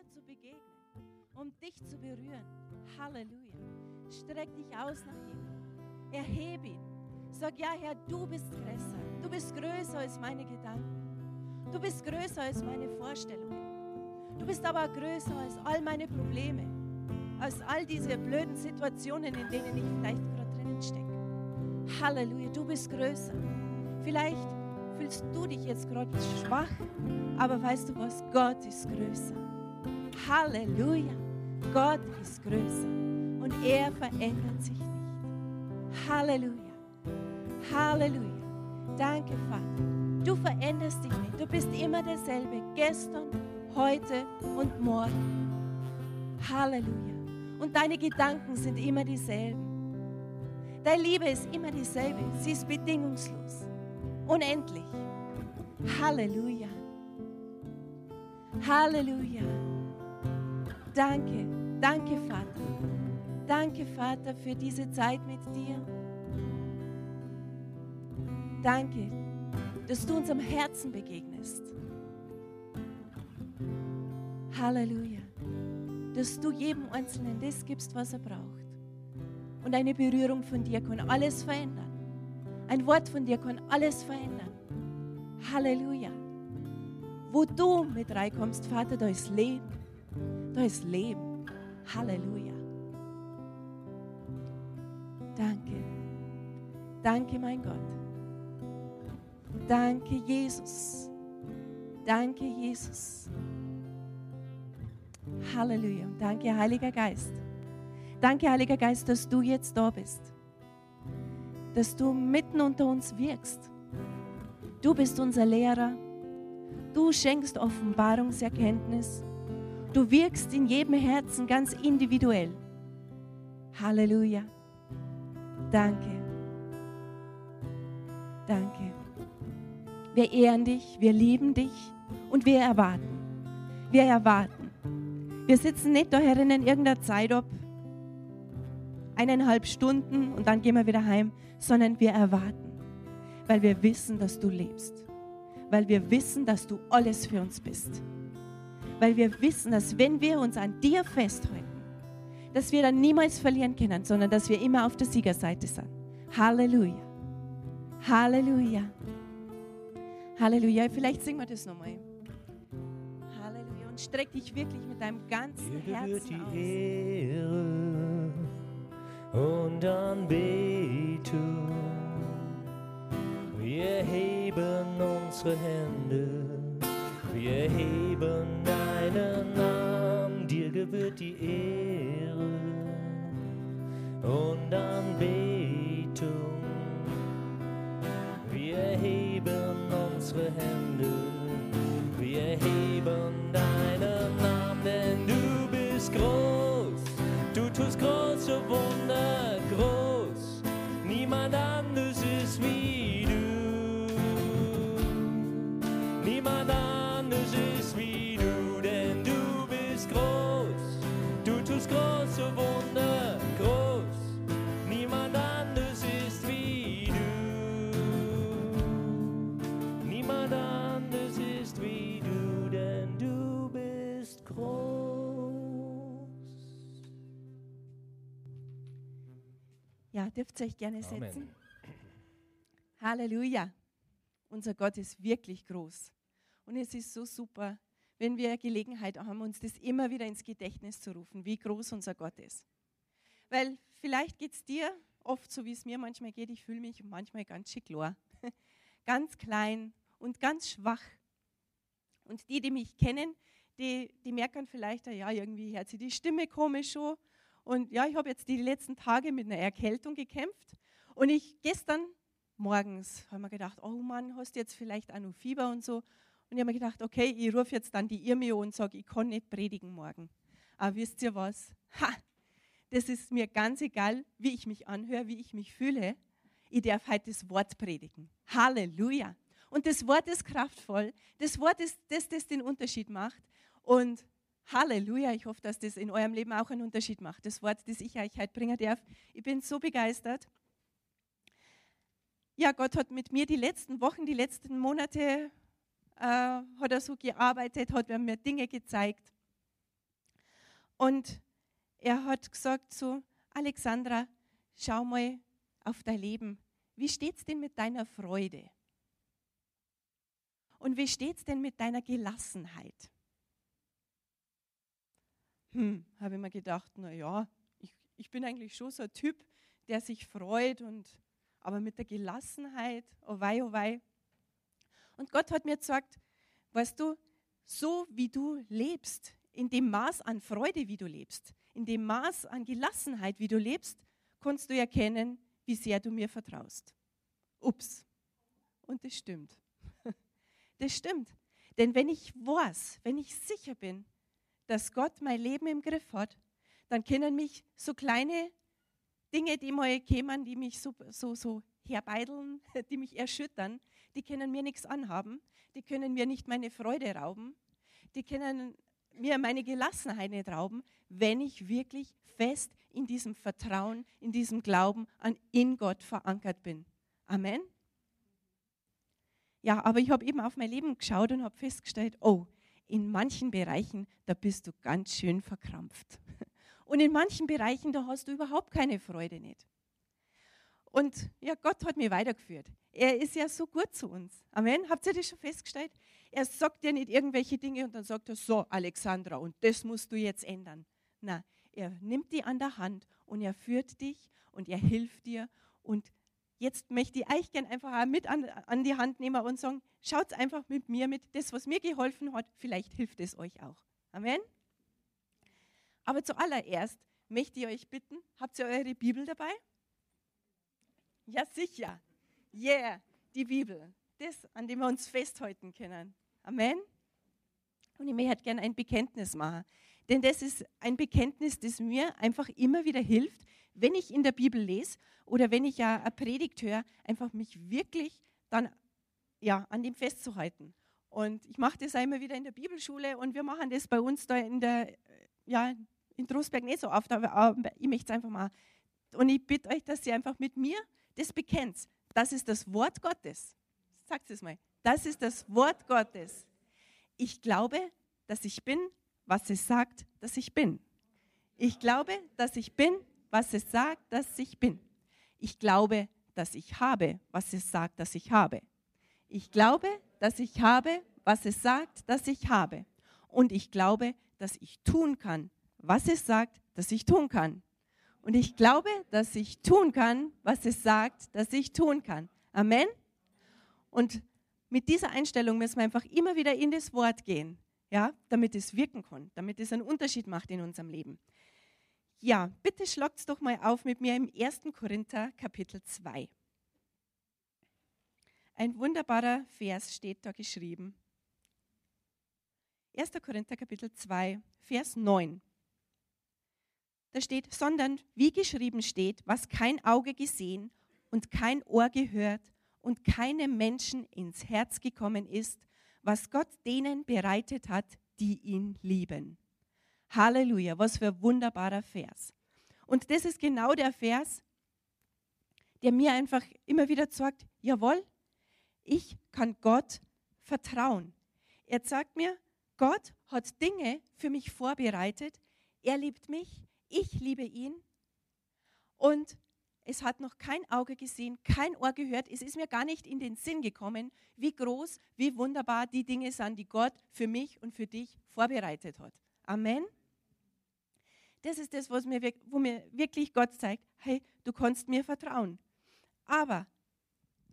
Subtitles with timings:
[0.00, 0.60] dir zu begegnen,
[1.34, 2.44] um dich zu berühren.
[2.98, 3.54] Halleluja.
[4.10, 6.12] Streck dich aus nach ihm.
[6.12, 6.80] Erhebe ihn.
[7.30, 8.98] Sag, ja, Herr, du bist größer.
[9.22, 11.68] Du bist größer als meine Gedanken.
[11.72, 14.38] Du bist größer als meine Vorstellungen.
[14.38, 16.66] Du bist aber größer als all meine Probleme,
[17.38, 22.00] als all diese blöden Situationen, in denen ich vielleicht gerade drinnen stecke.
[22.00, 23.34] Halleluja, du bist größer.
[24.02, 24.48] Vielleicht
[24.96, 26.10] fühlst du dich jetzt gerade
[26.44, 26.70] schwach,
[27.38, 28.24] aber weißt du was?
[28.32, 29.49] Gott ist größer.
[30.28, 31.12] Halleluja,
[31.72, 32.86] Gott ist größer
[33.42, 36.08] und er verändert sich nicht.
[36.08, 36.72] Halleluja,
[37.72, 38.30] Halleluja.
[38.96, 39.90] Danke, Vater.
[40.24, 41.40] Du veränderst dich nicht.
[41.40, 43.24] Du bist immer derselbe, gestern,
[43.74, 45.50] heute und morgen.
[46.52, 47.14] Halleluja.
[47.58, 49.70] Und deine Gedanken sind immer dieselben.
[50.84, 52.20] Deine Liebe ist immer dieselbe.
[52.40, 53.66] Sie ist bedingungslos.
[54.26, 54.84] Unendlich.
[56.00, 56.68] Halleluja.
[58.66, 59.59] Halleluja.
[60.94, 61.46] Danke,
[61.80, 62.60] danke Vater.
[63.46, 65.76] Danke Vater für diese Zeit mit dir.
[68.62, 69.10] Danke,
[69.88, 71.62] dass du unserem Herzen begegnest.
[74.60, 75.20] Halleluja.
[76.14, 78.66] Dass du jedem Einzelnen das gibst, was er braucht.
[79.64, 81.90] Und eine Berührung von dir kann alles verändern.
[82.68, 84.50] Ein Wort von dir kann alles verändern.
[85.52, 86.10] Halleluja.
[87.32, 89.79] Wo du mit reinkommst, Vater, da ist Leben.
[90.54, 91.46] Da ist Leben.
[91.94, 92.52] Halleluja.
[95.36, 95.82] Danke.
[97.02, 97.74] Danke, mein Gott.
[99.66, 101.10] Danke, Jesus.
[102.04, 103.30] Danke, Jesus.
[105.54, 106.06] Halleluja.
[106.18, 107.32] Danke, Heiliger Geist.
[108.20, 110.20] Danke, Heiliger Geist, dass du jetzt da bist.
[111.74, 113.70] Dass du mitten unter uns wirkst.
[114.82, 115.92] Du bist unser Lehrer.
[116.92, 119.24] Du schenkst Offenbarungserkenntnis.
[119.92, 122.50] Du wirkst in jedem Herzen ganz individuell.
[123.80, 124.42] Halleluja.
[125.70, 126.10] Danke.
[128.46, 128.92] Danke.
[130.14, 131.72] Wir ehren dich, wir lieben dich
[132.30, 133.18] und wir erwarten.
[133.90, 134.70] Wir erwarten.
[135.46, 137.44] Wir sitzen nicht da herinnen irgendeiner Zeit ab,
[139.16, 142.72] eineinhalb Stunden und dann gehen wir wieder heim, sondern wir erwarten,
[143.46, 145.04] weil wir wissen, dass du lebst,
[145.70, 148.02] weil wir wissen, dass du alles für uns bist,
[149.00, 151.64] weil wir wissen, dass wenn wir uns an dir festhalten,
[152.52, 155.88] dass wir dann niemals verlieren können, sondern dass wir immer auf der Siegerseite sind.
[156.36, 156.94] Halleluja.
[158.08, 158.82] Halleluja.
[160.38, 160.88] Halleluja.
[160.90, 161.98] Vielleicht singen wir das nochmal.
[163.42, 163.88] Halleluja.
[163.88, 166.54] Und streck dich wirklich mit deinem ganzen Dir Herzen aus.
[166.54, 168.30] Ehre
[169.32, 171.68] und Anbetung.
[173.58, 176.28] Wir heben unsere Hände,
[177.32, 178.79] wir heben
[179.14, 180.46] deinen Namen.
[180.46, 182.36] Dir gebührt die Ehre
[184.22, 186.60] und Anbetung.
[188.50, 190.89] Wir heben unsere Hände,
[230.30, 231.20] dürft ihr euch gerne Amen.
[231.20, 231.54] setzen.
[233.00, 233.72] Halleluja.
[234.48, 236.12] Unser Gott ist wirklich groß.
[236.66, 237.78] Und es ist so super,
[238.18, 242.14] wenn wir Gelegenheit haben, uns das immer wieder ins Gedächtnis zu rufen, wie groß unser
[242.14, 242.66] Gott ist.
[243.48, 246.50] Weil vielleicht geht es dir oft so, wie es mir manchmal geht.
[246.50, 248.16] Ich fühle mich manchmal ganz schick klar.
[249.06, 251.02] ganz klein und ganz schwach.
[252.24, 253.34] Und die, die mich kennen,
[253.78, 257.16] die, die merken vielleicht, ja, irgendwie hört sich die Stimme komisch schon.
[257.64, 260.76] Und ja, ich habe jetzt die letzten Tage mit einer Erkältung gekämpft.
[261.14, 262.00] Und ich gestern
[262.56, 265.96] morgens habe mir gedacht, oh Mann, hast du jetzt vielleicht auch noch Fieber und so.
[265.96, 269.06] Und ich habe mir gedacht, okay, ich rufe jetzt dann die Irmio und sage, ich
[269.06, 270.28] kann nicht predigen morgen.
[270.76, 271.72] Aber wisst ihr was?
[272.00, 272.12] Ha,
[272.90, 276.16] das ist mir ganz egal, wie ich mich anhöre, wie ich mich fühle.
[276.68, 278.28] Ich darf heute das Wort predigen.
[278.46, 279.36] Halleluja.
[279.70, 281.12] Und das Wort ist kraftvoll.
[281.38, 283.40] Das Wort ist das, das den Unterschied macht.
[283.82, 284.24] Und
[284.66, 287.44] Halleluja, ich hoffe, dass das in eurem Leben auch einen Unterschied macht.
[287.44, 289.00] Das Wort, das ich euch heute bringen darf.
[289.32, 290.48] Ich bin so begeistert.
[292.56, 295.50] Ja, Gott hat mit mir die letzten Wochen, die letzten Monate,
[296.16, 299.32] äh, hat er so gearbeitet, hat mir Dinge gezeigt.
[300.96, 301.40] Und
[301.98, 303.22] er hat gesagt so,
[303.54, 304.26] Alexandra,
[304.76, 305.38] schau mal
[305.84, 306.58] auf dein Leben.
[306.96, 308.70] Wie steht's denn mit deiner Freude?
[310.78, 313.10] Und wie steht's denn mit deiner Gelassenheit?
[315.72, 319.44] Hm, habe ich mir gedacht, na ja, ich, ich bin eigentlich schon so ein Typ,
[319.88, 321.16] der sich freut und
[321.60, 324.00] aber mit der Gelassenheit, oh wei, oh wei.
[325.16, 326.18] Und Gott hat mir gesagt,
[326.72, 327.16] weißt du,
[327.66, 332.46] so wie du lebst, in dem Maß an Freude, wie du lebst, in dem Maß
[332.46, 333.98] an Gelassenheit, wie du lebst,
[334.40, 336.94] kannst du erkennen, wie sehr du mir vertraust.
[337.60, 338.04] Ups.
[338.86, 339.56] Und das stimmt.
[340.78, 341.28] Das stimmt.
[341.76, 344.06] Denn wenn ich weiß, wenn ich sicher bin,
[344.70, 346.38] dass Gott mein Leben im Griff hat,
[346.88, 348.52] dann können mich so kleine
[349.34, 353.80] Dinge, die mal kämen, die mich so, so, so herbeideln, die mich erschüttern,
[354.14, 355.40] die können mir nichts anhaben,
[355.74, 357.56] die können mir nicht meine Freude rauben,
[358.14, 358.76] die können
[359.12, 365.08] mir meine Gelassenheit nicht rauben, wenn ich wirklich fest in diesem Vertrauen, in diesem Glauben
[365.18, 366.86] an in Gott verankert bin.
[367.26, 367.60] Amen.
[369.62, 372.46] Ja, aber ich habe eben auf mein Leben geschaut und habe festgestellt, oh,
[372.90, 376.18] in manchen Bereichen, da bist du ganz schön verkrampft.
[376.84, 379.66] Und in manchen Bereichen, da hast du überhaupt keine Freude nicht.
[380.90, 382.66] Und ja, Gott hat mich weitergeführt.
[382.92, 384.44] Er ist ja so gut zu uns.
[384.50, 384.88] Amen.
[384.88, 385.92] Habt ihr das schon festgestellt?
[386.32, 390.10] Er sagt ja nicht irgendwelche Dinge und dann sagt er, so, Alexandra, und das musst
[390.10, 390.84] du jetzt ändern.
[391.20, 395.48] Na, er nimmt die an der Hand und er führt dich und er hilft dir.
[395.82, 396.12] Und
[396.60, 399.82] jetzt möchte ich euch gerne einfach auch mit an, an die Hand nehmen und sagen,
[400.02, 401.22] schaut einfach mit mir mit.
[401.32, 403.76] Das, was mir geholfen hat, vielleicht hilft es euch auch.
[404.12, 404.38] Amen.
[406.04, 406.98] Aber zuallererst
[407.28, 409.50] möchte ich euch bitten, habt ihr eure Bibel dabei?
[411.26, 412.00] Ja, sicher.
[412.52, 413.00] Yeah,
[413.34, 413.92] die Bibel.
[414.18, 416.14] Das, an dem wir uns festhalten können.
[416.42, 416.78] Amen.
[417.96, 419.64] Und ich möchte gerne ein Bekenntnis machen.
[420.08, 424.32] Denn das ist ein Bekenntnis, das mir einfach immer wieder hilft, wenn ich in der
[424.32, 428.68] Bibel lese oder wenn ich ja eine Predigt höre, einfach mich wirklich dann
[429.40, 430.74] ja, an dem festzuhalten.
[431.08, 434.26] Und ich mache das immer wieder in der Bibelschule und wir machen das bei uns
[434.26, 434.96] da in der,
[435.46, 435.74] ja,
[436.16, 438.50] in Trostberg nicht so oft, aber ich möchte es einfach mal.
[439.12, 440.78] Und ich bitte euch, dass ihr einfach mit mir
[441.16, 441.88] das bekennt.
[442.14, 443.56] Das ist das Wort Gottes.
[444.04, 444.56] Sagt es mal.
[444.82, 446.46] Das ist das Wort Gottes.
[447.16, 447.78] Ich glaube,
[448.26, 448.78] dass ich bin,
[449.26, 450.78] was es sagt, dass ich bin.
[451.56, 452.94] Ich glaube, dass ich bin,
[453.30, 454.80] was es sagt, dass ich bin.
[455.38, 458.62] Ich glaube, dass ich habe, was es sagt, dass ich habe.
[459.28, 459.88] Ich glaube,
[460.18, 462.84] dass ich habe, was es sagt, dass ich habe.
[463.28, 467.62] Und ich glaube, dass ich tun kann, was es sagt, dass ich tun kann.
[468.22, 472.28] Und ich glaube, dass ich tun kann, was es sagt, dass ich tun kann.
[472.52, 472.86] Amen.
[473.90, 474.22] Und
[474.68, 477.58] mit dieser Einstellung müssen wir einfach immer wieder in das Wort gehen,
[477.90, 481.18] ja, damit es wirken kann, damit es einen Unterschied macht in unserem Leben.
[482.20, 484.60] Ja, bitte schlagt es doch mal auf mit mir im 1.
[484.78, 486.28] Korinther Kapitel 2.
[488.54, 490.94] Ein wunderbarer Vers steht da geschrieben.
[492.94, 493.12] 1.
[493.22, 495.40] Korinther Kapitel 2, Vers 9
[497.12, 500.70] da steht, sondern wie geschrieben steht, was kein Auge gesehen
[501.10, 505.58] und kein Ohr gehört und keinem Menschen ins Herz gekommen ist,
[506.02, 507.86] was Gott denen bereitet hat,
[508.20, 509.38] die ihn lieben.
[510.10, 512.32] Halleluja, was für ein wunderbarer Vers.
[512.86, 514.42] Und das ist genau der Vers,
[515.82, 518.04] der mir einfach immer wieder sagt, jawohl,
[518.82, 520.00] ich kann Gott
[520.42, 521.14] vertrauen.
[521.66, 522.36] Er sagt mir,
[522.76, 525.40] Gott hat Dinge für mich vorbereitet,
[525.82, 527.74] er liebt mich, ich liebe ihn
[528.96, 529.38] und
[529.84, 532.28] es hat noch kein Auge gesehen, kein Ohr gehört.
[532.28, 536.30] Es ist mir gar nicht in den Sinn gekommen, wie groß, wie wunderbar die Dinge
[536.32, 539.12] sind, die Gott für mich und für dich vorbereitet hat.
[539.44, 539.84] Amen.
[541.42, 545.58] Das ist das, was mir, wo mir wirklich Gott zeigt, hey, du kannst mir vertrauen.
[546.26, 546.66] Aber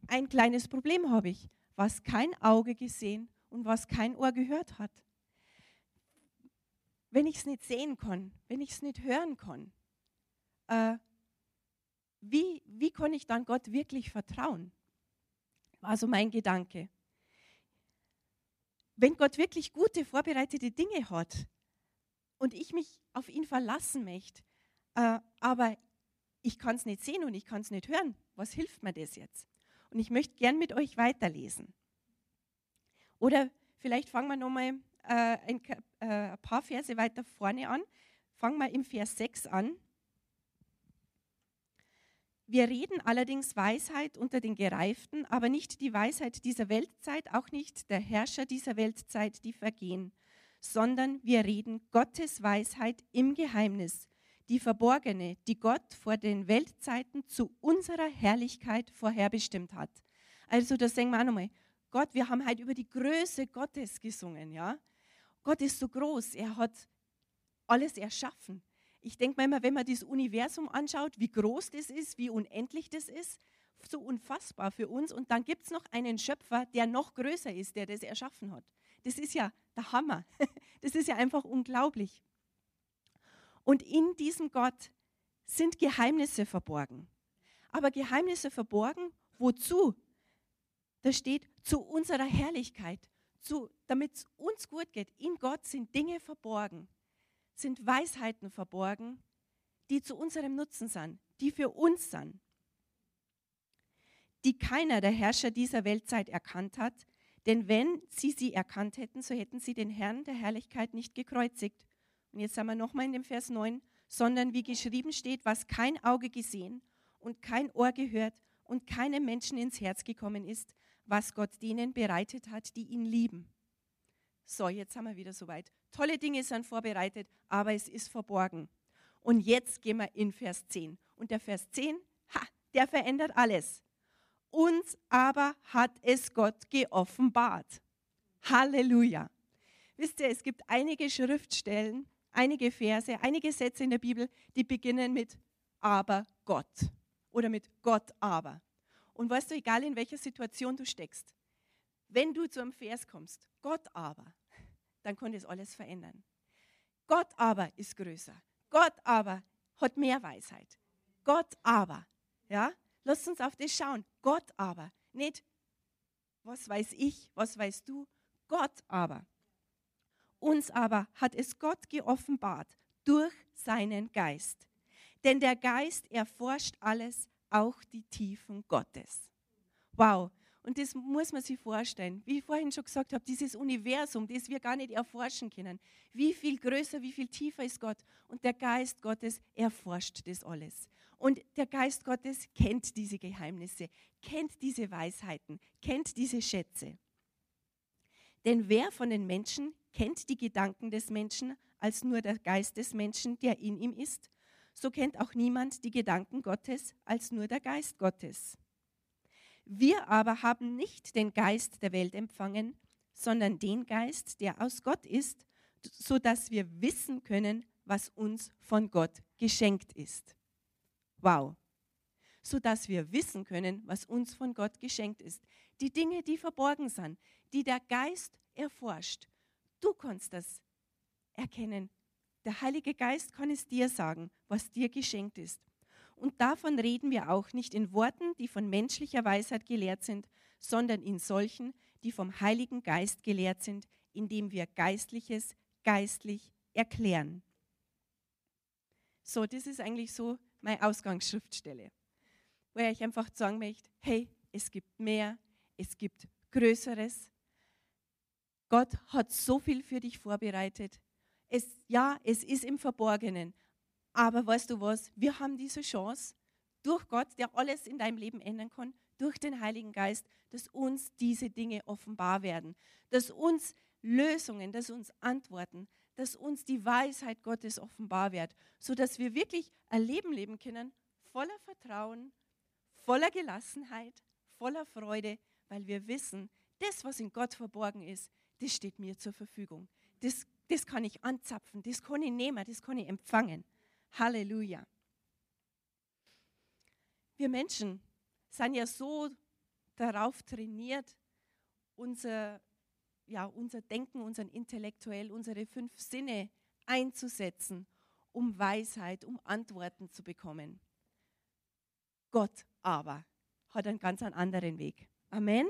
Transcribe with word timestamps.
ein 0.08 0.28
kleines 0.28 0.68
Problem 0.68 1.10
habe 1.10 1.30
ich, 1.30 1.50
was 1.76 2.04
kein 2.04 2.34
Auge 2.42 2.76
gesehen 2.76 3.30
und 3.50 3.66
was 3.66 3.88
kein 3.88 4.16
Ohr 4.16 4.32
gehört 4.32 4.78
hat 4.78 4.92
wenn 7.18 7.26
ich 7.26 7.38
es 7.38 7.46
nicht 7.46 7.64
sehen 7.64 7.98
kann, 7.98 8.32
wenn 8.48 8.62
ich 8.62 8.72
es 8.72 8.82
nicht 8.82 9.02
hören 9.02 9.38
kann, 9.38 9.72
äh, 10.68 10.98
wie, 12.22 12.62
wie 12.66 12.92
kann 12.92 13.14
ich 13.14 13.26
dann 13.26 13.46
Gott 13.46 13.72
wirklich 13.72 14.12
vertrauen? 14.12 14.72
War 15.82 15.98
so 15.98 16.08
mein 16.08 16.30
Gedanke. 16.30 16.90
Wenn 18.96 19.16
Gott 19.16 19.38
wirklich 19.38 19.72
gute, 19.72 20.04
vorbereitete 20.06 20.72
Dinge 20.72 21.10
hat 21.10 21.48
und 22.38 22.54
ich 22.54 22.74
mich 22.74 23.00
auf 23.14 23.30
ihn 23.30 23.46
verlassen 23.46 24.04
möchte, 24.04 24.44
äh, 24.96 25.20
aber 25.40 25.78
ich 26.42 26.60
kann 26.60 26.76
es 26.76 26.86
nicht 26.86 27.04
sehen 27.04 27.24
und 27.24 27.34
ich 27.34 27.46
kann 27.46 27.62
es 27.62 27.72
nicht 27.72 27.88
hören, 27.88 28.16
was 28.36 28.52
hilft 28.52 28.84
mir 28.84 28.94
das 28.94 29.16
jetzt? 29.16 29.48
Und 29.90 30.00
ich 30.00 30.12
möchte 30.12 30.36
gern 30.36 30.60
mit 30.60 30.74
euch 30.74 30.98
weiterlesen. 30.98 31.74
Oder 33.20 33.50
vielleicht 33.78 34.10
fangen 34.10 34.28
wir 34.28 34.38
nochmal 34.38 34.76
äh, 35.04 35.38
ein, 35.48 35.62
äh, 36.00 36.06
ein 36.06 36.38
paar 36.40 36.62
Verse 36.62 36.96
weiter 36.98 37.24
vorne 37.24 37.70
an. 37.70 37.82
Fangen 38.38 38.58
wir 38.58 38.70
im 38.70 38.84
Vers 38.84 39.18
6 39.18 39.48
an. 39.48 39.76
Wir 42.46 42.70
reden 42.70 43.02
allerdings 43.02 43.56
Weisheit 43.56 44.18
unter 44.18 44.40
den 44.40 44.56
Gereiften, 44.56 45.26
aber 45.26 45.50
nicht 45.50 45.82
die 45.82 45.94
Weisheit 45.94 46.46
dieser 46.46 46.70
Weltzeit, 46.70 47.34
auch 47.34 47.52
nicht 47.52 47.90
der 47.90 48.00
Herrscher 48.00 48.46
dieser 48.46 48.78
Weltzeit, 48.78 49.44
die 49.44 49.52
vergehen, 49.52 50.14
sondern 50.60 51.20
wir 51.24 51.46
reden 51.46 51.82
Gottes 51.92 52.42
Weisheit 52.42 53.04
im 53.12 53.34
Geheimnis, 53.34 54.08
die 54.50 54.60
verborgene, 54.60 55.38
die 55.48 55.60
Gott 55.60 55.94
vor 55.94 56.18
den 56.18 56.48
Weltzeiten 56.48 57.28
zu 57.28 57.56
unserer 57.60 58.08
Herrlichkeit 58.08 58.90
vorherbestimmt 58.92 59.74
hat. 59.74 59.92
Also 60.48 60.78
das 60.78 60.96
singen 60.96 61.12
wir 61.12 61.20
auch 61.20 61.26
nochmal. 61.26 61.50
Gott, 61.92 62.14
wir 62.14 62.30
haben 62.30 62.48
heute 62.48 62.64
über 62.64 62.74
die 62.74 62.88
Größe 62.88 63.48
Gottes 63.48 64.00
gesungen, 64.00 64.52
ja. 64.52 64.78
Gott 65.44 65.62
ist 65.62 65.80
so 65.80 65.88
groß, 65.88 66.36
er 66.36 66.58
hat 66.58 66.90
alles 67.68 67.98
erschaffen. 67.98 68.62
Ich 69.02 69.18
denke 69.18 69.40
mir 69.40 69.46
immer, 69.46 69.64
wenn 69.64 69.74
man 69.74 69.86
das 69.86 70.04
Universum 70.04 70.68
anschaut, 70.70 71.18
wie 71.18 71.32
groß 71.32 71.72
das 71.72 71.90
ist, 71.90 72.18
wie 72.18 72.30
unendlich 72.30 72.90
das 72.90 73.08
ist, 73.08 73.40
so 73.90 74.00
unfassbar 74.00 74.72
für 74.72 74.88
uns. 74.90 75.14
Und 75.14 75.32
dann 75.32 75.44
gibt 75.44 75.66
es 75.66 75.72
noch 75.72 75.86
einen 75.92 76.18
Schöpfer, 76.18 76.66
der 76.74 76.88
noch 76.88 77.14
größer 77.14 77.54
ist, 77.54 77.76
der 77.76 77.86
das 77.86 78.02
erschaffen 78.02 78.52
hat. 78.52 78.66
Das 79.08 79.18
ist 79.18 79.34
ja 79.34 79.54
der 79.78 79.92
Hammer. 79.94 80.26
Das 80.82 80.94
ist 80.94 81.08
ja 81.08 81.16
einfach 81.16 81.44
unglaublich. 81.44 82.24
Und 83.64 83.82
in 83.82 84.16
diesem 84.18 84.52
Gott 84.52 84.92
sind 85.46 85.80
Geheimnisse 85.80 86.46
verborgen. 86.46 87.08
Aber 87.72 87.90
Geheimnisse 87.90 88.52
verborgen, 88.52 89.12
wozu? 89.40 89.96
Da 91.02 91.12
steht 91.12 91.50
zu 91.64 91.82
unserer 91.82 92.26
Herrlichkeit, 92.26 93.10
damit 93.88 94.14
es 94.14 94.26
uns 94.38 94.70
gut 94.70 94.94
geht. 94.94 95.12
In 95.18 95.36
Gott 95.40 95.66
sind 95.66 95.96
Dinge 95.96 96.20
verborgen, 96.20 96.88
sind 97.56 97.84
Weisheiten 97.86 98.52
verborgen, 98.52 99.24
die 99.90 100.02
zu 100.02 100.16
unserem 100.16 100.56
Nutzen 100.56 100.90
sind, 100.90 101.20
die 101.42 101.52
für 101.52 101.70
uns 101.70 102.12
sind, 102.12 102.40
die 104.46 104.58
keiner 104.58 105.02
der 105.02 105.12
Herrscher 105.12 105.50
dieser 105.50 105.86
Weltzeit 105.86 106.30
erkannt 106.30 106.78
hat, 106.78 107.08
denn 107.48 107.70
wenn 107.70 108.02
sie 108.10 108.32
sie 108.32 108.54
erkannt 108.54 108.98
hätten, 108.98 109.22
so 109.22 109.34
hätten 109.34 109.62
sie 109.62 109.74
den 109.74 109.90
Herrn 109.90 110.26
der 110.26 110.34
Herrlichkeit 110.34 110.94
nicht 110.94 111.16
gekreuzigt. 111.16 111.88
Und 112.34 112.42
jetzt 112.42 112.56
sind 112.56 112.68
wir 112.68 112.76
nochmal 112.76 113.06
in 113.06 113.14
dem 113.14 113.24
Vers 113.24 113.50
9, 113.50 113.82
sondern 114.10 114.54
wie 114.54 114.64
geschrieben 114.64 115.14
steht, 115.14 115.46
was 115.46 115.66
kein 115.66 116.04
Auge 116.04 116.30
gesehen 116.30 116.82
und 117.20 117.42
kein 117.42 117.72
Ohr 117.72 117.94
gehört 117.94 118.34
und 118.66 118.86
keinem 118.86 119.24
Menschen 119.24 119.58
ins 119.58 119.80
Herz 119.80 120.04
gekommen 120.04 120.46
ist, 120.46 120.74
was 121.06 121.34
Gott 121.34 121.62
denen 121.62 121.94
bereitet 121.94 122.50
hat, 122.50 122.76
die 122.76 122.86
ihn 122.88 123.06
lieben. 123.06 123.48
So, 124.46 124.68
jetzt 124.68 124.98
haben 124.98 125.06
wir 125.06 125.16
wieder 125.16 125.34
soweit. 125.34 125.72
Tolle 125.94 126.18
Dinge 126.18 126.44
sind 126.44 126.66
vorbereitet, 126.66 127.30
aber 127.48 127.74
es 127.74 127.88
ist 127.88 128.10
verborgen. 128.10 128.68
Und 129.22 129.40
jetzt 129.40 129.82
gehen 129.82 129.98
wir 129.98 130.14
in 130.16 130.34
Vers 130.34 130.68
10. 130.68 130.98
Und 131.16 131.32
der 131.32 131.40
Vers 131.40 131.70
10, 131.72 131.98
ha, 132.34 132.42
der 132.74 132.88
verändert 132.88 133.32
alles. 133.36 133.84
Uns 134.50 134.98
aber 135.10 135.56
hat 135.66 135.92
es 136.02 136.34
Gott 136.34 136.70
geoffenbart. 136.70 137.82
Halleluja. 138.44 139.30
Wisst 139.98 140.20
ihr, 140.20 140.30
es 140.30 140.44
gibt 140.44 140.62
einige 140.68 141.10
Schriftstellen, 141.10 142.08
einige 142.32 142.72
Verse, 142.72 143.20
einige 143.22 143.52
Sätze 143.52 143.84
in 143.84 143.90
der 143.90 143.98
Bibel, 143.98 144.30
die 144.56 144.64
beginnen 144.64 145.14
mit 145.14 145.38
aber 145.80 146.26
Gott 146.46 146.90
oder 147.32 147.50
mit 147.50 147.70
Gott 147.82 148.12
aber. 148.20 148.62
Und 149.14 149.30
weißt 149.30 149.52
du, 149.52 149.56
egal 149.56 149.84
in 149.84 149.96
welcher 149.96 150.18
Situation 150.18 150.76
du 150.76 150.86
steckst, 150.86 151.34
wenn 152.10 152.34
du 152.34 152.48
zu 152.48 152.62
einem 152.62 152.72
Vers 152.72 153.08
kommst, 153.08 153.48
Gott 153.62 153.88
aber, 153.94 154.26
dann 155.02 155.16
kann 155.16 155.32
das 155.32 155.46
alles 155.46 155.76
verändern. 155.76 156.24
Gott 157.08 157.34
aber 157.38 157.72
ist 157.78 157.96
größer. 157.96 158.42
Gott 158.70 158.94
aber 159.04 159.44
hat 159.78 159.98
mehr 159.98 160.22
Weisheit. 160.22 160.78
Gott 161.24 161.58
aber, 161.64 162.06
ja, 162.50 162.72
lasst 163.08 163.28
uns 163.28 163.42
auf 163.42 163.56
das 163.56 163.72
schauen. 163.72 164.06
Gott 164.22 164.46
aber, 164.58 164.92
nicht 165.14 165.44
was 166.48 166.68
weiß 166.68 166.94
ich, 166.94 167.30
was 167.36 167.58
weißt 167.58 167.88
du, 167.88 168.08
Gott 168.48 168.84
aber. 168.88 169.26
Uns 170.40 170.72
aber 170.72 171.08
hat 171.16 171.36
es 171.36 171.60
Gott 171.60 171.90
geoffenbart 171.90 172.78
durch 173.04 173.34
seinen 173.54 174.12
Geist. 174.12 174.68
Denn 175.24 175.40
der 175.40 175.56
Geist 175.56 176.10
erforscht 176.10 176.76
alles, 176.80 177.28
auch 177.50 177.84
die 177.86 178.04
Tiefen 178.04 178.64
Gottes. 178.68 179.30
Wow. 179.94 180.32
Und 180.64 180.78
das 180.78 180.94
muss 180.96 181.32
man 181.32 181.42
sich 181.42 181.58
vorstellen. 181.58 182.22
Wie 182.26 182.40
ich 182.40 182.44
vorhin 182.44 182.72
schon 182.72 182.84
gesagt 182.84 183.14
habe, 183.14 183.24
dieses 183.24 183.56
Universum, 183.56 184.28
das 184.28 184.50
wir 184.50 184.60
gar 184.60 184.76
nicht 184.76 184.92
erforschen 184.92 185.50
können. 185.50 185.80
Wie 186.14 186.34
viel 186.34 186.58
größer, 186.58 187.02
wie 187.02 187.14
viel 187.14 187.28
tiefer 187.28 187.64
ist 187.64 187.80
Gott? 187.80 187.98
Und 188.28 188.44
der 188.44 188.54
Geist 188.54 189.02
Gottes 189.02 189.40
erforscht 189.56 190.28
das 190.28 190.44
alles. 190.44 190.90
Und 191.18 191.42
der 191.56 191.66
Geist 191.66 192.06
Gottes 192.06 192.48
kennt 192.54 192.96
diese 192.96 193.18
Geheimnisse, 193.18 193.90
kennt 194.22 194.62
diese 194.62 194.92
Weisheiten, 194.92 195.60
kennt 195.82 196.16
diese 196.16 196.42
Schätze. 196.42 196.98
Denn 198.46 198.70
wer 198.70 198.92
von 198.92 199.10
den 199.10 199.26
Menschen 199.26 199.74
kennt 199.94 200.30
die 200.30 200.38
Gedanken 200.38 200.92
des 200.92 201.10
Menschen 201.10 201.58
als 201.80 202.04
nur 202.04 202.22
der 202.22 202.38
Geist 202.38 202.78
des 202.78 202.94
Menschen, 202.94 203.38
der 203.40 203.60
in 203.60 203.78
ihm 203.78 203.94
ist? 203.94 204.30
So 204.74 204.92
kennt 204.92 205.20
auch 205.20 205.34
niemand 205.34 205.84
die 205.84 205.92
Gedanken 205.92 206.42
Gottes 206.44 206.94
als 207.04 207.32
nur 207.32 207.48
der 207.48 207.60
Geist 207.60 207.98
Gottes. 207.98 208.58
Wir 209.66 210.08
aber 210.08 210.44
haben 210.44 210.76
nicht 210.76 211.16
den 211.16 211.34
Geist 211.34 211.82
der 211.82 211.92
Welt 211.92 212.14
empfangen, 212.14 212.78
sondern 213.14 213.60
den 213.60 213.86
Geist, 213.86 214.40
der 214.40 214.62
aus 214.62 214.84
Gott 214.84 215.06
ist, 215.06 215.46
so 215.82 216.20
dass 216.20 216.52
wir 216.52 216.82
wissen 216.82 217.24
können, 217.24 217.66
was 217.84 218.10
uns 218.10 218.52
von 218.62 218.92
Gott 218.92 219.24
geschenkt 219.38 219.94
ist. 219.94 220.37
Wow. 221.18 221.56
So 222.42 222.60
dass 222.60 222.88
wir 222.88 223.12
wissen 223.12 223.44
können, 223.44 223.84
was 223.86 224.06
uns 224.06 224.36
von 224.36 224.54
Gott 224.54 224.80
geschenkt 224.80 225.22
ist. 225.22 225.44
Die 225.82 225.92
Dinge, 225.92 226.24
die 226.24 226.38
verborgen 226.38 226.90
sind, 226.90 227.20
die 227.54 227.64
der 227.64 227.80
Geist 227.80 228.38
erforscht. 228.56 229.28
Du 229.80 229.94
kannst 229.94 230.34
das 230.34 230.62
erkennen. 231.34 231.90
Der 232.46 232.62
Heilige 232.62 232.94
Geist 232.94 233.34
kann 233.34 233.50
es 233.50 233.68
dir 233.68 233.90
sagen, 233.90 234.32
was 234.48 234.72
dir 234.72 234.90
geschenkt 234.90 235.38
ist. 235.38 235.62
Und 236.16 236.40
davon 236.42 236.80
reden 236.80 237.12
wir 237.12 237.30
auch 237.30 237.54
nicht 237.54 237.76
in 237.76 237.94
Worten, 237.94 238.34
die 238.38 238.48
von 238.48 238.70
menschlicher 238.70 239.24
Weisheit 239.24 239.66
gelehrt 239.66 240.04
sind, 240.04 240.28
sondern 240.60 241.04
in 241.04 241.20
solchen, 241.20 241.74
die 242.04 242.12
vom 242.12 242.40
Heiligen 242.40 242.82
Geist 242.82 243.24
gelehrt 243.24 243.62
sind, 243.62 243.88
indem 244.14 244.52
wir 244.52 244.66
Geistliches 244.66 245.56
geistlich 245.84 246.52
erklären. 246.74 247.44
So, 249.24 249.46
das 249.46 249.68
ist 249.68 249.80
eigentlich 249.80 250.14
so 250.14 250.38
meine 250.62 250.82
Ausgangsschriftstelle, 250.82 251.92
wo 252.74 252.80
ich 252.80 253.04
einfach 253.04 253.30
sagen 253.34 253.58
möchte, 253.58 253.90
hey, 254.00 254.30
es 254.52 254.70
gibt 254.70 255.00
mehr, 255.00 255.38
es 255.78 255.98
gibt 255.98 256.28
Größeres. 256.52 257.30
Gott 258.70 258.90
hat 259.08 259.32
so 259.32 259.60
viel 259.60 259.84
für 259.84 260.00
dich 260.00 260.20
vorbereitet. 260.20 261.00
Es, 261.50 261.66
ja, 261.88 262.20
es 262.24 262.44
ist 262.44 262.66
im 262.66 262.78
Verborgenen, 262.78 263.54
aber 264.14 264.46
weißt 264.46 264.70
du 264.70 264.82
was, 264.82 265.12
wir 265.16 265.40
haben 265.40 265.58
diese 265.58 265.82
Chance 265.82 266.36
durch 266.84 267.08
Gott, 267.08 267.28
der 267.38 267.54
alles 267.56 267.88
in 267.88 267.98
deinem 267.98 268.18
Leben 268.18 268.42
ändern 268.42 268.70
kann, 268.70 268.94
durch 269.18 269.38
den 269.38 269.60
Heiligen 269.60 269.92
Geist, 269.92 270.28
dass 270.50 270.68
uns 270.68 271.14
diese 271.16 271.50
Dinge 271.50 271.82
offenbar 271.86 272.42
werden, 272.42 272.76
dass 273.10 273.32
uns 273.32 273.74
Lösungen, 274.02 274.72
dass 274.72 274.90
uns 274.90 275.12
Antworten, 275.20 275.88
dass 276.18 276.36
uns 276.36 276.66
die 276.66 276.84
Weisheit 276.84 277.44
Gottes 277.44 277.80
offenbar 277.80 278.32
wird, 278.32 278.54
sodass 278.80 279.20
wir 279.20 279.36
wirklich 279.36 279.72
ein 279.90 280.02
Leben 280.02 280.34
leben 280.34 280.58
können, 280.58 280.92
voller 281.32 281.58
Vertrauen, 281.60 282.34
voller 283.06 283.30
Gelassenheit, 283.30 284.24
voller 284.58 284.86
Freude, 284.88 285.38
weil 285.70 285.86
wir 285.86 286.08
wissen, 286.08 286.50
das, 286.80 287.06
was 287.06 287.20
in 287.20 287.32
Gott 287.32 287.54
verborgen 287.54 288.02
ist, 288.02 288.32
das 288.60 288.74
steht 288.74 288.98
mir 288.98 289.16
zur 289.18 289.32
Verfügung. 289.34 289.88
Das, 290.22 290.48
das 290.68 290.88
kann 290.88 291.04
ich 291.04 291.24
anzapfen, 291.24 291.84
das 291.84 292.02
kann 292.02 292.24
ich 292.24 292.32
nehmen, 292.32 292.66
das 292.66 292.82
kann 292.82 292.98
ich 292.98 293.08
empfangen. 293.08 293.64
Halleluja. 294.14 294.86
Wir 297.36 297.50
Menschen 297.50 298.02
sind 298.50 298.74
ja 298.74 298.88
so 298.88 299.30
darauf 299.96 300.42
trainiert, 300.42 301.16
unser 301.96 302.60
ja, 303.28 303.46
unser 303.46 303.82
Denken, 303.82 304.22
unseren 304.22 304.50
Intellektuell, 304.50 305.32
unsere 305.32 305.66
fünf 305.66 305.92
Sinne 305.98 306.50
einzusetzen, 306.86 307.86
um 308.32 308.58
Weisheit, 308.58 309.26
um 309.26 309.40
Antworten 309.44 310.10
zu 310.10 310.24
bekommen. 310.24 310.80
Gott 312.32 312.66
aber 312.82 313.26
hat 313.70 313.88
einen 313.88 314.00
ganz 314.00 314.22
anderen 314.22 314.78
Weg. 314.78 315.10
Amen. 315.30 315.68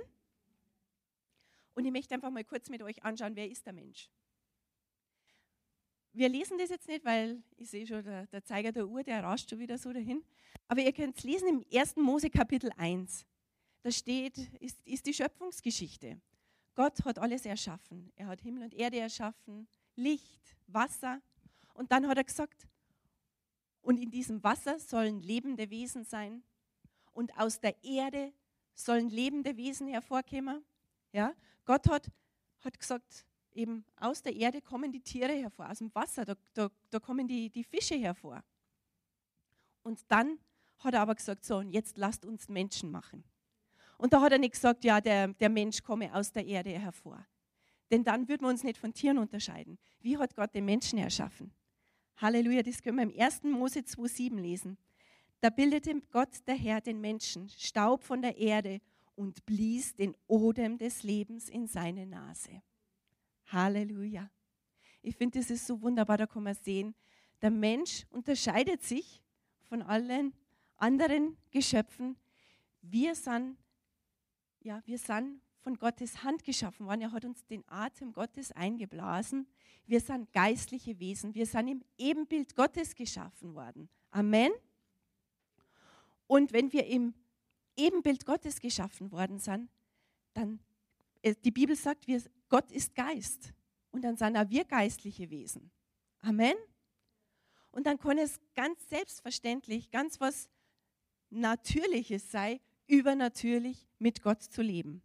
Und 1.73 1.85
ich 1.85 1.91
möchte 1.91 2.13
einfach 2.13 2.31
mal 2.31 2.43
kurz 2.43 2.69
mit 2.69 2.81
euch 2.81 3.03
anschauen, 3.03 3.35
wer 3.35 3.49
ist 3.49 3.65
der 3.65 3.73
Mensch? 3.73 4.09
Wir 6.13 6.29
lesen 6.29 6.57
das 6.57 6.69
jetzt 6.69 6.87
nicht, 6.87 7.05
weil 7.05 7.43
ich 7.57 7.69
sehe 7.69 7.85
schon, 7.85 8.03
der, 8.03 8.25
der 8.27 8.43
Zeiger 8.43 8.71
der 8.71 8.87
Uhr, 8.87 9.03
der 9.03 9.23
rauscht 9.23 9.49
schon 9.49 9.59
wieder 9.59 9.77
so 9.77 9.93
dahin. 9.93 10.23
Aber 10.67 10.81
ihr 10.81 10.91
könnt 10.91 11.17
es 11.17 11.23
lesen 11.23 11.47
im 11.47 11.65
1. 11.71 11.95
Mose 11.97 12.29
Kapitel 12.29 12.71
1. 12.77 13.25
Da 13.83 13.91
steht, 13.91 14.37
ist, 14.59 14.79
ist 14.85 15.05
die 15.05 15.13
Schöpfungsgeschichte. 15.13 16.19
Gott 16.77 17.03
hat 17.05 17.17
alles 17.17 17.43
erschaffen. 17.43 18.13
Er 18.15 18.27
hat 18.27 18.41
Himmel 18.41 18.65
und 18.65 18.73
Erde 18.75 18.99
erschaffen, 18.99 19.67
Licht, 19.95 20.55
Wasser. 20.67 21.19
Und 21.73 21.91
dann 21.91 22.07
hat 22.07 22.17
er 22.17 22.23
gesagt, 22.23 22.67
und 23.81 23.97
in 23.97 24.11
diesem 24.11 24.43
Wasser 24.43 24.79
sollen 24.79 25.19
lebende 25.19 25.71
Wesen 25.71 26.03
sein. 26.03 26.43
Und 27.13 27.35
aus 27.35 27.59
der 27.59 27.83
Erde 27.83 28.31
sollen 28.75 29.09
lebende 29.09 29.57
Wesen 29.57 29.87
hervorkommen. 29.87 30.63
Ja? 31.13 31.33
Gott 31.65 31.89
hat, 31.89 32.11
hat 32.59 32.79
gesagt, 32.79 33.25
eben 33.53 33.83
aus 33.95 34.21
der 34.21 34.35
Erde 34.35 34.61
kommen 34.61 34.91
die 34.91 35.01
Tiere 35.01 35.33
hervor, 35.33 35.71
aus 35.71 35.79
dem 35.79 35.93
Wasser, 35.95 36.25
da, 36.25 36.35
da, 36.53 36.69
da 36.91 36.99
kommen 36.99 37.27
die, 37.27 37.49
die 37.49 37.63
Fische 37.63 37.95
hervor. 37.95 38.43
Und 39.81 39.99
dann 40.09 40.37
hat 40.77 40.93
er 40.93 41.01
aber 41.01 41.15
gesagt, 41.15 41.43
so, 41.43 41.57
und 41.57 41.71
jetzt 41.71 41.97
lasst 41.97 42.23
uns 42.23 42.47
Menschen 42.47 42.91
machen. 42.91 43.23
Und 43.97 44.13
da 44.13 44.21
hat 44.21 44.31
er 44.31 44.37
nicht 44.37 44.53
gesagt, 44.53 44.83
ja, 44.83 45.01
der, 45.01 45.29
der 45.29 45.49
Mensch 45.49 45.81
komme 45.83 46.13
aus 46.13 46.31
der 46.31 46.45
Erde 46.45 46.71
hervor. 46.71 47.25
Denn 47.89 48.03
dann 48.03 48.27
würden 48.27 48.41
wir 48.43 48.49
uns 48.49 48.63
nicht 48.63 48.77
von 48.77 48.93
Tieren 48.93 49.17
unterscheiden. 49.17 49.77
Wie 50.01 50.17
hat 50.17 50.35
Gott 50.35 50.53
den 50.53 50.65
Menschen 50.65 50.99
erschaffen? 50.99 51.51
Halleluja, 52.17 52.63
das 52.63 52.81
können 52.81 52.97
wir 52.97 53.03
im 53.03 53.19
1. 53.19 53.43
Mose 53.43 53.79
2,7 53.79 54.39
lesen. 54.39 54.77
Da 55.39 55.49
bildete 55.49 56.01
Gott 56.11 56.47
der 56.47 56.55
Herr 56.55 56.81
den 56.81 56.99
Menschen, 56.99 57.47
Staub 57.49 58.03
von 58.03 58.21
der 58.21 58.37
Erde 58.37 58.81
und 59.15 59.45
blies 59.45 59.95
den 59.95 60.15
Odem 60.27 60.77
des 60.77 61.03
Lebens 61.03 61.49
in 61.49 61.67
seine 61.67 62.05
Nase. 62.05 62.61
Halleluja. 63.45 64.29
Ich 65.01 65.15
finde, 65.15 65.39
das 65.39 65.49
ist 65.51 65.67
so 65.67 65.81
wunderbar, 65.81 66.17
da 66.17 66.25
kann 66.25 66.43
man 66.43 66.55
sehen, 66.55 66.95
der 67.41 67.51
Mensch 67.51 68.05
unterscheidet 68.09 68.83
sich 68.83 69.21
von 69.69 69.81
allen 69.81 70.33
anderen 70.77 71.37
Geschöpfen. 71.51 72.17
Wir 72.81 73.15
sind, 73.15 73.57
ja, 74.67 74.81
wir 74.85 74.97
sind 74.97 75.41
von 75.61 75.79
Gottes 75.79 76.23
Hand 76.23 76.43
geschaffen 76.43 76.87
worden. 76.87 77.01
Er 77.01 77.13
hat 77.13 77.23
uns 77.23 77.45
den 77.45 77.63
Atem 77.69 78.11
Gottes 78.11 78.51
eingeblasen. 78.51 79.47
Wir 79.85 80.01
sind 80.01 80.31
geistliche 80.33 80.99
Wesen. 80.99 81.33
Wir 81.33 81.45
sind 81.45 81.69
im 81.69 81.85
Ebenbild 81.97 82.53
Gottes 82.53 82.93
geschaffen 82.93 83.55
worden. 83.55 83.87
Amen. 84.11 84.51
Und 86.27 86.51
wenn 86.51 86.73
wir 86.73 86.85
im 86.85 87.13
Ebenbild 87.77 88.25
Gottes 88.25 88.59
geschaffen 88.59 89.09
worden 89.13 89.39
sind, 89.39 89.69
dann, 90.33 90.59
äh, 91.21 91.33
die 91.45 91.51
Bibel 91.51 91.77
sagt, 91.77 92.05
wir, 92.05 92.21
Gott 92.49 92.69
ist 92.69 92.93
Geist. 92.93 93.53
Und 93.91 94.01
dann 94.01 94.17
sind 94.17 94.35
auch 94.35 94.49
wir 94.49 94.65
geistliche 94.65 95.29
Wesen. 95.29 95.71
Amen. 96.19 96.55
Und 97.71 97.87
dann 97.87 97.97
kann 97.97 98.17
es 98.17 98.37
ganz 98.53 98.89
selbstverständlich, 98.89 99.91
ganz 99.91 100.19
was 100.19 100.49
Natürliches 101.29 102.29
sein, 102.29 102.59
übernatürlich 102.87 103.87
mit 103.99 104.21
Gott 104.21 104.41
zu 104.41 104.61
leben. 104.61 105.01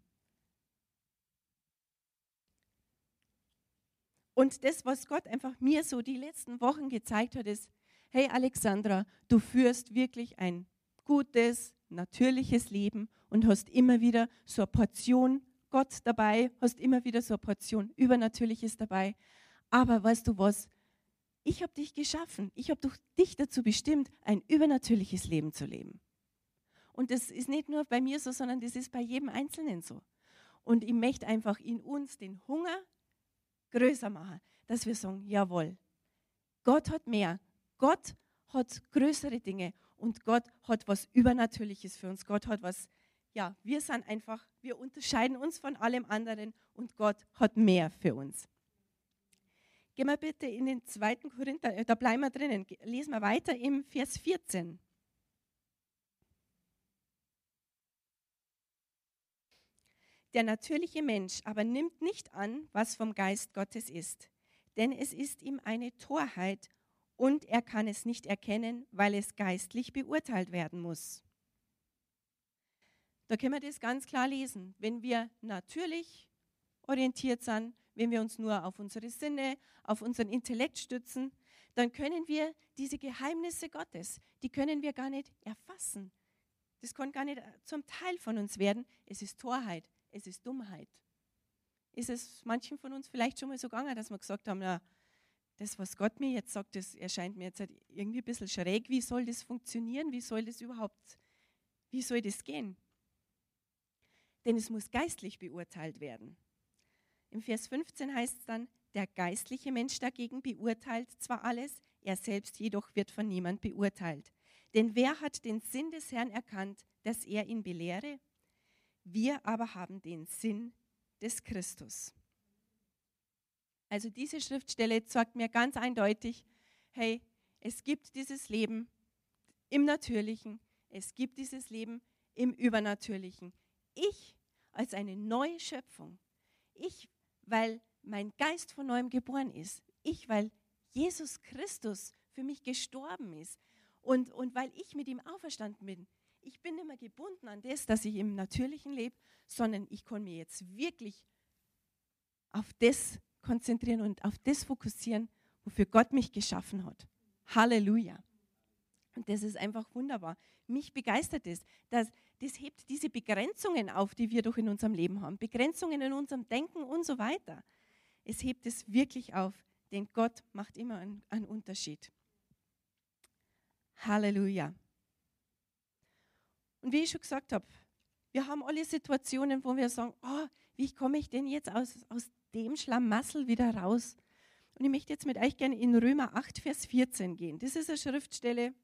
Und 4.34 4.64
das, 4.64 4.84
was 4.84 5.06
Gott 5.06 5.26
einfach 5.26 5.60
mir 5.60 5.84
so 5.84 6.00
die 6.00 6.16
letzten 6.16 6.60
Wochen 6.60 6.88
gezeigt 6.88 7.36
hat, 7.36 7.46
ist, 7.46 7.68
hey 8.10 8.28
Alexandra, 8.30 9.04
du 9.28 9.38
führst 9.38 9.94
wirklich 9.94 10.38
ein 10.38 10.66
gutes, 11.04 11.74
natürliches 11.90 12.70
Leben 12.70 13.08
und 13.28 13.46
hast 13.46 13.68
immer 13.68 14.00
wieder 14.00 14.28
so 14.46 14.62
eine 14.62 14.68
Portion 14.68 15.42
Gott 15.70 15.98
dabei, 16.04 16.50
hast 16.60 16.78
immer 16.80 17.04
wieder 17.04 17.22
so 17.22 17.34
eine 17.34 17.38
Portion 17.38 17.90
Übernatürliches 17.96 18.76
dabei. 18.76 19.16
Aber 19.70 20.02
weißt 20.02 20.28
du 20.28 20.38
was? 20.38 20.68
Ich 21.44 21.62
habe 21.62 21.72
dich 21.72 21.94
geschaffen. 21.94 22.52
Ich 22.54 22.70
habe 22.70 22.80
dich 23.18 23.36
dazu 23.36 23.62
bestimmt, 23.62 24.10
ein 24.22 24.42
übernatürliches 24.48 25.26
Leben 25.26 25.52
zu 25.52 25.64
leben. 25.64 26.00
Und 26.92 27.10
das 27.10 27.30
ist 27.30 27.48
nicht 27.48 27.68
nur 27.68 27.84
bei 27.84 28.00
mir 28.00 28.20
so, 28.20 28.32
sondern 28.32 28.60
das 28.60 28.76
ist 28.76 28.92
bei 28.92 29.00
jedem 29.00 29.28
Einzelnen 29.28 29.82
so. 29.82 30.02
Und 30.64 30.84
ich 30.84 30.92
möchte 30.92 31.26
einfach 31.26 31.58
in 31.58 31.80
uns 31.80 32.18
den 32.18 32.40
Hunger 32.46 32.78
größer 33.70 34.10
machen, 34.10 34.40
dass 34.66 34.86
wir 34.86 34.94
sagen, 34.94 35.24
jawohl, 35.26 35.76
Gott 36.64 36.90
hat 36.90 37.06
mehr. 37.06 37.40
Gott 37.78 38.14
hat 38.48 38.82
größere 38.92 39.40
Dinge 39.40 39.72
und 39.96 40.24
Gott 40.24 40.44
hat 40.64 40.86
was 40.86 41.08
Übernatürliches 41.12 41.96
für 41.96 42.08
uns. 42.08 42.24
Gott 42.24 42.46
hat 42.46 42.62
was, 42.62 42.88
ja, 43.32 43.56
wir 43.62 43.80
sind 43.80 44.06
einfach, 44.08 44.46
wir 44.60 44.78
unterscheiden 44.78 45.36
uns 45.36 45.58
von 45.58 45.76
allem 45.76 46.04
anderen 46.06 46.54
und 46.74 46.94
Gott 46.96 47.16
hat 47.34 47.56
mehr 47.56 47.90
für 47.90 48.14
uns. 48.14 48.48
Gehen 49.94 50.06
wir 50.06 50.16
bitte 50.16 50.46
in 50.46 50.66
den 50.66 50.84
zweiten 50.86 51.28
Korinther, 51.30 51.76
äh, 51.76 51.84
da 51.84 51.94
bleiben 51.94 52.22
wir 52.22 52.30
drinnen, 52.30 52.66
lesen 52.84 53.10
wir 53.10 53.20
weiter 53.20 53.54
im 53.56 53.84
Vers 53.84 54.16
14. 54.18 54.78
Der 60.34 60.42
natürliche 60.42 61.02
Mensch 61.02 61.40
aber 61.44 61.64
nimmt 61.64 62.00
nicht 62.00 62.32
an, 62.34 62.68
was 62.72 62.96
vom 62.96 63.14
Geist 63.14 63.52
Gottes 63.52 63.90
ist, 63.90 64.30
denn 64.76 64.92
es 64.92 65.12
ist 65.12 65.42
ihm 65.42 65.60
eine 65.64 65.96
Torheit 65.98 66.70
und 67.16 67.44
er 67.44 67.60
kann 67.60 67.86
es 67.86 68.06
nicht 68.06 68.26
erkennen, 68.26 68.86
weil 68.90 69.14
es 69.14 69.36
geistlich 69.36 69.92
beurteilt 69.92 70.50
werden 70.50 70.80
muss. 70.80 71.22
Da 73.28 73.36
können 73.36 73.52
wir 73.54 73.60
das 73.60 73.80
ganz 73.80 74.06
klar 74.06 74.28
lesen. 74.28 74.74
Wenn 74.78 75.02
wir 75.02 75.30
natürlich 75.40 76.28
orientiert 76.86 77.42
sind, 77.42 77.74
wenn 77.94 78.10
wir 78.10 78.20
uns 78.20 78.38
nur 78.38 78.64
auf 78.64 78.78
unsere 78.78 79.10
Sinne, 79.10 79.56
auf 79.84 80.02
unseren 80.02 80.28
Intellekt 80.28 80.78
stützen, 80.78 81.32
dann 81.74 81.92
können 81.92 82.26
wir 82.26 82.54
diese 82.78 82.98
Geheimnisse 82.98 83.68
Gottes, 83.68 84.20
die 84.42 84.50
können 84.50 84.82
wir 84.82 84.92
gar 84.92 85.10
nicht 85.10 85.32
erfassen. 85.42 86.10
Das 86.80 86.94
kann 86.94 87.12
gar 87.12 87.24
nicht 87.24 87.40
zum 87.64 87.86
Teil 87.86 88.18
von 88.18 88.38
uns 88.38 88.58
werden. 88.58 88.84
Es 89.06 89.22
ist 89.22 89.38
Torheit, 89.38 89.88
es 90.12 90.26
ist 90.26 90.46
Dummheit. 90.46 90.88
Ist 91.92 92.10
es 92.10 92.44
manchen 92.44 92.78
von 92.78 92.92
uns 92.92 93.08
vielleicht 93.08 93.38
schon 93.38 93.48
mal 93.48 93.58
so 93.58 93.68
gegangen, 93.68 93.94
dass 93.94 94.10
wir 94.10 94.18
gesagt 94.18 94.48
haben, 94.48 94.58
na, 94.58 94.80
das, 95.56 95.78
was 95.78 95.96
Gott 95.96 96.18
mir 96.20 96.30
jetzt 96.30 96.52
sagt, 96.52 96.74
das 96.76 96.94
erscheint 96.94 97.36
mir 97.36 97.44
jetzt 97.44 97.60
halt 97.60 97.70
irgendwie 97.88 98.18
ein 98.18 98.24
bisschen 98.24 98.48
schräg. 98.48 98.88
Wie 98.88 99.00
soll 99.00 99.26
das 99.26 99.42
funktionieren? 99.42 100.10
Wie 100.10 100.20
soll 100.20 100.44
das 100.44 100.60
überhaupt, 100.60 101.18
wie 101.90 102.02
soll 102.02 102.20
das 102.20 102.42
gehen? 102.42 102.76
Denn 104.44 104.56
es 104.56 104.70
muss 104.70 104.90
geistlich 104.90 105.38
beurteilt 105.38 106.00
werden. 106.00 106.36
Im 107.30 107.42
Vers 107.42 107.68
15 107.68 108.14
heißt 108.14 108.38
es 108.38 108.44
dann, 108.44 108.68
der 108.94 109.06
geistliche 109.06 109.72
Mensch 109.72 109.98
dagegen 109.98 110.42
beurteilt 110.42 111.08
zwar 111.18 111.44
alles, 111.44 111.80
er 112.00 112.16
selbst 112.16 112.58
jedoch 112.58 112.94
wird 112.94 113.10
von 113.10 113.28
niemand 113.28 113.60
beurteilt. 113.60 114.32
Denn 114.74 114.94
wer 114.94 115.20
hat 115.20 115.44
den 115.44 115.60
Sinn 115.60 115.90
des 115.90 116.10
Herrn 116.12 116.30
erkannt, 116.30 116.84
dass 117.02 117.24
er 117.24 117.46
ihn 117.46 117.62
belehre? 117.62 118.18
Wir 119.04 119.44
aber 119.44 119.74
haben 119.74 120.00
den 120.00 120.26
Sinn 120.26 120.72
des 121.20 121.42
Christus. 121.44 122.14
Also 123.88 124.10
diese 124.10 124.40
Schriftstelle 124.40 125.02
sagt 125.06 125.36
mir 125.36 125.48
ganz 125.48 125.76
eindeutig, 125.76 126.44
hey, 126.92 127.20
es 127.60 127.82
gibt 127.82 128.14
dieses 128.14 128.48
Leben 128.48 128.88
im 129.68 129.84
Natürlichen, 129.84 130.60
es 130.88 131.14
gibt 131.14 131.38
dieses 131.38 131.70
Leben 131.70 132.00
im 132.34 132.54
Übernatürlichen. 132.54 133.52
Ich 133.94 134.34
als 134.72 134.94
eine 134.94 135.16
neue 135.16 135.60
Schöpfung, 135.60 136.18
ich, 136.74 137.08
weil 137.42 137.80
mein 138.02 138.32
Geist 138.38 138.72
von 138.72 138.86
neuem 138.86 139.10
geboren 139.10 139.50
ist, 139.50 139.82
ich, 140.02 140.28
weil 140.28 140.50
Jesus 140.90 141.42
Christus 141.42 142.14
für 142.30 142.42
mich 142.42 142.62
gestorben 142.62 143.32
ist 143.32 143.60
und, 144.00 144.30
und 144.30 144.54
weil 144.54 144.72
ich 144.74 144.94
mit 144.94 145.08
ihm 145.08 145.20
auferstanden 145.20 145.86
bin, 145.86 146.06
ich 146.42 146.60
bin 146.60 146.76
nicht 146.76 146.86
mehr 146.86 146.96
gebunden 146.96 147.48
an 147.48 147.62
das, 147.62 147.86
dass 147.86 148.04
ich 148.04 148.16
im 148.16 148.34
Natürlichen 148.34 148.92
lebe, 148.92 149.16
sondern 149.46 149.86
ich 149.90 150.04
kann 150.04 150.24
mir 150.24 150.36
jetzt 150.36 150.76
wirklich 150.76 151.24
auf 152.52 152.72
das 152.78 153.18
konzentrieren 153.40 154.00
und 154.00 154.24
auf 154.24 154.38
das 154.38 154.64
fokussieren, 154.64 155.28
wofür 155.64 155.86
Gott 155.86 156.12
mich 156.12 156.32
geschaffen 156.32 156.84
hat. 156.84 157.06
Halleluja. 157.46 158.22
Und 159.14 159.28
das 159.28 159.42
ist 159.42 159.56
einfach 159.56 159.92
wunderbar. 159.94 160.36
Mich 160.66 160.92
begeistert 160.92 161.46
es. 161.46 161.64
Das, 161.90 162.10
das 162.38 162.58
hebt 162.58 162.88
diese 162.88 163.10
Begrenzungen 163.10 163.90
auf, 163.90 164.14
die 164.14 164.30
wir 164.30 164.42
doch 164.42 164.56
in 164.56 164.68
unserem 164.68 164.94
Leben 164.94 165.20
haben. 165.20 165.38
Begrenzungen 165.38 166.00
in 166.00 166.12
unserem 166.12 166.48
Denken 166.48 166.82
und 166.82 167.04
so 167.04 167.18
weiter. 167.18 167.62
Es 168.24 168.42
hebt 168.42 168.66
es 168.66 168.90
wirklich 168.90 169.34
auf, 169.34 169.54
denn 169.90 170.08
Gott 170.12 170.42
macht 170.52 170.76
immer 170.78 170.96
einen, 170.96 171.22
einen 171.28 171.44
Unterschied. 171.44 172.10
Halleluja. 173.96 174.74
Und 176.82 176.92
wie 176.92 177.02
ich 177.02 177.10
schon 177.10 177.20
gesagt 177.20 177.52
habe, 177.52 177.64
wir 178.32 178.46
haben 178.46 178.62
alle 178.62 178.84
Situationen, 178.84 179.64
wo 179.64 179.76
wir 179.76 179.88
sagen, 179.88 180.14
oh, 180.22 180.46
wie 180.76 180.92
komme 180.92 181.18
ich 181.18 181.28
denn 181.28 181.46
jetzt 181.46 181.70
aus, 181.70 181.94
aus 182.08 182.30
dem 182.52 182.76
Schlamassel 182.76 183.46
wieder 183.46 183.74
raus. 183.74 184.16
Und 184.74 184.84
ich 184.84 184.90
möchte 184.90 185.12
jetzt 185.12 185.26
mit 185.26 185.36
euch 185.36 185.56
gerne 185.56 185.78
in 185.78 185.94
Römer 185.94 186.34
8, 186.34 186.58
Vers 186.58 186.86
14 186.86 187.36
gehen. 187.36 187.58
Das 187.58 187.76
ist 187.76 187.88
eine 187.88 187.98
Schriftstelle, 187.98 188.74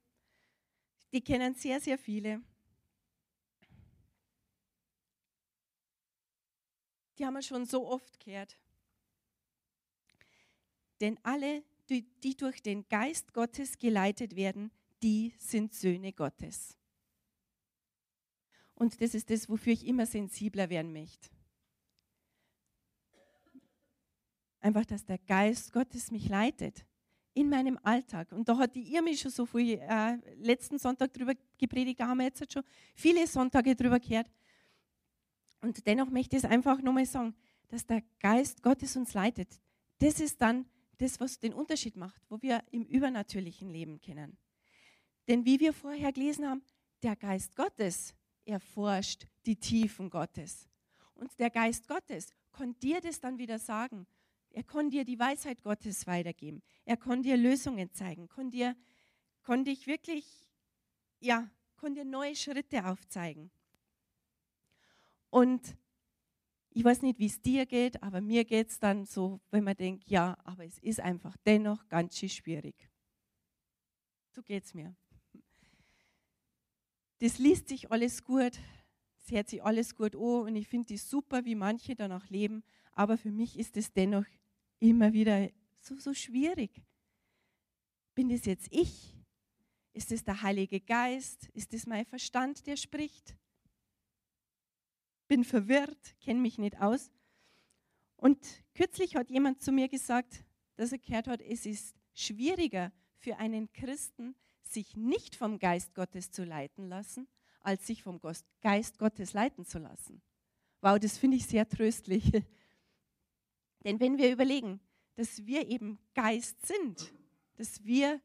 die 1.13 1.21
kennen 1.23 1.55
sehr, 1.55 1.81
sehr 1.81 1.99
viele. 1.99 2.43
Die 7.19 7.27
haben 7.27 7.35
wir 7.35 7.43
schon 7.43 7.67
so 7.67 7.89
oft 7.89 8.21
gehört. 8.21 8.57
Denn 11.01 11.19
alle, 11.23 11.65
die, 11.89 12.03
die 12.23 12.37
durch 12.37 12.63
den 12.63 12.89
Geist 12.89 13.33
Gottes 13.33 13.79
geleitet 13.79 14.37
werden, 14.37 14.71
die 15.03 15.35
sind 15.39 15.75
Söhne 15.75 16.13
Gottes. 16.13 16.78
Und 18.79 19.01
das 19.01 19.13
ist 19.15 19.29
das, 19.29 19.49
wofür 19.49 19.73
ich 19.73 19.85
immer 19.85 20.07
sensibler 20.07 20.71
werden 20.71 20.93
möchte. 20.93 21.29
Einfach, 24.61 24.85
dass 24.85 25.05
der 25.05 25.19
Geist 25.19 25.73
Gottes 25.73 26.13
mich 26.13 26.29
leitet 26.29 26.87
in 27.35 27.49
meinem 27.49 27.77
Alltag. 27.83 28.31
Und 28.31 28.49
da 28.49 28.57
hat 28.57 28.77
die 28.77 28.95
Irmi 28.95 29.17
schon 29.17 29.33
so 29.33 29.47
viel 29.47 29.81
äh, 29.81 30.19
letzten 30.37 30.79
Sonntag 30.79 31.13
drüber 31.13 31.35
gepredigt, 31.59 31.99
da 31.99 32.07
haben 32.07 32.19
wir 32.19 32.27
jetzt 32.27 32.41
halt 32.41 32.53
schon 32.53 32.63
viele 32.95 33.27
Sonntage 33.27 33.75
drüber 33.75 33.99
gehört. 33.99 34.31
Und 35.61 35.85
dennoch 35.85 36.09
möchte 36.09 36.37
ich 36.37 36.45
es 36.45 36.51
einfach 36.51 36.81
nochmal 36.81 37.07
sagen, 37.07 37.35
dass 37.69 37.85
der 37.85 38.03
Geist 38.21 38.63
Gottes 38.63 38.97
uns 38.97 39.13
leitet. 39.13 39.61
Das 39.99 40.21
ist 40.21 40.41
dann 40.41 40.67
das, 40.99 41.19
was 41.19 41.41
den 41.41 41.53
Unterschied 41.53 41.97
macht, 41.97 42.23
wo 42.29 42.41
wir 42.43 42.63
im 42.71 42.85
übernatürlichen 42.85 43.71
Leben 43.71 44.01
kennen. 44.01 44.39
Denn 45.27 45.45
wie 45.45 45.59
wir 45.59 45.73
vorher 45.73 46.13
gelesen 46.13 46.47
haben, 46.49 46.63
der 47.03 47.17
Geist 47.17 47.57
Gottes 47.57 48.15
erforscht 48.49 49.27
die 49.47 49.57
Tiefen 49.57 50.11
Gottes. 50.11 50.69
Und 51.15 51.39
der 51.39 51.51
Geist 51.51 51.87
Gottes 51.87 52.33
kann 52.53 52.79
dir 52.79 53.01
das 53.01 53.21
dann 53.21 53.39
wieder 53.39 53.59
sagen. 53.59 54.07
Er 54.51 54.65
kann 54.65 54.91
dir 54.91 55.05
die 55.05 55.19
Weisheit 55.19 55.63
Gottes 55.63 56.07
weitergeben. 56.07 56.63
Er 56.85 56.97
kann 56.97 57.23
dir 57.23 57.37
Lösungen 57.37 57.93
zeigen, 57.93 58.29
kann 58.29 58.51
dir, 58.51 58.75
kann 59.43 59.65
dich 59.65 59.87
wirklich, 59.87 60.49
ja, 61.21 61.51
kann 61.77 61.95
dir 61.95 62.05
neue 62.05 62.35
Schritte 62.35 62.87
aufzeigen. 62.87 63.51
Und 65.31 65.77
ich 66.71 66.85
weiß 66.85 67.03
nicht, 67.03 67.19
wie 67.19 67.27
es 67.27 67.43
dir 67.43 67.67
geht, 67.67 68.03
aber 68.03 68.21
mir 68.21 68.45
geht 68.45 68.69
es 68.69 68.79
dann 68.79 69.05
so, 69.05 69.41
wenn 69.51 69.65
man 69.65 69.77
denkt, 69.77 70.09
ja, 70.09 70.39
aber 70.45 70.65
es 70.65 70.79
ist 70.79 71.01
einfach 71.01 71.37
dennoch 71.45 71.87
ganz 71.89 72.17
schön 72.17 72.29
schwierig. 72.29 72.89
So 74.31 74.43
geht 74.43 74.65
es 74.65 74.75
mir. 74.75 74.95
Das 77.19 77.39
liest 77.39 77.69
sich 77.69 77.91
alles 77.91 78.25
gut, 78.25 78.59
es 79.19 79.31
hört 79.33 79.49
sich 79.49 79.63
alles 79.63 79.95
gut 79.95 80.15
an 80.15 80.21
und 80.21 80.57
ich 80.57 80.69
finde 80.69 80.95
es 80.95 81.11
super, 81.11 81.45
wie 81.45 81.55
manche 81.55 81.95
danach 81.97 82.31
leben, 82.31 82.63
aber 82.93 83.19
für 83.19 83.31
mich 83.31 83.59
ist 83.59 83.77
es 83.77 83.93
dennoch 83.93 84.25
immer 84.79 85.13
wieder 85.13 85.51
so, 85.81 85.97
so 85.97 86.15
schwierig. 86.15 86.83
Bin 88.15 88.29
das 88.29 88.45
jetzt 88.45 88.69
ich? 88.71 89.17
Ist 89.93 90.13
es 90.13 90.25
der 90.25 90.43
Heilige 90.43 90.81
Geist? 90.81 91.49
Ist 91.55 91.75
es 91.75 91.87
mein 91.87 92.05
Verstand, 92.05 92.67
der 92.67 92.77
spricht? 92.77 93.37
Bin 95.27 95.45
verwirrt, 95.45 96.17
kenne 96.21 96.41
mich 96.41 96.59
nicht 96.59 96.81
aus. 96.81 97.11
Und 98.17 98.39
kürzlich 98.75 99.17
hat 99.17 99.31
jemand 99.31 99.63
zu 99.63 99.73
mir 99.73 99.89
gesagt, 99.89 100.45
dass 100.77 100.93
er 100.93 100.99
gehört 100.99 101.29
hat, 101.29 101.43
es 101.43 101.67
ist 101.67 101.97
schwieriger 102.15 102.93
für 103.17 103.37
einen 103.37 103.73
Christen, 103.73 104.35
sich 104.73 104.97
nicht 104.97 105.37
vom 105.37 105.59
Geist 105.59 105.95
Gottes 105.95 106.31
zu 106.31 106.45
leiten 106.45 106.89
lassen, 106.89 107.29
als 107.61 107.87
sich 107.87 108.03
vom 108.03 108.21
Geist 108.61 108.99
Gottes 108.99 109.33
leiten 109.33 109.65
zu 109.65 109.79
lassen. 109.79 110.23
Wow, 110.81 110.99
das 110.99 111.19
finde 111.19 111.37
ich 111.37 111.47
sehr 111.47 111.69
tröstlich. 111.69 112.31
Denn 113.85 114.01
wenn 114.01 114.19
wir 114.19 114.33
überlegen, 114.33 114.81
dass 115.17 115.45
wir 115.45 115.69
eben 115.69 115.99
Geist 116.15 116.65
sind, 116.65 117.13
dass 117.57 117.85
wir 117.85 118.21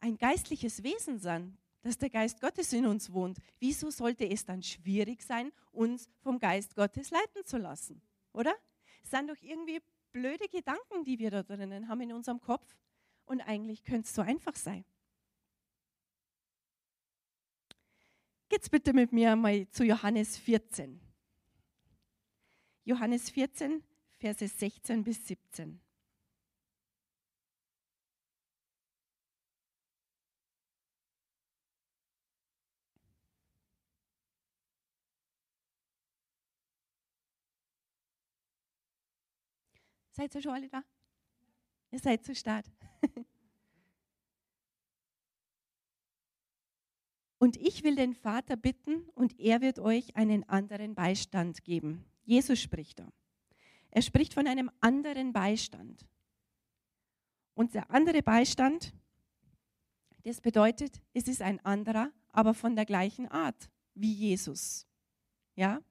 ein 0.00 0.18
geistliches 0.18 0.82
Wesen 0.82 1.18
sind, 1.18 1.56
dass 1.82 1.98
der 1.98 2.10
Geist 2.10 2.40
Gottes 2.40 2.72
in 2.72 2.86
uns 2.86 3.12
wohnt, 3.12 3.38
wieso 3.58 3.90
sollte 3.90 4.28
es 4.28 4.44
dann 4.44 4.62
schwierig 4.62 5.22
sein, 5.22 5.52
uns 5.70 6.08
vom 6.20 6.38
Geist 6.38 6.74
Gottes 6.74 7.10
leiten 7.10 7.44
zu 7.44 7.58
lassen? 7.58 8.02
Oder? 8.32 8.54
Es 9.02 9.10
sind 9.10 9.28
doch 9.28 9.40
irgendwie 9.40 9.80
blöde 10.12 10.48
Gedanken, 10.48 11.04
die 11.04 11.18
wir 11.18 11.30
da 11.30 11.42
drinnen 11.42 11.88
haben 11.88 12.00
in 12.00 12.12
unserem 12.12 12.40
Kopf. 12.40 12.76
Und 13.24 13.40
eigentlich 13.40 13.84
könnte 13.84 14.06
es 14.08 14.14
so 14.14 14.22
einfach 14.22 14.56
sein. 14.56 14.84
Geht's 18.52 18.68
bitte 18.68 18.92
mit 18.92 19.12
mir 19.12 19.34
mal 19.34 19.66
zu 19.70 19.82
Johannes 19.82 20.36
14. 20.36 21.00
Johannes 22.84 23.30
14, 23.30 23.82
Verse 24.18 24.46
16 24.46 25.02
bis 25.02 25.26
17. 25.26 25.80
Seid 40.10 40.34
ihr 40.34 40.42
schon 40.42 40.52
alle 40.52 40.68
da? 40.68 40.84
Ihr 41.90 41.98
seid 42.00 42.22
zu 42.22 42.34
Start. 42.34 42.66
Und 47.42 47.56
ich 47.56 47.82
will 47.82 47.96
den 47.96 48.14
Vater 48.14 48.54
bitten 48.54 49.02
und 49.16 49.40
er 49.40 49.60
wird 49.60 49.80
euch 49.80 50.14
einen 50.14 50.48
anderen 50.48 50.94
Beistand 50.94 51.64
geben. 51.64 52.04
Jesus 52.22 52.60
spricht 52.60 53.00
da. 53.00 53.12
Er 53.90 54.02
spricht 54.02 54.32
von 54.32 54.46
einem 54.46 54.70
anderen 54.80 55.32
Beistand. 55.32 56.06
Und 57.54 57.74
der 57.74 57.90
andere 57.90 58.22
Beistand, 58.22 58.94
das 60.22 60.40
bedeutet, 60.40 61.02
es 61.14 61.26
ist 61.26 61.42
ein 61.42 61.58
anderer, 61.64 62.12
aber 62.30 62.54
von 62.54 62.76
der 62.76 62.84
gleichen 62.84 63.26
Art 63.26 63.68
wie 63.94 64.12
Jesus. 64.12 64.86
Ja? 65.56 65.82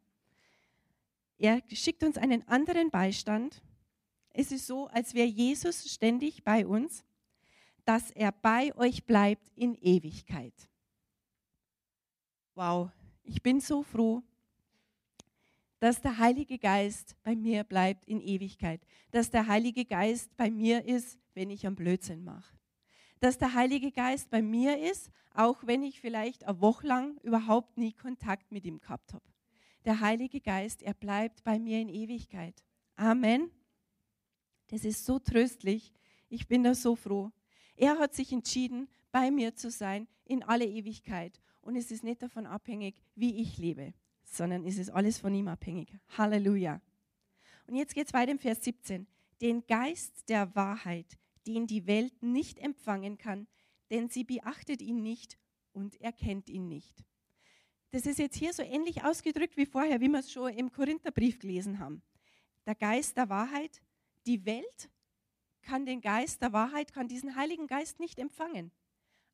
Er 1.37 1.61
schickt 1.73 2.05
uns 2.05 2.17
einen 2.17 2.47
anderen 2.47 2.91
Beistand. 2.91 3.61
Es 4.29 4.53
ist 4.53 4.67
so, 4.67 4.87
als 4.87 5.13
wäre 5.15 5.27
Jesus 5.27 5.93
ständig 5.93 6.45
bei 6.45 6.65
uns, 6.65 7.03
dass 7.83 8.09
er 8.11 8.31
bei 8.31 8.73
euch 8.77 9.03
bleibt 9.03 9.49
in 9.57 9.75
Ewigkeit. 9.75 10.70
Wow, 12.61 12.91
ich 13.23 13.41
bin 13.41 13.59
so 13.59 13.81
froh, 13.81 14.21
dass 15.79 15.99
der 15.99 16.19
Heilige 16.19 16.59
Geist 16.59 17.15
bei 17.23 17.35
mir 17.35 17.63
bleibt 17.63 18.05
in 18.05 18.21
Ewigkeit, 18.21 18.85
dass 19.09 19.31
der 19.31 19.47
Heilige 19.47 19.83
Geist 19.83 20.29
bei 20.37 20.51
mir 20.51 20.85
ist, 20.85 21.17
wenn 21.33 21.49
ich 21.49 21.65
am 21.65 21.75
Blödsinn 21.75 22.23
mache, 22.23 22.55
dass 23.19 23.39
der 23.39 23.55
Heilige 23.55 23.91
Geist 23.91 24.29
bei 24.29 24.43
mir 24.43 24.77
ist, 24.77 25.09
auch 25.33 25.65
wenn 25.65 25.81
ich 25.81 26.01
vielleicht 26.01 26.43
eine 26.43 26.61
Woche 26.61 26.85
lang 26.85 27.17
überhaupt 27.23 27.79
nie 27.79 27.93
Kontakt 27.93 28.51
mit 28.51 28.63
ihm 28.63 28.77
gehabt 28.77 29.11
habe. 29.15 29.25
Der 29.83 29.99
Heilige 29.99 30.39
Geist, 30.39 30.83
er 30.83 30.93
bleibt 30.93 31.43
bei 31.43 31.57
mir 31.57 31.81
in 31.81 31.89
Ewigkeit. 31.89 32.63
Amen. 32.95 33.49
Das 34.67 34.85
ist 34.85 35.03
so 35.07 35.17
tröstlich. 35.17 35.91
Ich 36.29 36.47
bin 36.47 36.61
da 36.61 36.75
so 36.75 36.95
froh. 36.95 37.31
Er 37.75 37.97
hat 37.97 38.13
sich 38.13 38.31
entschieden, 38.31 38.87
bei 39.11 39.31
mir 39.31 39.55
zu 39.55 39.71
sein 39.71 40.07
in 40.25 40.43
alle 40.43 40.67
Ewigkeit 40.67 41.41
und 41.61 41.75
es 41.75 41.91
ist 41.91 42.03
nicht 42.03 42.21
davon 42.21 42.45
abhängig, 42.45 42.95
wie 43.15 43.41
ich 43.41 43.57
lebe, 43.57 43.93
sondern 44.23 44.65
es 44.65 44.77
ist 44.77 44.89
alles 44.89 45.19
von 45.19 45.33
ihm 45.33 45.47
abhängig. 45.47 45.97
Halleluja. 46.17 46.81
Und 47.67 47.75
jetzt 47.75 47.93
geht 47.93 48.07
es 48.07 48.13
weiter 48.13 48.31
im 48.31 48.39
Vers 48.39 48.63
17. 48.63 49.07
Den 49.41 49.65
Geist 49.65 50.29
der 50.29 50.55
Wahrheit, 50.55 51.17
den 51.47 51.67
die 51.67 51.87
Welt 51.87 52.21
nicht 52.21 52.59
empfangen 52.59 53.17
kann, 53.17 53.47
denn 53.89 54.09
sie 54.09 54.23
beachtet 54.23 54.81
ihn 54.81 55.01
nicht 55.01 55.37
und 55.71 55.99
erkennt 56.01 56.49
ihn 56.49 56.67
nicht. 56.67 57.03
Das 57.91 58.05
ist 58.05 58.19
jetzt 58.19 58.37
hier 58.37 58.53
so 58.53 58.63
ähnlich 58.63 59.03
ausgedrückt 59.03 59.57
wie 59.57 59.65
vorher, 59.65 59.99
wie 59.99 60.07
wir 60.07 60.19
es 60.19 60.31
schon 60.31 60.53
im 60.53 60.71
Korintherbrief 60.71 61.39
gelesen 61.39 61.79
haben. 61.79 62.01
Der 62.65 62.75
Geist 62.75 63.17
der 63.17 63.29
Wahrheit, 63.29 63.81
die 64.25 64.45
Welt 64.45 64.89
kann 65.61 65.85
den 65.85 66.01
Geist 66.01 66.41
der 66.41 66.53
Wahrheit, 66.53 66.93
kann 66.93 67.07
diesen 67.07 67.35
Heiligen 67.35 67.67
Geist 67.67 67.99
nicht 67.99 68.17
empfangen. 68.17 68.71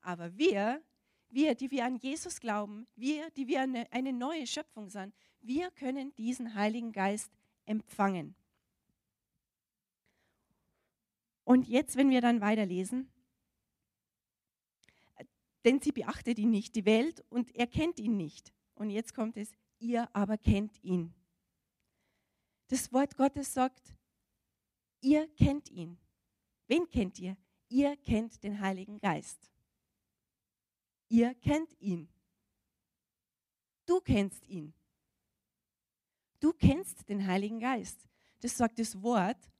Aber 0.00 0.36
wir, 0.36 0.82
wir, 1.30 1.54
die 1.54 1.70
wir 1.70 1.84
an 1.84 1.96
Jesus 1.96 2.40
glauben, 2.40 2.86
wir, 2.96 3.30
die 3.30 3.46
wir 3.46 3.60
eine, 3.60 4.12
neue 4.12 4.46
Schöpfung 4.46 4.88
sind, 4.88 5.14
wir 5.40 5.70
können 5.70 6.14
diesen 6.16 6.54
Heiligen 6.54 6.92
Geist 6.92 7.30
empfangen. 7.64 8.34
Und 11.44 11.66
jetzt, 11.66 11.96
wenn 11.96 12.10
wir 12.10 12.20
dann 12.20 12.40
weiterlesen, 12.40 13.10
denn 15.64 15.80
sie 15.80 15.92
beachtet 15.92 16.38
ihn 16.38 16.50
nicht, 16.50 16.74
die 16.76 16.84
Welt, 16.84 17.24
und 17.30 17.54
er 17.54 17.66
kennt 17.66 17.98
ihn 17.98 18.16
nicht. 18.16 18.52
Und 18.74 18.90
jetzt 18.90 19.14
kommt 19.14 19.36
es, 19.36 19.50
ihr 19.78 20.08
aber 20.14 20.38
kennt 20.38 20.82
ihn. 20.82 21.12
Das 22.68 22.92
Wort 22.92 23.16
Gottes 23.16 23.52
sagt, 23.52 23.94
ihr 25.00 25.26
kennt 25.36 25.70
ihn. 25.70 25.98
Wen 26.66 26.88
kennt 26.88 27.18
ihr? 27.18 27.36
Ihr 27.68 27.96
kennt 27.96 28.42
den 28.44 28.60
Heiligen 28.60 28.98
Geist. 28.98 29.50
Ihr 31.08 31.34
kennt 31.34 31.74
ihn. 31.80 32.08
Du 33.86 34.00
kennst 34.00 34.46
ihn. 34.46 34.74
Du 36.40 36.52
kennst 36.52 37.08
den 37.08 37.26
Heiligen 37.26 37.58
Geist. 37.58 38.06
Das 38.40 38.56
sagt 38.56 38.78
das 38.78 39.02
Wort 39.02 39.50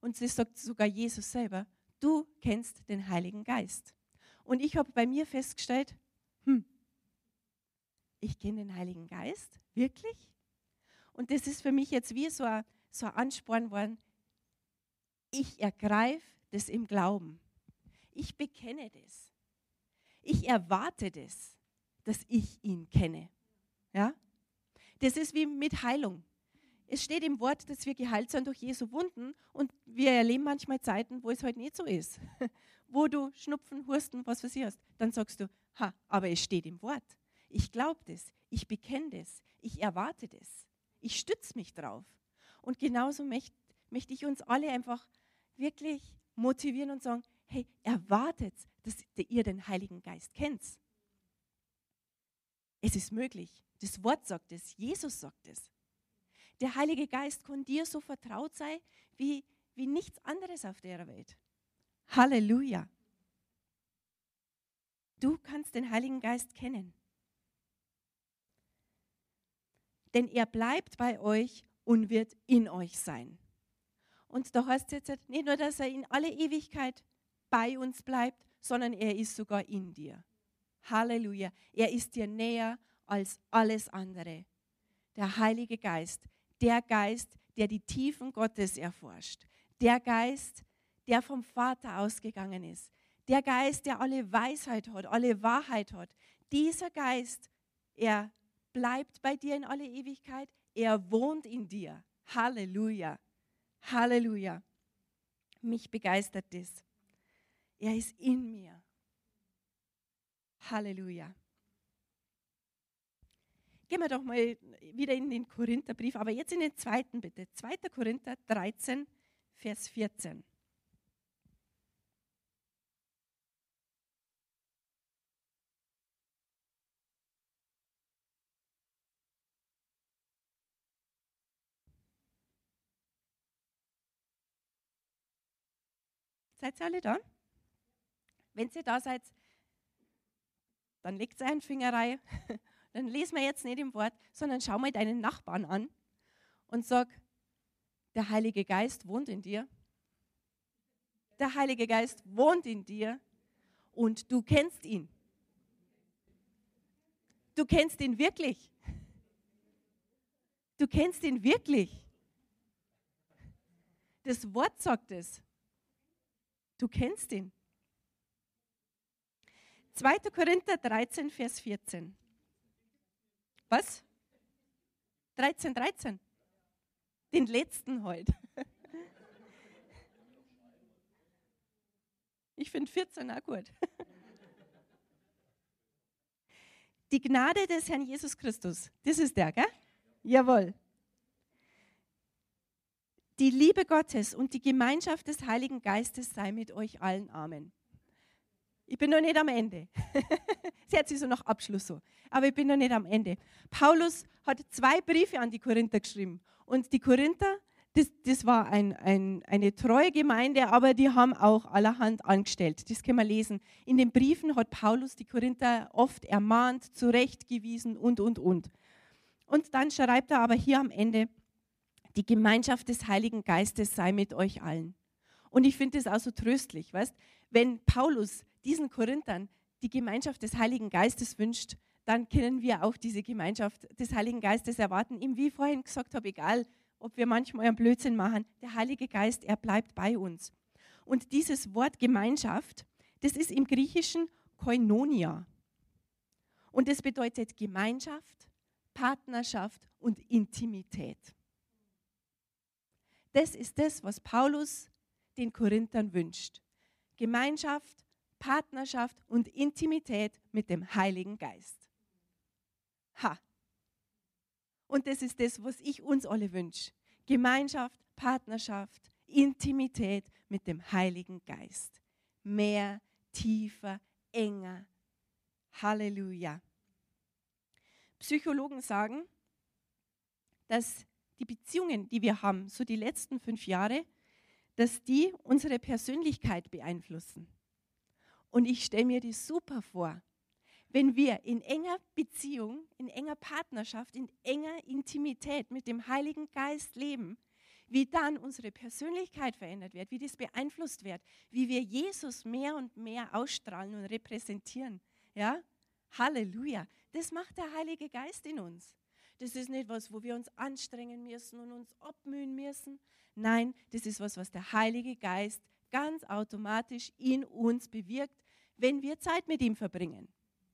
und 0.00 0.20
das 0.20 0.36
sagt 0.36 0.56
sogar 0.56 0.86
Jesus 0.86 1.30
selber. 1.30 1.66
Du 2.00 2.24
kennst 2.40 2.88
den 2.88 3.08
Heiligen 3.08 3.44
Geist. 3.44 3.94
Und 4.44 4.60
ich 4.60 4.76
habe 4.76 4.90
bei 4.92 5.06
mir 5.06 5.26
festgestellt, 5.26 5.94
hm, 6.44 6.64
ich 8.20 8.38
kenne 8.38 8.64
den 8.64 8.74
Heiligen 8.74 9.08
Geist, 9.08 9.60
wirklich? 9.74 10.16
Und 11.12 11.30
das 11.30 11.46
ist 11.46 11.62
für 11.62 11.72
mich 11.72 11.90
jetzt 11.90 12.14
wie 12.14 12.30
so 12.30 12.44
ein, 12.44 12.64
so 12.90 13.06
ein 13.06 13.14
Ansporn 13.14 13.70
worden. 13.70 13.98
Ich 15.30 15.60
ergreife 15.60 16.24
das 16.50 16.68
im 16.68 16.86
Glauben. 16.86 17.40
Ich 18.12 18.36
bekenne 18.36 18.90
das. 18.90 19.30
Ich 20.30 20.46
erwarte 20.46 21.10
das, 21.10 21.56
dass 22.04 22.20
ich 22.28 22.62
ihn 22.62 22.86
kenne. 22.88 23.30
Ja? 23.94 24.12
Das 24.98 25.16
ist 25.16 25.32
wie 25.32 25.46
mit 25.46 25.82
Heilung. 25.82 26.22
Es 26.86 27.02
steht 27.02 27.22
im 27.22 27.40
Wort, 27.40 27.68
dass 27.70 27.86
wir 27.86 27.94
geheilt 27.94 28.30
sind 28.30 28.46
durch 28.46 28.58
Jesu 28.58 28.90
Wunden 28.90 29.34
und 29.52 29.72
wir 29.86 30.10
erleben 30.10 30.44
manchmal 30.44 30.80
Zeiten, 30.80 31.22
wo 31.22 31.30
es 31.30 31.42
halt 31.42 31.56
nicht 31.56 31.74
so 31.74 31.84
ist. 31.84 32.20
wo 32.88 33.06
du 33.06 33.30
Schnupfen, 33.32 33.86
Husten, 33.86 34.26
was 34.26 34.42
für 34.42 34.50
sie 34.50 34.64
hast. 34.66 34.78
Dann 34.98 35.12
sagst 35.12 35.40
du, 35.40 35.48
ha, 35.78 35.94
aber 36.08 36.28
es 36.28 36.42
steht 36.42 36.66
im 36.66 36.80
Wort. 36.82 37.16
Ich 37.48 37.72
glaube 37.72 38.00
das, 38.04 38.30
ich 38.50 38.68
bekenne 38.68 39.08
das, 39.08 39.42
ich 39.60 39.80
erwarte 39.80 40.28
das, 40.28 40.66
ich 41.00 41.18
stütze 41.18 41.56
mich 41.56 41.72
drauf. 41.72 42.04
Und 42.60 42.78
genauso 42.78 43.24
möchte 43.24 43.56
möchte 43.90 44.12
ich 44.12 44.26
uns 44.26 44.42
alle 44.42 44.70
einfach 44.70 45.06
wirklich 45.56 46.02
motivieren 46.34 46.90
und 46.90 47.02
sagen, 47.02 47.22
hey, 47.46 47.66
erwartet, 47.82 48.54
dass 48.82 48.96
ihr 49.16 49.42
den 49.42 49.66
Heiligen 49.66 50.00
Geist 50.00 50.32
kennt. 50.34 50.62
Es 52.80 52.96
ist 52.96 53.12
möglich. 53.12 53.62
Das 53.80 54.02
Wort 54.02 54.26
sagt 54.26 54.52
es, 54.52 54.76
Jesus 54.76 55.20
sagt 55.20 55.46
es. 55.48 55.70
Der 56.60 56.74
Heilige 56.74 57.06
Geist 57.06 57.44
kann 57.44 57.64
dir 57.64 57.86
so 57.86 58.00
vertraut 58.00 58.54
sein 58.56 58.78
wie, 59.16 59.44
wie 59.74 59.86
nichts 59.86 60.18
anderes 60.24 60.64
auf 60.64 60.80
der 60.80 61.06
Welt. 61.06 61.36
Halleluja. 62.08 62.88
Du 65.20 65.38
kannst 65.38 65.74
den 65.74 65.90
Heiligen 65.90 66.20
Geist 66.20 66.54
kennen. 66.54 66.92
Denn 70.14 70.28
er 70.28 70.46
bleibt 70.46 70.96
bei 70.96 71.20
euch 71.20 71.64
und 71.84 72.08
wird 72.08 72.36
in 72.46 72.68
euch 72.68 72.98
sein. 72.98 73.38
Und 74.28 74.54
da 74.54 74.66
heißt 74.66 74.92
es 74.92 75.08
jetzt 75.08 75.28
nicht 75.28 75.46
nur, 75.46 75.56
dass 75.56 75.80
er 75.80 75.88
in 75.88 76.04
alle 76.06 76.30
Ewigkeit 76.30 77.02
bei 77.50 77.78
uns 77.78 78.02
bleibt, 78.02 78.47
sondern 78.60 78.92
er 78.92 79.16
ist 79.16 79.36
sogar 79.36 79.68
in 79.68 79.92
dir. 79.92 80.22
Halleluja. 80.84 81.50
Er 81.72 81.92
ist 81.92 82.14
dir 82.14 82.26
näher 82.26 82.78
als 83.06 83.40
alles 83.50 83.88
andere. 83.88 84.44
Der 85.16 85.36
Heilige 85.36 85.78
Geist, 85.78 86.22
der 86.60 86.82
Geist, 86.82 87.36
der 87.56 87.66
die 87.66 87.80
Tiefen 87.80 88.32
Gottes 88.32 88.76
erforscht. 88.76 89.46
Der 89.80 90.00
Geist, 90.00 90.62
der 91.06 91.22
vom 91.22 91.42
Vater 91.42 91.98
ausgegangen 91.98 92.64
ist. 92.64 92.92
Der 93.26 93.42
Geist, 93.42 93.86
der 93.86 94.00
alle 94.00 94.30
Weisheit 94.32 94.88
hat, 94.88 95.06
alle 95.06 95.42
Wahrheit 95.42 95.92
hat. 95.92 96.10
Dieser 96.50 96.90
Geist, 96.90 97.50
er 97.96 98.30
bleibt 98.72 99.20
bei 99.20 99.36
dir 99.36 99.56
in 99.56 99.64
alle 99.64 99.84
Ewigkeit. 99.84 100.48
Er 100.74 101.10
wohnt 101.10 101.46
in 101.46 101.66
dir. 101.66 102.02
Halleluja. 102.26 103.18
Halleluja. 103.82 104.62
Mich 105.60 105.90
begeistert 105.90 106.46
das. 106.50 106.84
Er 107.80 107.94
ist 107.94 108.18
in 108.18 108.50
mir. 108.50 108.82
Halleluja. 110.70 111.34
Gehen 113.88 114.00
wir 114.00 114.08
doch 114.08 114.22
mal 114.22 114.58
wieder 114.92 115.14
in 115.14 115.30
den 115.30 115.48
Korintherbrief, 115.48 116.16
aber 116.16 116.30
jetzt 116.30 116.52
in 116.52 116.60
den 116.60 116.76
zweiten 116.76 117.20
bitte. 117.20 117.48
2. 117.54 117.76
Korinther 117.94 118.36
13, 118.48 119.06
Vers 119.56 119.88
14. 119.88 120.44
Seid 136.60 136.80
ihr 136.80 136.86
alle 136.86 137.00
da? 137.00 137.18
Wenn 138.58 138.68
ihr 138.74 138.82
da 138.82 139.00
seid, 139.00 139.22
dann 141.02 141.16
legt 141.16 141.40
einen 141.42 141.60
Finger 141.60 141.92
rein. 141.92 142.18
Dann 142.92 143.06
lesen 143.06 143.36
wir 143.36 143.44
jetzt 143.44 143.64
nicht 143.64 143.78
im 143.78 143.94
Wort, 143.94 144.12
sondern 144.32 144.60
schau 144.60 144.80
mal 144.80 144.90
deinen 144.90 145.20
Nachbarn 145.20 145.64
an 145.64 145.88
und 146.66 146.84
sag, 146.84 147.06
der 148.16 148.30
Heilige 148.30 148.64
Geist 148.64 149.06
wohnt 149.06 149.28
in 149.28 149.42
dir. 149.42 149.68
Der 151.38 151.54
Heilige 151.54 151.86
Geist 151.86 152.20
wohnt 152.24 152.66
in 152.66 152.84
dir 152.84 153.20
und 153.92 154.32
du 154.32 154.42
kennst 154.42 154.84
ihn. 154.84 155.08
Du 157.54 157.64
kennst 157.64 158.00
ihn 158.00 158.18
wirklich. 158.18 158.72
Du 160.78 160.88
kennst 160.88 161.22
ihn 161.22 161.44
wirklich. 161.44 162.04
Das 164.24 164.52
Wort 164.52 164.82
sagt 164.82 165.12
es. 165.12 165.40
Du 166.78 166.88
kennst 166.88 167.30
ihn. 167.30 167.52
2. 169.98 170.30
Korinther 170.32 170.76
13, 170.76 171.30
Vers 171.30 171.60
14. 171.60 172.16
Was? 173.68 174.04
13, 175.36 175.74
13. 175.74 176.20
Den 177.32 177.46
letzten 177.46 178.04
heute. 178.04 178.34
Ich 182.60 182.72
finde 182.72 182.90
14 182.90 183.30
auch 183.30 183.42
gut. 183.44 183.72
Die 187.12 187.20
Gnade 187.20 187.68
des 187.68 187.88
Herrn 187.88 188.02
Jesus 188.02 188.36
Christus, 188.36 188.90
das 189.04 189.20
ist 189.20 189.36
der, 189.36 189.52
gell? 189.52 189.64
Jawohl 190.24 190.74
die 193.38 193.50
Liebe 193.50 193.84
Gottes 193.84 194.34
und 194.34 194.52
die 194.52 194.60
Gemeinschaft 194.60 195.28
des 195.28 195.46
Heiligen 195.46 195.80
Geistes 195.80 196.34
sei 196.34 196.50
mit 196.52 196.72
euch 196.72 197.00
allen. 197.00 197.30
Amen. 197.30 197.72
Ich 198.88 198.96
bin 198.96 199.10
noch 199.10 199.20
nicht 199.20 199.36
am 199.36 199.48
Ende. 199.48 199.86
Sie 200.86 200.96
hat 200.96 201.08
sich 201.08 201.18
so 201.18 201.26
nach 201.26 201.42
Abschluss 201.42 201.86
so. 201.86 202.00
Aber 202.30 202.46
ich 202.46 202.54
bin 202.54 202.66
noch 202.66 202.76
nicht 202.76 202.90
am 202.90 203.04
Ende. 203.04 203.36
Paulus 203.70 204.24
hat 204.46 204.60
zwei 204.70 205.02
Briefe 205.02 205.38
an 205.38 205.50
die 205.50 205.58
Korinther 205.58 206.00
geschrieben. 206.00 206.40
Und 206.64 206.90
die 206.90 206.98
Korinther, 206.98 207.58
das, 207.92 208.10
das 208.24 208.46
war 208.46 208.66
ein, 208.68 208.96
ein, 208.96 209.42
eine 209.46 209.74
treue 209.74 210.10
Gemeinde, 210.10 210.68
aber 210.68 210.94
die 210.94 211.10
haben 211.10 211.34
auch 211.34 211.66
allerhand 211.66 212.24
angestellt. 212.24 212.88
Das 212.90 213.02
können 213.02 213.18
wir 213.18 213.24
lesen. 213.24 213.60
In 213.84 213.98
den 213.98 214.10
Briefen 214.10 214.56
hat 214.56 214.70
Paulus 214.70 215.14
die 215.14 215.26
Korinther 215.26 215.90
oft 215.92 216.24
ermahnt, 216.24 216.96
zurechtgewiesen 216.96 217.94
und, 217.96 218.20
und, 218.20 218.38
und. 218.38 218.70
Und 219.46 219.74
dann 219.74 219.90
schreibt 219.90 220.30
er 220.30 220.40
aber 220.40 220.54
hier 220.54 220.80
am 220.80 220.90
Ende, 220.90 221.28
die 222.16 222.24
Gemeinschaft 222.24 222.88
des 222.88 223.06
Heiligen 223.06 223.44
Geistes 223.44 223.94
sei 223.94 224.12
mit 224.12 224.32
euch 224.32 224.62
allen. 224.62 224.94
Und 225.50 225.64
ich 225.64 225.76
finde 225.76 225.98
das 225.98 226.06
auch 226.06 226.20
so 226.20 226.30
tröstlich, 226.30 226.92
weißt, 226.92 227.14
wenn 227.50 227.84
Paulus 227.84 228.44
diesen 228.64 228.90
Korinthern 228.90 229.48
die 229.82 229.90
Gemeinschaft 229.90 230.42
des 230.42 230.56
Heiligen 230.56 230.90
Geistes 230.90 231.38
wünscht, 231.38 231.76
dann 232.04 232.28
können 232.28 232.62
wir 232.62 232.84
auch 232.84 232.96
diese 232.96 233.22
Gemeinschaft 233.22 233.86
des 233.98 234.14
Heiligen 234.14 234.40
Geistes 234.40 234.78
erwarten. 234.78 235.20
Ihm, 235.20 235.36
wie 235.36 235.48
ich 235.48 235.54
vorhin 235.54 235.82
gesagt 235.82 236.14
habe, 236.14 236.28
egal, 236.28 236.66
ob 236.98 237.16
wir 237.16 237.26
manchmal 237.26 237.66
einen 237.66 237.76
Blödsinn 237.76 238.16
machen, 238.16 238.44
der 238.60 238.74
Heilige 238.74 239.08
Geist, 239.08 239.44
er 239.44 239.56
bleibt 239.56 239.94
bei 239.94 240.18
uns. 240.18 240.52
Und 241.04 241.32
dieses 241.32 241.74
Wort 241.74 241.98
Gemeinschaft, 241.98 242.86
das 243.20 243.32
ist 243.32 243.50
im 243.50 243.64
Griechischen 243.64 244.28
Koinonia. 244.56 245.46
Und 246.72 246.88
das 246.88 247.02
bedeutet 247.02 247.56
Gemeinschaft, 247.56 248.48
Partnerschaft 248.94 249.80
und 249.98 250.18
Intimität. 250.30 251.18
Das 253.32 253.54
ist 253.54 253.78
das, 253.78 254.02
was 254.02 254.20
Paulus 254.20 254.90
den 255.36 255.52
Korinthern 255.52 256.12
wünscht. 256.12 256.60
Gemeinschaft, 257.16 258.04
Partnerschaft 258.38 259.16
und 259.26 259.48
Intimität 259.48 260.32
mit 260.52 260.70
dem 260.70 260.94
Heiligen 260.94 261.38
Geist. 261.38 261.88
Ha. 263.22 263.38
Und 264.86 265.06
das 265.06 265.22
ist 265.22 265.38
das, 265.40 265.62
was 265.62 265.80
ich 265.80 266.02
uns 266.02 266.24
alle 266.24 266.52
wünsche. 266.52 266.92
Gemeinschaft, 267.26 267.94
Partnerschaft, 268.16 269.10
Intimität 269.26 270.24
mit 270.48 270.66
dem 270.66 270.80
Heiligen 270.92 271.42
Geist. 271.44 272.00
Mehr, 272.42 273.00
tiefer, 273.32 274.00
enger. 274.32 274.86
Halleluja. 275.72 276.60
Psychologen 278.18 278.80
sagen, 278.80 279.24
dass 280.66 281.06
die 281.38 281.44
Beziehungen, 281.44 282.08
die 282.08 282.22
wir 282.22 282.42
haben, 282.42 282.68
so 282.68 282.84
die 282.84 282.96
letzten 282.96 283.38
fünf 283.38 283.66
Jahre, 283.66 284.04
dass 284.76 285.02
die 285.02 285.32
unsere 285.44 285.78
Persönlichkeit 285.78 286.70
beeinflussen. 286.70 287.48
Und 288.50 288.66
ich 288.66 288.84
stelle 288.84 289.04
mir 289.04 289.20
das 289.20 289.46
super 289.46 289.82
vor, 289.82 290.20
wenn 290.90 291.16
wir 291.16 291.44
in 291.44 291.60
enger 291.62 291.98
Beziehung, 292.14 292.86
in 292.96 293.08
enger 293.08 293.36
Partnerschaft, 293.36 294.16
in 294.16 294.28
enger 294.42 294.84
Intimität 294.86 295.70
mit 295.70 295.86
dem 295.86 296.06
Heiligen 296.06 296.50
Geist 296.52 296.96
leben, 296.96 297.36
wie 297.88 298.06
dann 298.06 298.36
unsere 298.38 298.70
Persönlichkeit 298.70 299.56
verändert 299.56 299.94
wird, 299.94 300.10
wie 300.10 300.18
das 300.18 300.36
beeinflusst 300.36 301.04
wird, 301.04 301.22
wie 301.50 301.68
wir 301.68 301.80
Jesus 301.80 302.44
mehr 302.44 302.76
und 302.76 302.96
mehr 302.96 303.34
ausstrahlen 303.34 303.94
und 303.94 304.04
repräsentieren. 304.06 305.00
Ja? 305.34 305.60
Halleluja. 306.12 306.86
Das 307.12 307.32
macht 307.32 307.56
der 307.56 307.72
Heilige 307.74 308.08
Geist 308.08 308.46
in 308.46 308.58
uns. 308.58 308.94
Das 309.38 309.54
ist 309.54 309.68
nicht 309.68 309.88
was, 309.88 310.12
wo 310.12 310.22
wir 310.22 310.34
uns 310.34 310.48
anstrengen 310.56 311.22
müssen 311.22 311.60
und 311.60 311.72
uns 311.72 311.94
abmühen 312.00 312.54
müssen. 312.54 312.98
Nein, 313.34 313.74
das 313.92 314.04
ist 314.04 314.20
was, 314.20 314.36
was 314.36 314.50
der 314.50 314.72
Heilige 314.72 315.16
Geist 315.16 315.62
ganz 315.90 316.24
automatisch 316.24 317.12
in 317.18 317.44
uns 317.44 317.88
bewirkt, 317.88 318.34
wenn 318.76 319.02
wir 319.02 319.18
Zeit 319.18 319.46
mit 319.48 319.60
ihm 319.60 319.76
verbringen. 319.76 320.28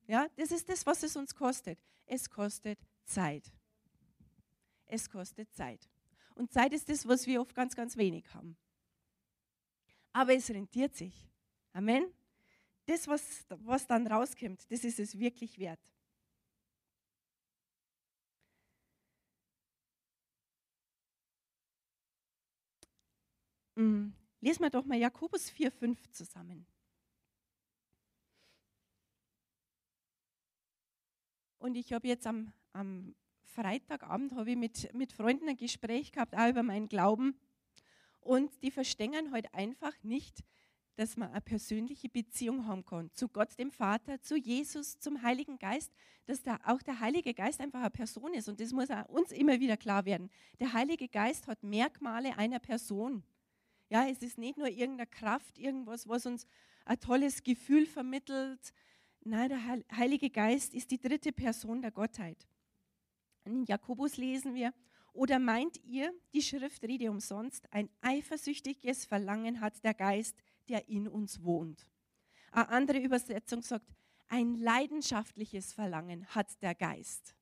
Ja, 0.07 0.27
das 0.35 0.51
ist 0.51 0.69
das, 0.69 0.85
was 0.85 1.03
es 1.03 1.15
uns 1.15 1.33
kostet. 1.33 1.79
Es 2.05 2.29
kostet 2.29 2.79
Zeit. 3.05 3.51
Es 4.85 5.09
kostet 5.09 5.51
Zeit. 5.53 5.89
Und 6.35 6.51
Zeit 6.51 6.73
ist 6.73 6.89
das, 6.89 7.07
was 7.07 7.25
wir 7.25 7.41
oft 7.41 7.55
ganz, 7.55 7.75
ganz 7.75 7.97
wenig 7.97 8.25
haben. 8.33 8.55
Aber 10.13 10.33
es 10.33 10.49
rentiert 10.49 10.95
sich. 10.95 11.27
Amen. 11.73 12.13
Das, 12.85 13.07
was, 13.07 13.45
was 13.49 13.87
dann 13.87 14.05
rauskommt, 14.05 14.69
das 14.71 14.83
ist 14.83 14.99
es 14.99 15.17
wirklich 15.17 15.57
wert. 15.57 15.79
Lesen 24.45 24.61
wir 24.61 24.69
doch 24.69 24.85
mal 24.85 24.99
Jakobus 24.99 25.51
4,5 25.51 26.11
zusammen. 26.11 26.67
Und 31.57 31.73
ich 31.73 31.91
habe 31.91 32.07
jetzt 32.07 32.27
am, 32.27 32.53
am 32.71 33.15
Freitagabend 33.41 34.33
ich 34.47 34.55
mit, 34.55 34.93
mit 34.93 35.11
Freunden 35.11 35.49
ein 35.49 35.57
Gespräch 35.57 36.11
gehabt, 36.11 36.35
auch 36.37 36.47
über 36.47 36.61
meinen 36.61 36.87
Glauben. 36.87 37.39
Und 38.19 38.61
die 38.61 38.69
verstehen 38.69 39.31
heute 39.33 39.51
einfach 39.55 39.95
nicht, 40.03 40.43
dass 40.95 41.17
man 41.17 41.31
eine 41.31 41.41
persönliche 41.41 42.07
Beziehung 42.07 42.67
haben 42.67 42.85
kann 42.85 43.09
zu 43.15 43.27
Gott, 43.27 43.57
dem 43.57 43.71
Vater, 43.71 44.21
zu 44.21 44.37
Jesus, 44.37 44.99
zum 44.99 45.23
Heiligen 45.23 45.57
Geist, 45.57 45.91
dass 46.27 46.43
da 46.43 46.59
auch 46.65 46.83
der 46.83 46.99
Heilige 46.99 47.33
Geist 47.33 47.61
einfach 47.61 47.81
eine 47.81 47.89
Person 47.89 48.35
ist. 48.35 48.47
Und 48.47 48.59
das 48.59 48.73
muss 48.73 48.89
uns 49.07 49.31
immer 49.31 49.59
wieder 49.59 49.75
klar 49.75 50.05
werden. 50.05 50.29
Der 50.59 50.73
Heilige 50.73 51.07
Geist 51.07 51.47
hat 51.47 51.63
Merkmale 51.63 52.37
einer 52.37 52.59
Person. 52.59 53.23
Ja, 53.89 54.07
es 54.07 54.21
ist 54.21 54.37
nicht 54.37 54.57
nur 54.57 54.67
irgendeine 54.67 55.07
Kraft, 55.07 55.57
irgendwas, 55.57 56.07
was 56.07 56.25
uns 56.25 56.47
ein 56.85 56.99
tolles 56.99 57.43
Gefühl 57.43 57.85
vermittelt. 57.85 58.73
Nein, 59.21 59.49
der 59.49 59.97
Heilige 59.97 60.29
Geist 60.29 60.73
ist 60.73 60.91
die 60.91 60.99
dritte 60.99 61.31
Person 61.31 61.81
der 61.81 61.91
Gottheit. 61.91 62.47
In 63.43 63.63
Jakobus 63.65 64.17
lesen 64.17 64.55
wir, 64.55 64.73
oder 65.13 65.39
meint 65.39 65.81
ihr, 65.83 66.13
die 66.33 66.41
Schrift 66.41 66.83
rede 66.83 67.09
umsonst, 67.09 67.71
ein 67.71 67.89
eifersüchtiges 68.01 69.05
Verlangen 69.05 69.61
hat 69.61 69.83
der 69.83 69.93
Geist, 69.93 70.35
der 70.67 70.89
in 70.89 71.07
uns 71.07 71.41
wohnt. 71.43 71.87
Eine 72.51 72.69
andere 72.69 72.99
Übersetzung 72.99 73.61
sagt, 73.61 73.95
ein 74.27 74.55
leidenschaftliches 74.55 75.73
Verlangen 75.73 76.25
hat 76.27 76.61
der 76.61 76.75
Geist. 76.75 77.35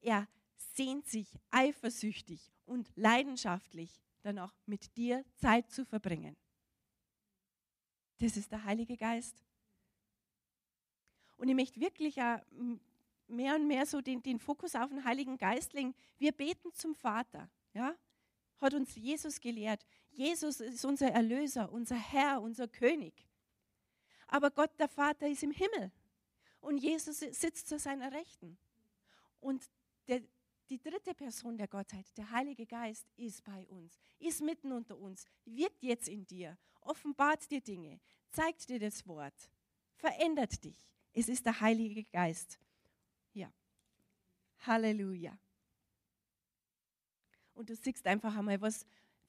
Er 0.00 0.28
sehnt 0.56 1.06
sich 1.06 1.38
eifersüchtig 1.50 2.52
und 2.64 2.90
leidenschaftlich 2.94 4.00
danach, 4.22 4.54
mit 4.66 4.96
dir 4.96 5.24
Zeit 5.36 5.70
zu 5.70 5.84
verbringen. 5.84 6.36
Das 8.18 8.36
ist 8.36 8.52
der 8.52 8.64
Heilige 8.64 8.96
Geist. 8.96 9.44
Und 11.36 11.48
ich 11.48 11.54
möchte 11.54 11.80
wirklich 11.80 12.16
mehr 12.16 13.56
und 13.56 13.66
mehr 13.66 13.84
so 13.86 14.00
den, 14.00 14.22
den 14.22 14.38
Fokus 14.38 14.74
auf 14.74 14.90
den 14.90 15.04
Heiligen 15.04 15.36
Geist 15.38 15.72
legen. 15.72 15.94
Wir 16.18 16.32
beten 16.32 16.72
zum 16.72 16.94
Vater. 16.94 17.50
Ja? 17.74 17.96
Hat 18.58 18.74
uns 18.74 18.94
Jesus 18.94 19.40
gelehrt. 19.40 19.84
Jesus 20.10 20.60
ist 20.60 20.84
unser 20.84 21.08
Erlöser, 21.08 21.72
unser 21.72 21.96
Herr, 21.96 22.40
unser 22.40 22.68
König. 22.68 23.26
Aber 24.28 24.50
Gott, 24.50 24.70
der 24.78 24.88
Vater, 24.88 25.26
ist 25.26 25.42
im 25.42 25.50
Himmel. 25.50 25.90
Und 26.60 26.78
Jesus 26.78 27.18
sitzt 27.18 27.66
zu 27.66 27.78
seiner 27.78 28.12
Rechten. 28.12 28.56
Und 29.40 29.68
der, 30.06 30.22
die 30.72 30.80
dritte 30.80 31.12
Person 31.14 31.58
der 31.58 31.68
Gottheit, 31.68 32.06
der 32.16 32.30
Heilige 32.30 32.64
Geist, 32.64 33.06
ist 33.18 33.44
bei 33.44 33.66
uns, 33.66 33.98
ist 34.18 34.40
mitten 34.40 34.72
unter 34.72 34.96
uns, 34.96 35.26
wirkt 35.44 35.82
jetzt 35.82 36.08
in 36.08 36.26
dir, 36.26 36.56
offenbart 36.80 37.50
dir 37.50 37.60
Dinge, 37.60 38.00
zeigt 38.30 38.70
dir 38.70 38.78
das 38.78 39.06
Wort, 39.06 39.34
verändert 39.96 40.64
dich. 40.64 40.82
Es 41.12 41.28
ist 41.28 41.44
der 41.44 41.60
Heilige 41.60 42.04
Geist. 42.04 42.58
Ja. 43.34 43.52
Halleluja. 44.60 45.38
Und 47.52 47.68
du 47.68 47.76
siehst 47.76 48.06
einfach 48.06 48.34
einmal, 48.34 48.62
was 48.62 48.86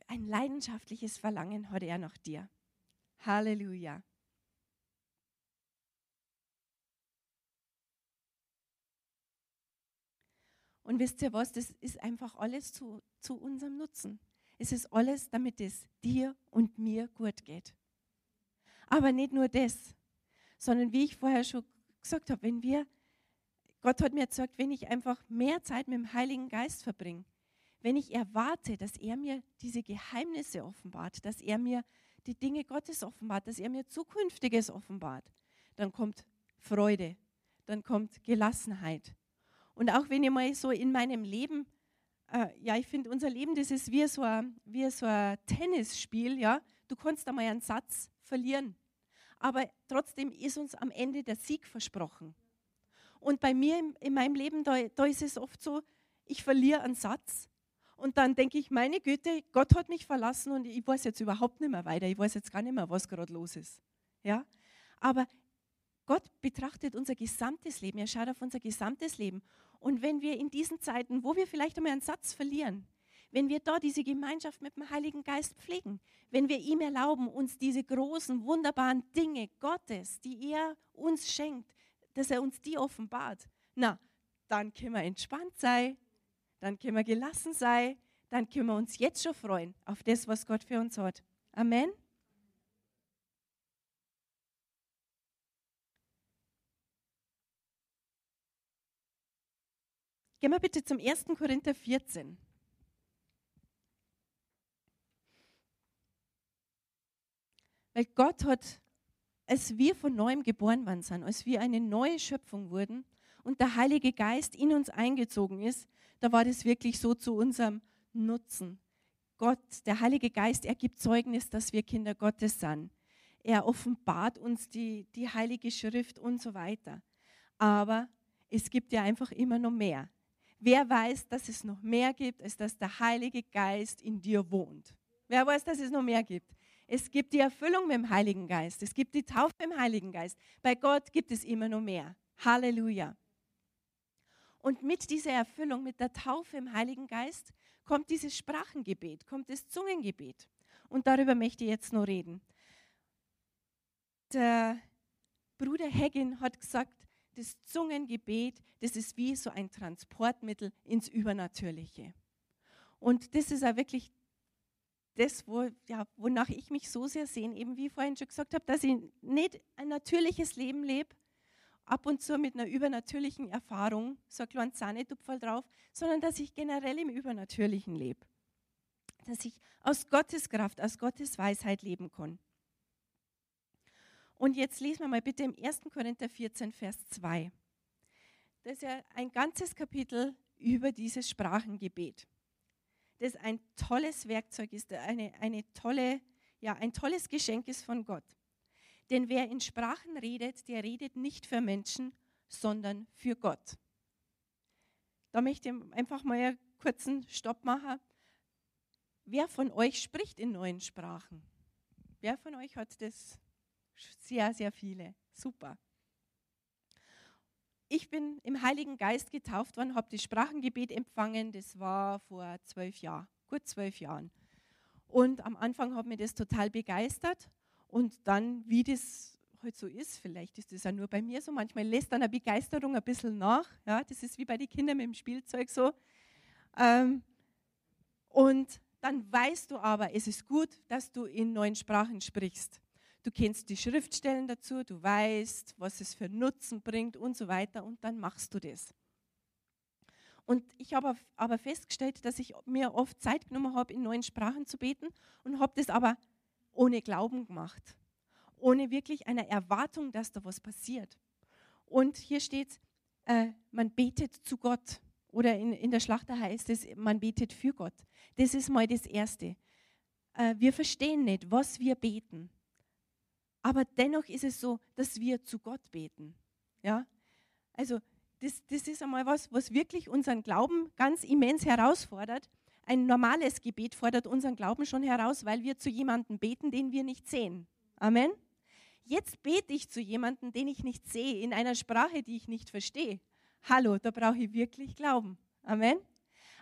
ein 0.07 0.25
leidenschaftliches 0.25 1.17
Verlangen 1.17 1.69
hat 1.71 1.83
er 1.83 1.97
nach 1.97 2.17
dir. 2.19 2.49
Halleluja. 3.19 4.01
Und 10.83 10.99
wisst 10.99 11.21
ihr 11.21 11.31
was, 11.33 11.51
das 11.51 11.71
ist 11.79 12.01
einfach 12.03 12.35
alles 12.35 12.73
zu, 12.73 13.01
zu 13.19 13.35
unserem 13.35 13.77
Nutzen. 13.77 14.19
Es 14.57 14.71
ist 14.71 14.91
alles, 14.93 15.29
damit 15.29 15.59
es 15.61 15.85
dir 16.03 16.35
und 16.51 16.77
mir 16.77 17.07
gut 17.09 17.43
geht. 17.45 17.73
Aber 18.87 19.11
nicht 19.11 19.33
nur 19.33 19.47
das, 19.47 19.95
sondern 20.57 20.91
wie 20.91 21.05
ich 21.05 21.15
vorher 21.15 21.43
schon 21.43 21.63
gesagt 22.01 22.29
habe, 22.29 22.41
wenn 22.43 22.61
wir, 22.61 22.85
Gott 23.81 24.01
hat 24.01 24.13
mir 24.13 24.27
gesagt, 24.27 24.53
wenn 24.57 24.71
ich 24.71 24.89
einfach 24.89 25.23
mehr 25.29 25.63
Zeit 25.63 25.87
mit 25.87 25.97
dem 25.97 26.13
Heiligen 26.13 26.49
Geist 26.49 26.83
verbringe, 26.83 27.23
wenn 27.81 27.97
ich 27.97 28.13
erwarte, 28.13 28.77
dass 28.77 28.95
er 28.97 29.17
mir 29.17 29.41
diese 29.61 29.83
Geheimnisse 29.83 30.63
offenbart, 30.63 31.25
dass 31.25 31.41
er 31.41 31.57
mir 31.57 31.83
die 32.25 32.35
Dinge 32.35 32.63
Gottes 32.63 33.03
offenbart, 33.03 33.47
dass 33.47 33.59
er 33.59 33.69
mir 33.69 33.87
Zukünftiges 33.87 34.69
offenbart, 34.69 35.25
dann 35.75 35.91
kommt 35.91 36.23
Freude, 36.59 37.17
dann 37.65 37.83
kommt 37.83 38.23
Gelassenheit, 38.23 39.13
und 39.75 39.89
auch 39.89 40.09
wenn 40.09 40.23
ich 40.23 40.29
mal 40.29 40.53
so 40.53 40.71
in 40.71 40.91
meinem 40.91 41.23
Leben, 41.23 41.65
äh, 42.31 42.47
ja, 42.61 42.75
ich 42.77 42.87
finde, 42.87 43.09
unser 43.09 43.29
Leben, 43.29 43.55
das 43.55 43.71
ist 43.71 43.91
wie 43.91 44.07
so, 44.07 44.21
ein, 44.21 44.59
so 44.89 45.05
Tennisspiel, 45.45 46.39
ja. 46.39 46.61
Du 46.87 46.95
kannst 46.95 47.27
einmal 47.27 47.45
einen 47.45 47.61
Satz 47.61 48.09
verlieren, 48.21 48.75
aber 49.39 49.69
trotzdem 49.87 50.31
ist 50.31 50.57
uns 50.57 50.75
am 50.75 50.91
Ende 50.91 51.23
der 51.23 51.35
Sieg 51.35 51.65
versprochen. 51.65 52.35
Und 53.19 53.39
bei 53.39 53.53
mir 53.53 53.79
in, 53.79 53.95
in 54.01 54.13
meinem 54.13 54.35
Leben, 54.35 54.63
da, 54.63 54.75
da 54.95 55.05
ist 55.05 55.21
es 55.21 55.37
oft 55.37 55.61
so, 55.61 55.81
ich 56.25 56.43
verliere 56.43 56.81
einen 56.81 56.95
Satz 56.95 57.49
und 57.95 58.17
dann 58.17 58.35
denke 58.35 58.57
ich, 58.57 58.69
meine 58.69 58.99
Güte, 58.99 59.43
Gott 59.53 59.75
hat 59.75 59.87
mich 59.89 60.05
verlassen 60.05 60.51
und 60.51 60.65
ich 60.65 60.85
weiß 60.85 61.05
jetzt 61.05 61.21
überhaupt 61.21 61.61
nicht 61.61 61.69
mehr 61.69 61.85
weiter. 61.85 62.05
Ich 62.05 62.17
weiß 62.17 62.33
jetzt 62.33 62.51
gar 62.51 62.61
nicht 62.61 62.73
mehr, 62.73 62.89
was 62.89 63.07
gerade 63.07 63.31
los 63.31 63.55
ist. 63.55 63.81
Ja? 64.23 64.45
Aber 64.99 65.25
Gott 66.05 66.23
betrachtet 66.41 66.95
unser 66.95 67.15
gesamtes 67.15 67.79
Leben, 67.81 67.99
er 67.99 68.07
schaut 68.07 68.27
auf 68.27 68.41
unser 68.41 68.59
gesamtes 68.59 69.17
Leben. 69.17 69.41
Und 69.83 70.01
wenn 70.01 70.21
wir 70.21 70.39
in 70.39 70.49
diesen 70.49 70.79
Zeiten, 70.79 71.25
wo 71.25 71.35
wir 71.35 71.45
vielleicht 71.45 71.75
einmal 71.75 71.91
einen 71.91 72.01
Satz 72.01 72.33
verlieren, 72.33 72.87
wenn 73.31 73.49
wir 73.49 73.59
da 73.59 73.79
diese 73.79 74.03
Gemeinschaft 74.03 74.61
mit 74.61 74.77
dem 74.77 74.89
Heiligen 74.89 75.25
Geist 75.25 75.55
pflegen, 75.57 75.99
wenn 76.31 76.47
wir 76.47 76.57
ihm 76.57 76.79
erlauben, 76.79 77.27
uns 77.27 77.57
diese 77.57 77.83
großen, 77.83 78.45
wunderbaren 78.45 79.03
Dinge 79.13 79.49
Gottes, 79.59 80.21
die 80.21 80.51
er 80.51 80.77
uns 80.93 81.29
schenkt, 81.29 81.69
dass 82.13 82.31
er 82.31 82.41
uns 82.41 82.61
die 82.61 82.77
offenbart, 82.77 83.49
na, 83.75 83.99
dann 84.47 84.73
können 84.73 84.93
wir 84.93 85.03
entspannt 85.03 85.57
sein, 85.57 85.97
dann 86.59 86.77
können 86.77 86.95
wir 86.95 87.03
gelassen 87.03 87.53
sein, 87.53 87.97
dann 88.29 88.47
können 88.47 88.67
wir 88.67 88.75
uns 88.75 88.97
jetzt 88.99 89.21
schon 89.21 89.33
freuen 89.33 89.75
auf 89.83 90.01
das, 90.03 90.29
was 90.29 90.45
Gott 90.45 90.63
für 90.63 90.79
uns 90.79 90.97
hat. 90.97 91.21
Amen. 91.51 91.91
Gehen 100.43 100.51
wir 100.51 100.59
bitte 100.59 100.83
zum 100.83 100.99
1. 100.99 101.23
Korinther 101.37 101.73
14. 101.73 102.37
Weil 107.93 108.03
Gott 108.13 108.43
hat, 108.43 108.81
als 109.45 109.77
wir 109.77 109.95
von 109.95 110.13
neuem 110.13 110.43
geboren 110.43 110.85
worden 110.85 111.01
sind, 111.01 111.23
als 111.23 111.45
wir 111.45 111.61
eine 111.61 111.79
neue 111.79 112.19
Schöpfung 112.19 112.71
wurden 112.71 113.05
und 113.45 113.61
der 113.61 113.77
Heilige 113.77 114.11
Geist 114.11 114.53
in 114.53 114.73
uns 114.73 114.89
eingezogen 114.89 115.61
ist, 115.61 115.87
da 116.19 116.33
war 116.33 116.43
das 116.43 116.65
wirklich 116.65 116.99
so 116.99 117.13
zu 117.13 117.35
unserem 117.35 117.81
Nutzen. 118.11 118.81
Gott, 119.37 119.63
der 119.85 120.01
Heilige 120.01 120.29
Geist, 120.29 120.65
er 120.65 120.75
gibt 120.75 120.99
Zeugnis, 120.99 121.49
dass 121.49 121.71
wir 121.71 121.83
Kinder 121.83 122.15
Gottes 122.15 122.59
sind. 122.59 122.91
Er 123.43 123.65
offenbart 123.65 124.39
uns 124.39 124.67
die, 124.67 125.07
die 125.15 125.29
Heilige 125.29 125.71
Schrift 125.71 126.19
und 126.19 126.41
so 126.41 126.53
weiter. 126.53 127.01
Aber 127.57 128.09
es 128.49 128.69
gibt 128.69 128.91
ja 128.91 129.03
einfach 129.03 129.31
immer 129.31 129.57
noch 129.57 129.71
mehr. 129.71 130.09
Wer 130.65 130.89
weiß, 130.89 131.27
dass 131.27 131.49
es 131.49 131.65
noch 131.65 131.81
mehr 131.81 132.13
gibt, 132.13 132.41
als 132.41 132.55
dass 132.55 132.77
der 132.77 132.97
Heilige 132.97 133.43
Geist 133.43 134.01
in 134.01 134.21
dir 134.21 134.49
wohnt? 134.49 134.95
Wer 135.27 135.45
weiß, 135.45 135.65
dass 135.65 135.77
es 135.77 135.91
noch 135.91 136.01
mehr 136.01 136.23
gibt? 136.23 136.55
Es 136.87 137.11
gibt 137.11 137.33
die 137.33 137.39
Erfüllung 137.39 137.85
mit 137.85 137.97
dem 137.97 138.09
Heiligen 138.09 138.47
Geist. 138.47 138.81
Es 138.81 138.93
gibt 138.93 139.13
die 139.13 139.23
Taufe 139.23 139.61
im 139.61 139.77
Heiligen 139.77 140.13
Geist. 140.13 140.37
Bei 140.61 140.73
Gott 140.73 141.11
gibt 141.11 141.31
es 141.31 141.43
immer 141.43 141.67
noch 141.67 141.81
mehr. 141.81 142.15
Halleluja. 142.37 143.13
Und 144.59 144.81
mit 144.83 145.09
dieser 145.09 145.31
Erfüllung, 145.31 145.83
mit 145.83 145.99
der 145.99 146.13
Taufe 146.13 146.55
im 146.55 146.71
Heiligen 146.71 147.07
Geist, 147.07 147.51
kommt 147.83 148.09
dieses 148.09 148.37
Sprachengebet, 148.37 149.27
kommt 149.27 149.49
das 149.49 149.67
Zungengebet. 149.67 150.47
Und 150.87 151.07
darüber 151.07 151.35
möchte 151.35 151.65
ich 151.65 151.71
jetzt 151.71 151.91
noch 151.91 152.07
reden. 152.07 152.39
Der 154.31 154.79
Bruder 155.57 155.91
Haggin 155.91 156.39
hat 156.39 156.57
gesagt, 156.57 157.02
das 157.35 157.55
Zungengebet, 157.63 158.61
das 158.79 158.95
ist 158.95 159.17
wie 159.17 159.35
so 159.35 159.49
ein 159.49 159.71
Transportmittel 159.71 160.71
ins 160.83 161.07
Übernatürliche. 161.07 162.13
Und 162.99 163.35
das 163.35 163.51
ist 163.51 163.63
auch 163.63 163.75
wirklich 163.75 164.11
das, 165.15 165.47
wo, 165.47 165.69
ja, 165.87 166.07
wonach 166.17 166.49
ich 166.49 166.69
mich 166.69 166.89
so 166.89 167.07
sehr 167.07 167.27
sehne, 167.27 167.55
eben 167.57 167.77
wie 167.77 167.87
ich 167.87 167.93
vorhin 167.93 168.17
schon 168.17 168.27
gesagt 168.27 168.53
habe, 168.53 168.65
dass 168.65 168.83
ich 168.83 168.95
nicht 169.21 169.61
ein 169.75 169.87
natürliches 169.87 170.55
Leben 170.55 170.83
lebe, 170.83 171.15
ab 171.85 172.05
und 172.05 172.21
zu 172.21 172.37
mit 172.37 172.55
einer 172.55 172.65
übernatürlichen 172.65 173.49
Erfahrung, 173.49 174.17
so 174.27 174.43
ein 174.43 174.49
kleines 174.49 174.75
Zahnetupferl 174.75 175.39
drauf, 175.39 175.65
sondern 175.91 176.21
dass 176.21 176.39
ich 176.39 176.53
generell 176.53 176.97
im 176.97 177.09
Übernatürlichen 177.09 177.95
lebe. 177.95 178.25
Dass 179.25 179.45
ich 179.45 179.59
aus 179.81 180.09
Gottes 180.09 180.49
Kraft, 180.49 180.81
aus 180.81 180.97
Gottes 180.97 181.37
Weisheit 181.37 181.81
leben 181.81 182.09
kann. 182.09 182.39
Und 184.37 184.55
jetzt 184.55 184.79
lesen 184.79 185.01
wir 185.01 185.07
mal 185.07 185.21
bitte 185.21 185.43
im 185.43 185.55
1. 185.61 185.81
Korinther 185.93 186.29
14, 186.29 186.71
Vers 186.71 186.97
2. 187.09 187.51
Das 188.63 188.73
ist 188.73 188.81
ja 188.83 189.03
ein 189.15 189.31
ganzes 189.31 189.75
Kapitel 189.75 190.35
über 190.57 190.91
dieses 190.91 191.29
Sprachengebet. 191.29 192.27
das 193.19 193.35
ein 193.37 193.59
tolles 193.75 194.27
Werkzeug 194.27 194.73
ist, 194.73 194.91
eine, 194.91 195.33
eine 195.39 195.63
tolle, 195.73 196.21
ja, 196.59 196.73
ein 196.73 196.91
tolles 196.91 197.29
Geschenk 197.29 197.67
ist 197.67 197.85
von 197.85 198.03
Gott. 198.03 198.25
Denn 199.09 199.29
wer 199.29 199.49
in 199.49 199.61
Sprachen 199.61 200.17
redet, 200.17 200.67
der 200.67 200.83
redet 200.83 201.15
nicht 201.15 201.45
für 201.45 201.61
Menschen, 201.61 202.13
sondern 202.47 203.07
für 203.13 203.35
Gott. 203.35 203.77
Da 205.31 205.41
möchte 205.41 205.69
ich 205.69 205.93
einfach 205.93 206.23
mal 206.23 206.37
einen 206.37 206.59
kurzen 206.79 207.27
Stopp 207.27 207.63
machen. 207.63 207.99
Wer 209.25 209.47
von 209.47 209.71
euch 209.71 210.01
spricht 210.01 210.39
in 210.39 210.51
neuen 210.51 210.79
Sprachen? 210.79 211.43
Wer 212.19 212.37
von 212.37 212.55
euch 212.55 212.75
hat 212.75 213.01
das? 213.01 213.39
Sehr, 214.19 214.53
sehr 214.53 214.71
viele. 214.71 215.15
Super. 215.33 215.77
Ich 217.89 218.09
bin 218.09 218.39
im 218.43 218.61
Heiligen 218.61 218.97
Geist 218.97 219.31
getauft 219.31 219.77
worden, 219.77 219.93
habe 219.93 220.07
das 220.09 220.23
Sprachengebet 220.23 220.91
empfangen. 220.91 221.51
Das 221.51 221.77
war 221.77 222.19
vor 222.21 222.57
zwölf 222.63 222.97
Jahren, 222.97 223.27
gut 223.49 223.67
zwölf 223.67 223.99
Jahren. 223.99 224.31
Und 225.07 225.45
am 225.45 225.55
Anfang 225.55 225.93
hat 225.93 226.07
mich 226.07 226.17
das 226.17 226.33
total 226.33 226.71
begeistert. 226.71 227.49
Und 227.87 228.19
dann, 228.27 228.63
wie 228.67 228.83
das 228.83 229.37
halt 229.61 229.75
so 229.75 229.87
ist, 229.87 230.17
vielleicht 230.17 230.57
ist 230.57 230.71
das 230.71 230.83
ja 230.83 230.91
nur 230.91 231.07
bei 231.07 231.21
mir 231.21 231.41
so, 231.41 231.51
manchmal 231.51 231.85
lässt 231.85 232.11
dann 232.11 232.21
eine 232.21 232.29
Begeisterung 232.29 232.95
ein 232.95 233.03
bisschen 233.03 233.37
nach. 233.37 233.69
Ja, 233.85 234.03
das 234.03 234.23
ist 234.23 234.37
wie 234.37 234.45
bei 234.45 234.57
den 234.57 234.67
Kindern 234.67 234.97
mit 234.97 235.05
dem 235.05 235.13
Spielzeug 235.13 235.69
so. 235.69 235.93
Ähm, 236.77 237.21
und 238.29 238.81
dann 239.01 239.31
weißt 239.31 239.69
du 239.69 239.77
aber, 239.77 240.13
es 240.15 240.27
ist 240.27 240.47
gut, 240.47 240.69
dass 240.87 241.11
du 241.11 241.25
in 241.25 241.53
neuen 241.53 241.75
Sprachen 241.75 242.19
sprichst. 242.19 242.81
Du 243.23 243.31
kennst 243.31 243.69
die 243.69 243.77
Schriftstellen 243.77 244.47
dazu, 244.47 244.83
du 244.83 245.01
weißt, 245.01 245.75
was 245.77 246.01
es 246.01 246.13
für 246.13 246.27
Nutzen 246.27 246.81
bringt 246.81 247.15
und 247.15 247.37
so 247.37 247.47
weiter 247.47 247.85
und 247.85 248.03
dann 248.03 248.19
machst 248.19 248.53
du 248.53 248.59
das. 248.59 248.93
Und 250.45 250.65
ich 250.77 250.93
habe 250.93 251.15
aber 251.37 251.57
festgestellt, 251.57 252.25
dass 252.25 252.37
ich 252.37 252.53
mir 252.65 252.93
oft 252.93 253.21
Zeit 253.21 253.47
genommen 253.47 253.75
habe, 253.75 253.93
in 253.93 254.01
neuen 254.01 254.23
Sprachen 254.23 254.65
zu 254.65 254.77
beten 254.77 255.07
und 255.45 255.59
habe 255.59 255.71
das 255.77 255.89
aber 255.89 256.17
ohne 256.73 257.01
Glauben 257.01 257.45
gemacht, 257.45 257.95
ohne 258.57 258.91
wirklich 258.91 259.25
eine 259.25 259.47
Erwartung, 259.49 260.11
dass 260.11 260.33
da 260.33 260.43
was 260.43 260.59
passiert. 260.59 261.17
Und 261.85 262.17
hier 262.17 262.41
steht, 262.41 262.81
äh, 263.23 263.51
man 263.71 263.89
betet 263.91 264.33
zu 264.33 264.57
Gott. 264.57 264.99
Oder 265.31 265.57
in, 265.57 265.71
in 265.71 265.91
der 265.91 266.01
Schlachter 266.01 266.37
heißt 266.37 266.69
es, 266.69 266.85
man 266.95 267.21
betet 267.21 267.53
für 267.53 267.73
Gott. 267.73 267.93
Das 268.35 268.53
ist 268.53 268.69
mal 268.69 268.85
das 268.85 269.05
Erste. 269.05 269.55
Äh, 270.33 270.55
wir 270.57 270.73
verstehen 270.73 271.23
nicht, 271.23 271.49
was 271.49 271.79
wir 271.79 271.95
beten. 271.95 272.49
Aber 273.63 273.85
dennoch 273.85 274.25
ist 274.25 274.43
es 274.43 274.59
so, 274.59 274.79
dass 274.95 275.19
wir 275.19 275.43
zu 275.43 275.57
Gott 275.57 275.81
beten. 275.91 276.35
Ja? 276.83 277.07
Also 277.73 277.99
das, 278.41 278.61
das 278.67 278.87
ist 278.89 279.01
einmal 279.01 279.25
was, 279.25 279.51
was 279.53 279.71
wirklich 279.71 280.09
unseren 280.09 280.43
Glauben 280.43 280.91
ganz 280.97 281.23
immens 281.23 281.65
herausfordert. 281.65 282.49
Ein 282.85 283.05
normales 283.05 283.61
Gebet 283.61 283.95
fordert 283.95 284.27
unseren 284.27 284.57
Glauben 284.57 284.85
schon 284.85 285.01
heraus, 285.01 285.45
weil 285.45 285.63
wir 285.63 285.77
zu 285.77 285.89
jemandem 285.89 286.37
beten, 286.37 286.69
den 286.69 286.91
wir 286.91 287.05
nicht 287.05 287.29
sehen. 287.29 287.65
Amen. 287.95 288.31
Jetzt 289.05 289.41
bete 289.43 289.71
ich 289.71 289.89
zu 289.89 290.01
jemandem, 290.01 290.51
den 290.51 290.67
ich 290.67 290.83
nicht 290.83 291.07
sehe, 291.07 291.41
in 291.41 291.53
einer 291.53 291.75
Sprache, 291.75 292.21
die 292.21 292.35
ich 292.35 292.49
nicht 292.49 292.69
verstehe. 292.69 293.21
Hallo, 293.63 293.97
da 293.97 294.11
brauche 294.11 294.37
ich 294.37 294.51
wirklich 294.51 294.95
Glauben. 294.95 295.37
Amen. 295.63 295.97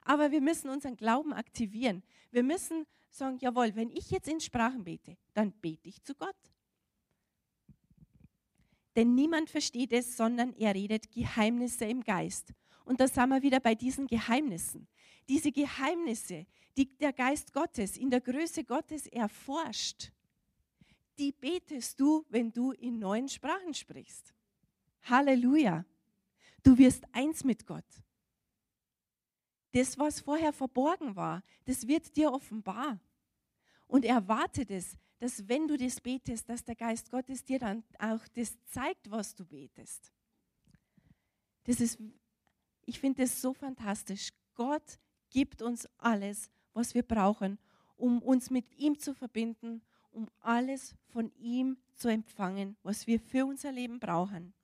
Aber 0.04 0.32
wir 0.32 0.42
müssen 0.42 0.70
unseren 0.70 0.98
Glauben 0.98 1.34
aktivieren. 1.34 2.04
Wir 2.30 2.44
müssen 2.44 2.86
sagen, 3.10 3.40
jawohl, 3.40 3.76
wenn 3.76 3.90
ich 3.90 4.12
jetzt 4.12 4.28
in 4.28 4.40
Sprachen 4.40 4.84
bete, 4.84 5.18
dann 5.34 5.52
bete 5.52 5.90
ich 5.90 6.04
zu 6.04 6.14
Gott. 6.14 6.36
Denn 8.96 9.16
niemand 9.16 9.50
versteht 9.50 9.94
es, 9.94 10.18
sondern 10.18 10.54
er 10.54 10.76
redet 10.76 11.12
Geheimnisse 11.12 11.86
im 11.86 12.04
Geist. 12.04 12.54
Und 12.84 13.00
da 13.00 13.08
sind 13.08 13.30
wir 13.30 13.42
wieder 13.42 13.60
bei 13.60 13.76
diesen 13.76 14.08
Geheimnissen. 14.08 14.88
Diese 15.30 15.52
Geheimnisse, 15.52 16.46
die 16.76 16.98
der 16.98 17.14
Geist 17.14 17.54
Gottes 17.54 17.96
in 17.96 18.10
der 18.10 18.22
Größe 18.22 18.64
Gottes 18.64 19.08
erforscht, 19.08 20.12
die 21.18 21.32
betest 21.32 22.00
du, 22.00 22.26
wenn 22.30 22.52
du 22.52 22.72
in 22.72 23.00
neuen 23.00 23.30
Sprachen 23.30 23.74
sprichst. 23.74 24.34
Halleluja. 25.04 25.86
Du 26.64 26.78
wirst 26.78 27.04
eins 27.12 27.44
mit 27.44 27.66
Gott. 27.66 27.86
Das, 29.72 29.98
was 29.98 30.20
vorher 30.20 30.52
verborgen 30.52 31.16
war, 31.16 31.44
das 31.66 31.88
wird 31.88 32.16
dir 32.16 32.32
offenbar. 32.32 33.00
Und 33.88 34.06
erwarte 34.06 34.66
es, 34.68 34.98
dass 35.22 35.48
wenn 35.48 35.68
du 35.68 35.78
das 35.78 36.02
betest, 36.02 36.50
dass 36.50 36.64
der 36.64 36.74
Geist 36.74 37.12
Gottes 37.12 37.46
dir 37.46 37.60
dann 37.60 37.84
auch 38.00 38.28
das 38.34 38.58
zeigt, 38.66 39.12
was 39.12 39.36
du 39.36 39.46
betest. 39.46 40.12
Das 41.66 41.80
ist, 41.80 42.00
ich 42.88 43.00
finde 43.00 43.22
das 43.22 43.40
so 43.40 43.54
fantastisch. 43.54 44.30
Gott 44.56 44.98
gibt 45.30 45.62
uns 45.62 45.88
alles, 46.00 46.50
was 46.74 46.96
wir 46.96 47.04
brauchen, 47.04 47.60
um 47.98 48.20
uns 48.24 48.50
mit 48.50 48.66
ihm 48.80 48.98
zu 48.98 49.14
verbinden, 49.14 49.84
um 50.10 50.28
alles 50.40 50.96
von 51.10 51.32
ihm 51.36 51.78
zu 51.94 52.08
empfangen, 52.08 52.76
was 52.82 53.06
wir 53.06 53.20
für 53.20 53.46
unser 53.46 53.72
Leben 53.72 54.00
brauchen. 54.00 54.56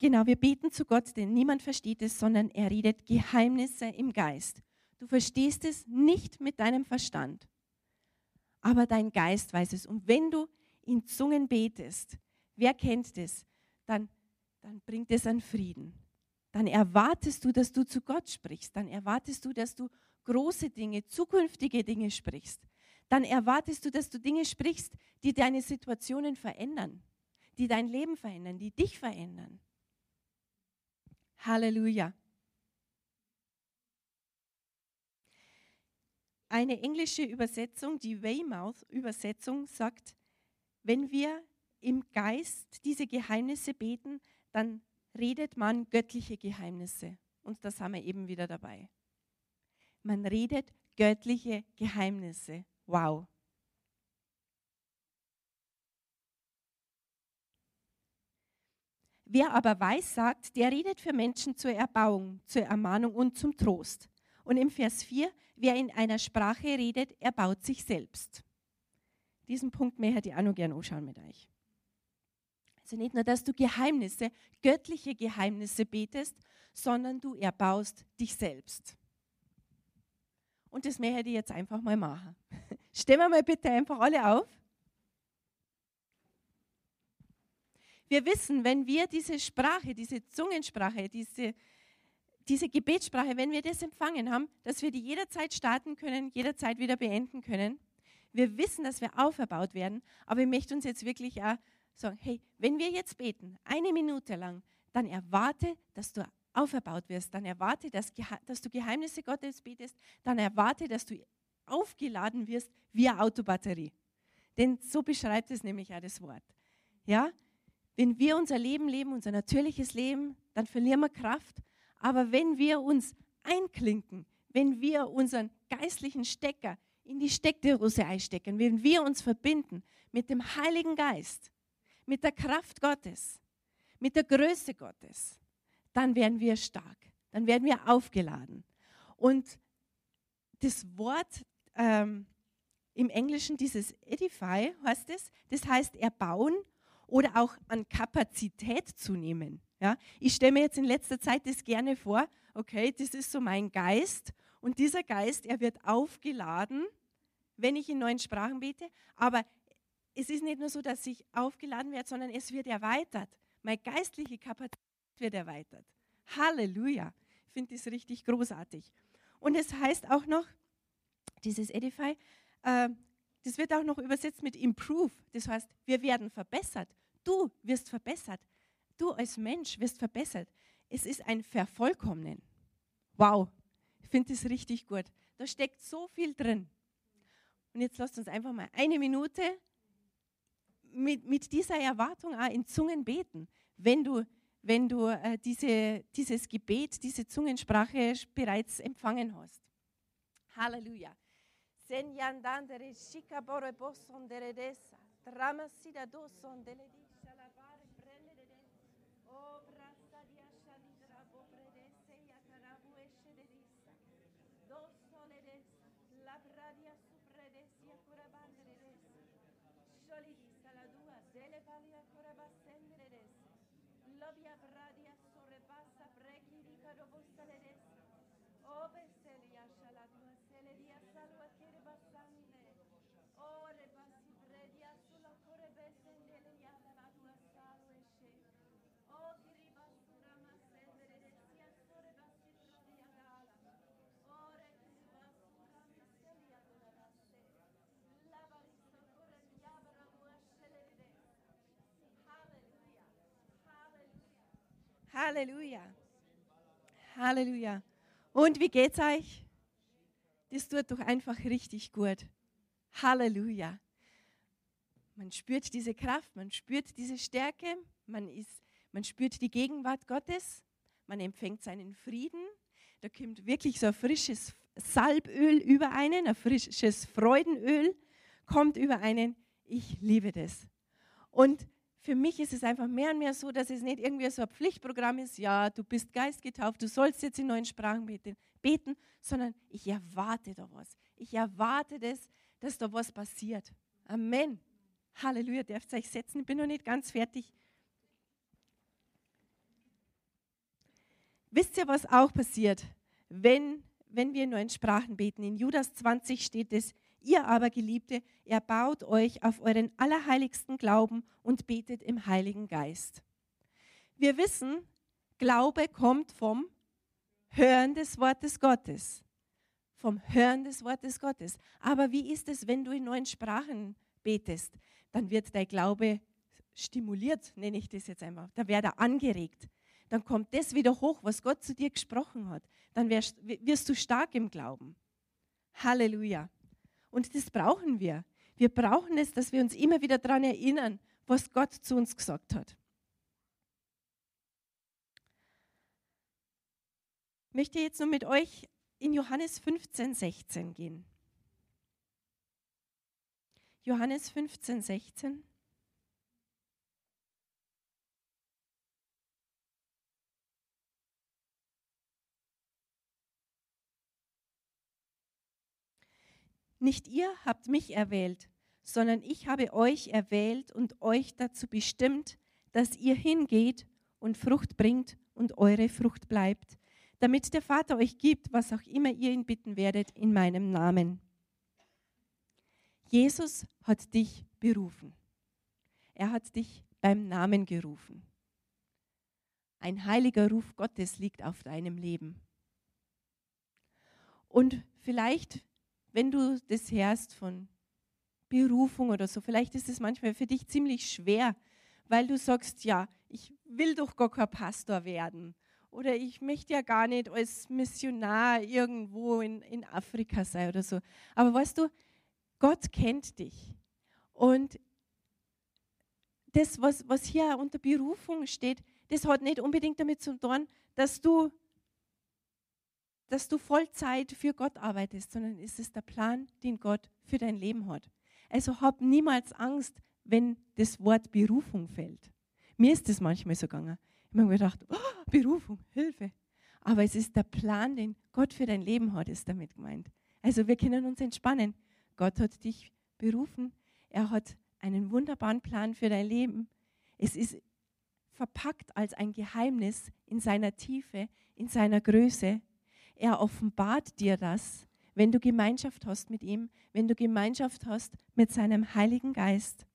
Genau, 0.00 0.26
wir 0.26 0.36
beten 0.36 0.72
zu 0.72 0.84
Gott, 0.84 1.16
denn 1.16 1.32
niemand 1.32 1.62
versteht 1.62 2.02
es, 2.02 2.18
sondern 2.18 2.50
er 2.50 2.68
redet 2.68 3.06
Geheimnisse 3.06 3.86
im 3.86 4.12
Geist. 4.12 4.60
Du 4.98 5.06
verstehst 5.06 5.64
es 5.64 5.86
nicht 5.86 6.40
mit 6.40 6.58
deinem 6.58 6.84
Verstand, 6.84 7.48
aber 8.60 8.86
dein 8.86 9.12
Geist 9.12 9.52
weiß 9.52 9.72
es. 9.72 9.86
Und 9.86 10.06
wenn 10.08 10.30
du 10.30 10.48
in 10.82 11.04
Zungen 11.06 11.46
betest, 11.46 12.18
wer 12.56 12.74
kennt 12.74 13.16
das, 13.16 13.46
dann, 13.86 14.08
dann 14.60 14.80
bringt 14.80 15.10
es 15.10 15.26
an 15.26 15.40
Frieden. 15.40 15.94
Dann 16.50 16.66
erwartest 16.66 17.44
du, 17.44 17.52
dass 17.52 17.72
du 17.72 17.84
zu 17.84 18.00
Gott 18.00 18.28
sprichst. 18.28 18.74
Dann 18.74 18.88
erwartest 18.88 19.44
du, 19.44 19.52
dass 19.52 19.74
du 19.74 19.88
große 20.24 20.70
Dinge, 20.70 21.06
zukünftige 21.06 21.84
Dinge 21.84 22.10
sprichst. 22.10 22.60
Dann 23.08 23.24
erwartest 23.24 23.84
du, 23.84 23.90
dass 23.90 24.10
du 24.10 24.18
Dinge 24.18 24.44
sprichst, 24.44 24.92
die 25.22 25.32
deine 25.32 25.62
Situationen 25.62 26.36
verändern, 26.36 27.02
die 27.56 27.68
dein 27.68 27.88
Leben 27.88 28.16
verändern, 28.16 28.58
die 28.58 28.70
dich 28.70 28.98
verändern. 28.98 29.60
Halleluja. 31.38 32.12
Eine 36.48 36.80
englische 36.82 37.22
Übersetzung, 37.22 37.98
die 37.98 38.22
Weymouth-Übersetzung, 38.22 39.66
sagt, 39.66 40.16
wenn 40.82 41.10
wir 41.10 41.42
im 41.80 42.08
Geist 42.10 42.84
diese 42.84 43.06
Geheimnisse 43.06 43.74
beten, 43.74 44.20
dann 44.52 44.82
redet 45.16 45.56
man 45.56 45.88
göttliche 45.90 46.36
Geheimnisse. 46.36 47.18
Und 47.42 47.64
das 47.64 47.80
haben 47.80 47.94
wir 47.94 48.02
eben 48.02 48.28
wieder 48.28 48.46
dabei. 48.46 48.88
Man 50.02 50.24
redet 50.24 50.72
göttliche 50.96 51.64
Geheimnisse. 51.76 52.64
Wow. 52.86 53.26
Wer 59.30 59.52
aber 59.52 59.78
weiß 59.78 60.14
sagt, 60.14 60.56
der 60.56 60.72
redet 60.72 61.00
für 61.00 61.12
Menschen 61.12 61.54
zur 61.54 61.72
Erbauung, 61.72 62.40
zur 62.46 62.62
Ermahnung 62.62 63.14
und 63.14 63.36
zum 63.36 63.54
Trost. 63.54 64.08
Und 64.48 64.56
im 64.56 64.70
Vers 64.70 65.02
4, 65.02 65.30
wer 65.56 65.76
in 65.76 65.90
einer 65.90 66.18
Sprache 66.18 66.68
redet, 66.68 67.14
erbaut 67.20 67.62
sich 67.62 67.84
selbst. 67.84 68.42
Diesen 69.46 69.70
Punkt 69.70 69.98
mehr 69.98 70.12
hätte 70.12 70.30
ich 70.30 70.34
auch 70.34 70.40
noch 70.40 70.54
gerne 70.54 70.74
anschauen 70.74 71.04
mit 71.04 71.18
euch. 71.18 71.46
Also 72.80 72.96
nicht 72.96 73.12
nur, 73.12 73.24
dass 73.24 73.44
du 73.44 73.52
Geheimnisse, 73.52 74.32
göttliche 74.62 75.14
Geheimnisse 75.14 75.84
betest, 75.84 76.34
sondern 76.72 77.20
du 77.20 77.34
erbaust 77.34 78.06
dich 78.18 78.34
selbst. 78.34 78.96
Und 80.70 80.86
das 80.86 80.98
mehr 80.98 81.12
hätte 81.12 81.28
ich 81.28 81.34
jetzt 81.34 81.52
einfach 81.52 81.82
mal 81.82 81.98
machen. 81.98 82.34
Stellen 82.94 83.18
wir 83.20 83.28
mal 83.28 83.42
bitte 83.42 83.70
einfach 83.70 84.00
alle 84.00 84.26
auf. 84.32 84.48
Wir 88.08 88.24
wissen, 88.24 88.64
wenn 88.64 88.86
wir 88.86 89.06
diese 89.08 89.38
Sprache, 89.38 89.94
diese 89.94 90.26
Zungensprache, 90.26 91.06
diese, 91.10 91.54
diese 92.48 92.68
Gebetssprache, 92.68 93.36
wenn 93.36 93.52
wir 93.52 93.62
das 93.62 93.82
empfangen 93.82 94.30
haben, 94.30 94.48
dass 94.64 94.82
wir 94.82 94.90
die 94.90 95.00
jederzeit 95.00 95.52
starten 95.52 95.96
können, 95.96 96.30
jederzeit 96.34 96.78
wieder 96.78 96.96
beenden 96.96 97.40
können. 97.40 97.78
Wir 98.32 98.56
wissen, 98.56 98.84
dass 98.84 99.00
wir 99.00 99.10
auferbaut 99.18 99.74
werden, 99.74 100.02
aber 100.26 100.42
ich 100.42 100.46
möchte 100.46 100.74
uns 100.74 100.84
jetzt 100.84 101.04
wirklich 101.04 101.42
auch 101.42 101.56
sagen, 101.94 102.18
hey, 102.20 102.40
wenn 102.58 102.78
wir 102.78 102.90
jetzt 102.90 103.18
beten, 103.18 103.58
eine 103.64 103.92
Minute 103.92 104.36
lang, 104.36 104.62
dann 104.92 105.06
erwarte, 105.06 105.76
dass 105.94 106.12
du 106.12 106.26
auferbaut 106.52 107.08
wirst, 107.08 107.32
dann 107.34 107.44
erwarte, 107.44 107.90
dass, 107.90 108.12
dass 108.46 108.60
du 108.60 108.70
Geheimnisse 108.70 109.22
Gottes 109.22 109.60
betest, 109.60 109.96
dann 110.22 110.38
erwarte, 110.38 110.88
dass 110.88 111.04
du 111.04 111.16
aufgeladen 111.66 112.46
wirst 112.46 112.70
wie 112.92 113.08
eine 113.08 113.20
Autobatterie. 113.20 113.92
Denn 114.56 114.78
so 114.80 115.02
beschreibt 115.02 115.50
es 115.50 115.62
nämlich 115.62 115.94
auch 115.94 116.00
das 116.00 116.20
Wort. 116.20 116.42
Ja, 117.06 117.30
wenn 117.96 118.18
wir 118.18 118.36
unser 118.36 118.58
Leben 118.58 118.88
leben, 118.88 119.12
unser 119.12 119.30
natürliches 119.30 119.94
Leben, 119.94 120.36
dann 120.54 120.66
verlieren 120.66 121.00
wir 121.00 121.08
Kraft. 121.08 121.62
Aber 121.98 122.32
wenn 122.32 122.58
wir 122.58 122.80
uns 122.80 123.14
einklinken, 123.42 124.26
wenn 124.50 124.80
wir 124.80 125.08
unseren 125.08 125.50
geistlichen 125.68 126.24
Stecker 126.24 126.78
in 127.04 127.18
die 127.18 127.30
Steckdose 127.30 128.04
einstecken, 128.04 128.58
wenn 128.58 128.82
wir 128.82 129.02
uns 129.02 129.22
verbinden 129.22 129.82
mit 130.12 130.30
dem 130.30 130.42
Heiligen 130.56 130.94
Geist, 130.94 131.50
mit 132.06 132.22
der 132.24 132.32
Kraft 132.32 132.80
Gottes, 132.80 133.40
mit 133.98 134.16
der 134.16 134.24
Größe 134.24 134.74
Gottes, 134.74 135.38
dann 135.92 136.14
werden 136.14 136.40
wir 136.40 136.56
stark, 136.56 136.98
dann 137.30 137.46
werden 137.46 137.64
wir 137.64 137.88
aufgeladen. 137.88 138.64
Und 139.16 139.58
das 140.60 140.86
Wort 140.96 141.44
ähm, 141.74 142.26
im 142.94 143.10
Englischen, 143.10 143.56
dieses 143.56 143.92
Edify 144.02 144.74
heißt 144.84 145.10
es, 145.10 145.30
das 145.50 145.66
heißt 145.66 145.96
erbauen 145.96 146.54
oder 147.06 147.36
auch 147.36 147.56
an 147.68 147.88
Kapazität 147.88 148.88
zu 148.88 149.12
nehmen. 149.12 149.60
Ja? 149.80 149.96
Ich 150.20 150.34
stelle 150.34 150.52
mir 150.52 150.60
jetzt 150.60 150.78
in 150.78 150.84
letzter 150.84 151.20
Zeit 151.20 151.46
das 151.46 151.64
gerne 151.64 151.96
vor, 151.96 152.28
okay, 152.54 152.92
das 152.96 153.10
ist 153.10 153.30
so 153.30 153.40
mein 153.40 153.70
Geist 153.70 154.32
und 154.60 154.78
dieser 154.78 155.02
Geist, 155.02 155.46
er 155.46 155.60
wird 155.60 155.84
aufgeladen, 155.84 156.86
wenn 157.56 157.76
ich 157.76 157.88
in 157.88 157.98
neuen 157.98 158.18
Sprachen 158.18 158.60
bete, 158.60 158.88
aber 159.16 159.44
es 160.14 160.30
ist 160.30 160.42
nicht 160.42 160.58
nur 160.58 160.68
so, 160.68 160.82
dass 160.82 161.06
ich 161.06 161.24
aufgeladen 161.32 161.92
werde, 161.92 162.08
sondern 162.08 162.30
es 162.30 162.52
wird 162.52 162.66
erweitert. 162.66 163.28
Meine 163.62 163.78
geistliche 163.78 164.38
Kapazität 164.38 164.78
wird 165.18 165.34
erweitert. 165.34 165.84
Halleluja. 166.36 167.12
Ich 167.46 167.52
finde 167.52 167.74
das 167.74 167.86
richtig 167.86 168.24
großartig. 168.24 168.90
Und 169.38 169.54
es 169.54 169.72
heißt 169.72 170.10
auch 170.10 170.26
noch, 170.26 170.44
dieses 171.44 171.70
Edify, 171.70 172.16
äh, 172.62 172.88
das 173.44 173.58
wird 173.58 173.72
auch 173.72 173.84
noch 173.84 173.98
übersetzt 173.98 174.42
mit 174.42 174.56
improve. 174.56 175.12
Das 175.32 175.46
heißt, 175.46 175.68
wir 175.84 176.02
werden 176.02 176.30
verbessert. 176.30 176.88
Du 177.22 177.50
wirst 177.62 177.88
verbessert. 177.88 178.40
Du 178.98 179.12
als 179.12 179.36
Mensch 179.36 179.78
wirst 179.78 179.98
verbessert. 179.98 180.48
Es 180.88 181.06
ist 181.06 181.26
ein 181.26 181.42
Vervollkommnen. 181.42 182.42
Wow, 183.16 183.48
ich 184.00 184.08
finde 184.08 184.32
das 184.32 184.44
richtig 184.44 184.86
gut. 184.86 185.04
Da 185.36 185.46
steckt 185.46 185.80
so 185.80 186.08
viel 186.08 186.34
drin. 186.34 186.68
Und 187.72 187.80
jetzt 187.80 187.96
lasst 187.98 188.18
uns 188.18 188.28
einfach 188.28 188.52
mal 188.52 188.68
eine 188.72 188.98
Minute 188.98 189.42
mit, 190.82 191.24
mit 191.24 191.52
dieser 191.52 191.78
Erwartung 191.78 192.34
auch 192.34 192.50
in 192.50 192.66
Zungen 192.66 193.04
beten. 193.04 193.48
Wenn 193.76 194.02
du, 194.02 194.24
wenn 194.62 194.88
du 194.88 195.06
äh, 195.06 195.38
diese, 195.38 196.04
dieses 196.14 196.48
Gebet, 196.48 197.02
diese 197.02 197.26
Zungensprache 197.26 198.14
bereits 198.34 198.80
empfangen 198.80 199.34
hast. 199.36 199.62
Halleluja. 200.56 201.16
Senyandandere 201.86 202.94
shikabore 202.94 203.72
bosondere 203.72 204.52
desa. 204.52 204.98
Dramasida 205.24 206.06
dosondele 206.06 206.88
di 206.88 207.07
Halleluja. 255.18 255.82
Halleluja. 257.16 257.82
Und 258.32 258.60
wie 258.60 258.68
geht's 258.68 259.00
euch? 259.00 259.44
Das 260.50 260.68
tut 260.68 260.88
doch 260.92 261.00
einfach 261.00 261.36
richtig 261.40 261.90
gut. 261.90 262.24
Halleluja. 263.02 263.80
Man 265.16 265.32
spürt 265.32 265.74
diese 265.74 265.92
Kraft, 265.92 266.36
man 266.36 266.52
spürt 266.52 266.96
diese 266.96 267.18
Stärke, 267.18 267.66
man, 268.06 268.28
ist, 268.28 268.62
man 268.92 269.02
spürt 269.02 269.40
die 269.40 269.50
Gegenwart 269.50 270.06
Gottes, 270.06 270.62
man 271.08 271.18
empfängt 271.18 271.64
seinen 271.64 271.96
Frieden. 271.96 272.46
Da 273.00 273.08
kommt 273.08 273.44
wirklich 273.44 273.80
so 273.80 273.88
ein 273.88 273.94
frisches 273.94 274.54
Salböl 274.76 275.56
über 275.56 275.90
einen, 275.90 276.28
ein 276.28 276.36
frisches 276.36 277.06
Freudenöl 277.06 277.96
kommt 278.46 278.76
über 278.76 279.00
einen. 279.00 279.34
Ich 279.64 280.00
liebe 280.00 280.30
das. 280.30 280.68
Und 281.32 281.66
für 282.08 282.14
mich 282.14 282.40
ist 282.40 282.54
es 282.54 282.64
einfach 282.64 282.86
mehr 282.86 283.10
und 283.10 283.18
mehr 283.18 283.34
so, 283.34 283.52
dass 283.52 283.68
es 283.68 283.82
nicht 283.82 283.98
irgendwie 283.98 284.30
so 284.30 284.40
ein 284.40 284.48
Pflichtprogramm 284.48 285.18
ist, 285.18 285.36
ja, 285.36 285.68
du 285.68 285.84
bist 285.84 286.10
geistgetauft, 286.10 286.80
du 286.80 286.88
sollst 286.88 287.22
jetzt 287.22 287.38
in 287.38 287.48
neuen 287.48 287.66
Sprachen 287.66 288.06
beten, 288.06 288.34
beten, 288.62 288.96
sondern 289.20 289.54
ich 289.68 289.86
erwarte 289.86 290.54
da 290.54 290.66
was. 290.72 290.96
Ich 291.16 291.34
erwarte 291.34 291.98
das, 291.98 292.30
dass 292.60 292.78
da 292.78 292.90
was 292.90 293.12
passiert. 293.12 293.74
Amen. 294.06 294.58
Halleluja, 295.16 295.64
dürft 295.64 295.92
ihr 295.92 295.98
euch 295.98 296.08
setzen, 296.08 296.40
ich 296.40 296.46
bin 296.46 296.56
noch 296.56 296.66
nicht 296.66 296.82
ganz 296.82 297.10
fertig. 297.10 297.52
Wisst 301.50 301.76
ihr, 301.76 301.86
was 301.88 302.06
auch 302.06 302.32
passiert, 302.32 302.86
wenn, 303.28 303.84
wenn 304.08 304.32
wir 304.32 304.44
in 304.44 304.50
neuen 304.50 304.70
Sprachen 304.70 305.14
beten? 305.14 305.42
In 305.42 305.58
Judas 305.58 305.92
20 305.92 306.42
steht 306.42 306.72
es, 306.72 306.94
Ihr 307.20 307.44
aber, 307.46 307.70
Geliebte, 307.70 308.22
erbaut 308.44 309.02
euch 309.04 309.42
auf 309.42 309.60
euren 309.60 309.90
allerheiligsten 309.96 310.76
Glauben 310.76 311.24
und 311.42 311.66
betet 311.66 312.02
im 312.02 312.26
Heiligen 312.26 312.68
Geist. 312.68 313.22
Wir 314.16 314.36
wissen, 314.36 314.78
Glaube 315.38 315.88
kommt 315.88 316.32
vom 316.32 316.66
Hören 317.50 317.94
des 317.94 318.18
Wortes 318.18 318.58
Gottes. 318.58 319.22
Vom 319.96 320.20
Hören 320.28 320.64
des 320.64 320.84
Wortes 320.84 321.18
Gottes. 321.18 321.58
Aber 321.80 322.12
wie 322.12 322.32
ist 322.32 322.48
es, 322.48 322.66
wenn 322.66 322.84
du 322.84 322.92
in 322.92 323.04
neuen 323.04 323.26
Sprachen 323.26 323.96
betest? 324.22 324.72
Dann 325.12 325.30
wird 325.30 325.54
dein 325.54 325.66
Glaube 325.66 326.20
stimuliert, 326.74 327.52
nenne 327.56 327.78
ich 327.78 327.88
das 327.88 328.06
jetzt 328.06 328.22
einmal. 328.22 328.50
Da 328.54 328.66
wird 328.68 328.84
er 328.84 328.98
angeregt. 328.98 329.68
Dann 330.08 330.24
kommt 330.24 330.54
das 330.54 330.74
wieder 330.74 331.00
hoch, 331.00 331.18
was 331.22 331.42
Gott 331.42 331.62
zu 331.62 331.74
dir 331.74 331.90
gesprochen 331.90 332.48
hat. 332.48 332.62
Dann 332.94 333.10
wirst, 333.10 333.36
wirst 333.42 333.88
du 333.88 333.94
stark 333.94 334.34
im 334.34 334.50
Glauben. 334.50 334.96
Halleluja. 335.74 336.48
Und 337.10 337.34
das 337.34 337.50
brauchen 337.50 338.00
wir. 338.00 338.24
Wir 338.56 338.68
brauchen 338.68 339.18
es, 339.18 339.32
dass 339.32 339.52
wir 339.52 339.60
uns 339.60 339.74
immer 339.74 340.00
wieder 340.00 340.18
daran 340.18 340.44
erinnern, 340.44 340.98
was 341.26 341.52
Gott 341.52 341.72
zu 341.72 341.96
uns 341.96 342.16
gesagt 342.16 342.54
hat. 342.54 342.76
Ich 347.48 347.54
möchte 347.54 347.80
jetzt 347.80 347.98
nur 347.98 348.08
mit 348.08 348.24
euch 348.24 348.68
in 348.98 349.12
Johannes 349.12 349.58
15, 349.58 350.14
16 350.14 350.74
gehen. 350.74 351.04
Johannes 353.82 354.28
15, 354.30 354.82
16. 354.82 355.47
Nicht 366.78 367.08
ihr 367.08 367.30
habt 367.44 367.68
mich 367.68 367.94
erwählt, 367.96 368.48
sondern 368.84 369.22
ich 369.22 369.48
habe 369.48 369.72
euch 369.72 370.08
erwählt 370.08 370.72
und 370.72 371.00
euch 371.02 371.34
dazu 371.36 371.66
bestimmt, 371.66 372.38
dass 372.72 372.96
ihr 372.96 373.14
hingeht 373.14 373.86
und 374.18 374.36
Frucht 374.36 374.76
bringt 374.76 375.18
und 375.34 375.58
eure 375.58 375.88
Frucht 375.88 376.28
bleibt, 376.28 376.78
damit 377.18 377.52
der 377.52 377.62
Vater 377.62 377.96
euch 377.96 378.18
gibt, 378.18 378.52
was 378.52 378.72
auch 378.72 378.82
immer 378.82 379.10
ihr 379.10 379.32
ihn 379.32 379.44
bitten 379.44 379.76
werdet, 379.76 380.10
in 380.12 380.32
meinem 380.32 380.70
Namen. 380.70 381.20
Jesus 383.08 383.66
hat 383.82 384.12
dich 384.14 384.44
berufen. 384.60 385.14
Er 386.14 386.30
hat 386.30 386.54
dich 386.54 386.84
beim 387.00 387.28
Namen 387.28 387.64
gerufen. 387.64 388.22
Ein 389.80 390.04
heiliger 390.04 390.50
Ruf 390.50 390.74
Gottes 390.76 391.18
liegt 391.18 391.42
auf 391.42 391.62
deinem 391.62 391.96
Leben. 391.96 392.40
Und 394.48 394.82
vielleicht 395.00 395.64
wenn 396.12 396.30
du 396.30 396.58
das 396.68 396.90
hörst 396.90 397.34
von 397.34 397.68
Berufung 398.48 399.10
oder 399.10 399.28
so, 399.28 399.40
vielleicht 399.40 399.74
ist 399.74 399.88
es 399.88 400.00
manchmal 400.00 400.34
für 400.34 400.46
dich 400.46 400.66
ziemlich 400.66 401.10
schwer, 401.10 401.54
weil 402.08 402.26
du 402.26 402.38
sagst, 402.38 402.84
ja, 402.84 403.08
ich 403.28 403.52
will 403.66 403.94
doch 403.94 404.16
gar 404.16 404.30
kein 404.30 404.50
Pastor 404.50 405.04
werden 405.04 405.54
oder 405.90 406.14
ich 406.14 406.40
möchte 406.40 406.72
ja 406.72 406.82
gar 406.82 407.06
nicht 407.06 407.28
als 407.28 407.68
Missionar 407.68 408.62
irgendwo 408.62 409.40
in, 409.40 409.62
in 409.62 409.84
Afrika 409.84 410.44
sein 410.44 410.68
oder 410.68 410.82
so. 410.82 411.00
Aber 411.34 411.52
weißt 411.52 411.78
du, 411.78 411.88
Gott 412.58 412.90
kennt 412.92 413.38
dich. 413.38 413.74
Und 414.32 414.78
das, 416.52 416.80
was, 416.80 417.08
was 417.08 417.24
hier 417.24 417.56
unter 417.58 417.78
Berufung 417.78 418.46
steht, 418.46 418.82
das 419.08 419.24
hat 419.24 419.42
nicht 419.42 419.60
unbedingt 419.60 420.00
damit 420.00 420.22
zu 420.22 420.38
tun, 420.38 420.66
dass 420.94 421.20
du 421.20 421.50
dass 423.28 423.48
du 423.48 423.58
Vollzeit 423.58 424.32
für 424.32 424.54
Gott 424.54 424.76
arbeitest, 424.76 425.32
sondern 425.32 425.58
es 425.58 425.78
ist 425.78 425.94
der 425.94 426.02
Plan, 426.02 426.48
den 426.62 426.80
Gott 426.80 427.10
für 427.24 427.38
dein 427.38 427.56
Leben 427.56 427.88
hat. 427.88 428.10
Also 428.48 428.80
hab 428.80 429.00
niemals 429.00 429.52
Angst, 429.52 430.00
wenn 430.24 430.56
das 430.76 431.00
Wort 431.00 431.30
Berufung 431.30 431.88
fällt. 431.88 432.30
Mir 432.76 432.92
ist 432.92 433.08
das 433.08 433.20
manchmal 433.20 433.54
so 433.54 433.66
gegangen. 433.66 433.98
Ich 434.30 434.38
habe 434.38 434.44
mir 434.44 434.52
gedacht, 434.52 434.80
oh, 434.88 435.30
Berufung, 435.30 435.78
Hilfe. 435.90 436.32
Aber 436.80 437.02
es 437.02 437.14
ist 437.14 437.34
der 437.36 437.42
Plan, 437.42 437.96
den 437.96 438.16
Gott 438.32 438.52
für 438.52 438.66
dein 438.66 438.82
Leben 438.82 439.12
hat, 439.12 439.28
ist 439.28 439.48
damit 439.48 439.74
gemeint. 439.74 440.10
Also 440.42 440.66
wir 440.66 440.76
können 440.76 441.04
uns 441.04 441.20
entspannen. 441.20 441.74
Gott 442.16 442.38
hat 442.40 442.62
dich 442.64 442.92
berufen. 443.18 443.72
Er 444.10 444.30
hat 444.30 444.56
einen 444.80 445.10
wunderbaren 445.10 445.60
Plan 445.60 445.94
für 445.94 446.08
dein 446.08 446.26
Leben. 446.26 446.68
Es 447.18 447.36
ist 447.36 447.58
verpackt 448.32 448.96
als 448.96 449.12
ein 449.14 449.32
Geheimnis 449.32 450.12
in 450.26 450.40
seiner 450.40 450.74
Tiefe, 450.76 451.28
in 451.56 451.68
seiner 451.68 452.00
Größe. 452.00 452.60
Er 453.18 453.40
offenbart 453.40 454.20
dir 454.20 454.36
das, 454.36 454.86
wenn 455.14 455.32
du 455.32 455.40
Gemeinschaft 455.40 456.06
hast 456.06 456.30
mit 456.30 456.44
ihm, 456.44 456.70
wenn 456.92 457.08
du 457.08 457.16
Gemeinschaft 457.16 457.84
hast 457.84 458.14
mit 458.36 458.52
seinem 458.52 458.94
Heiligen 458.94 459.32
Geist. 459.32 459.86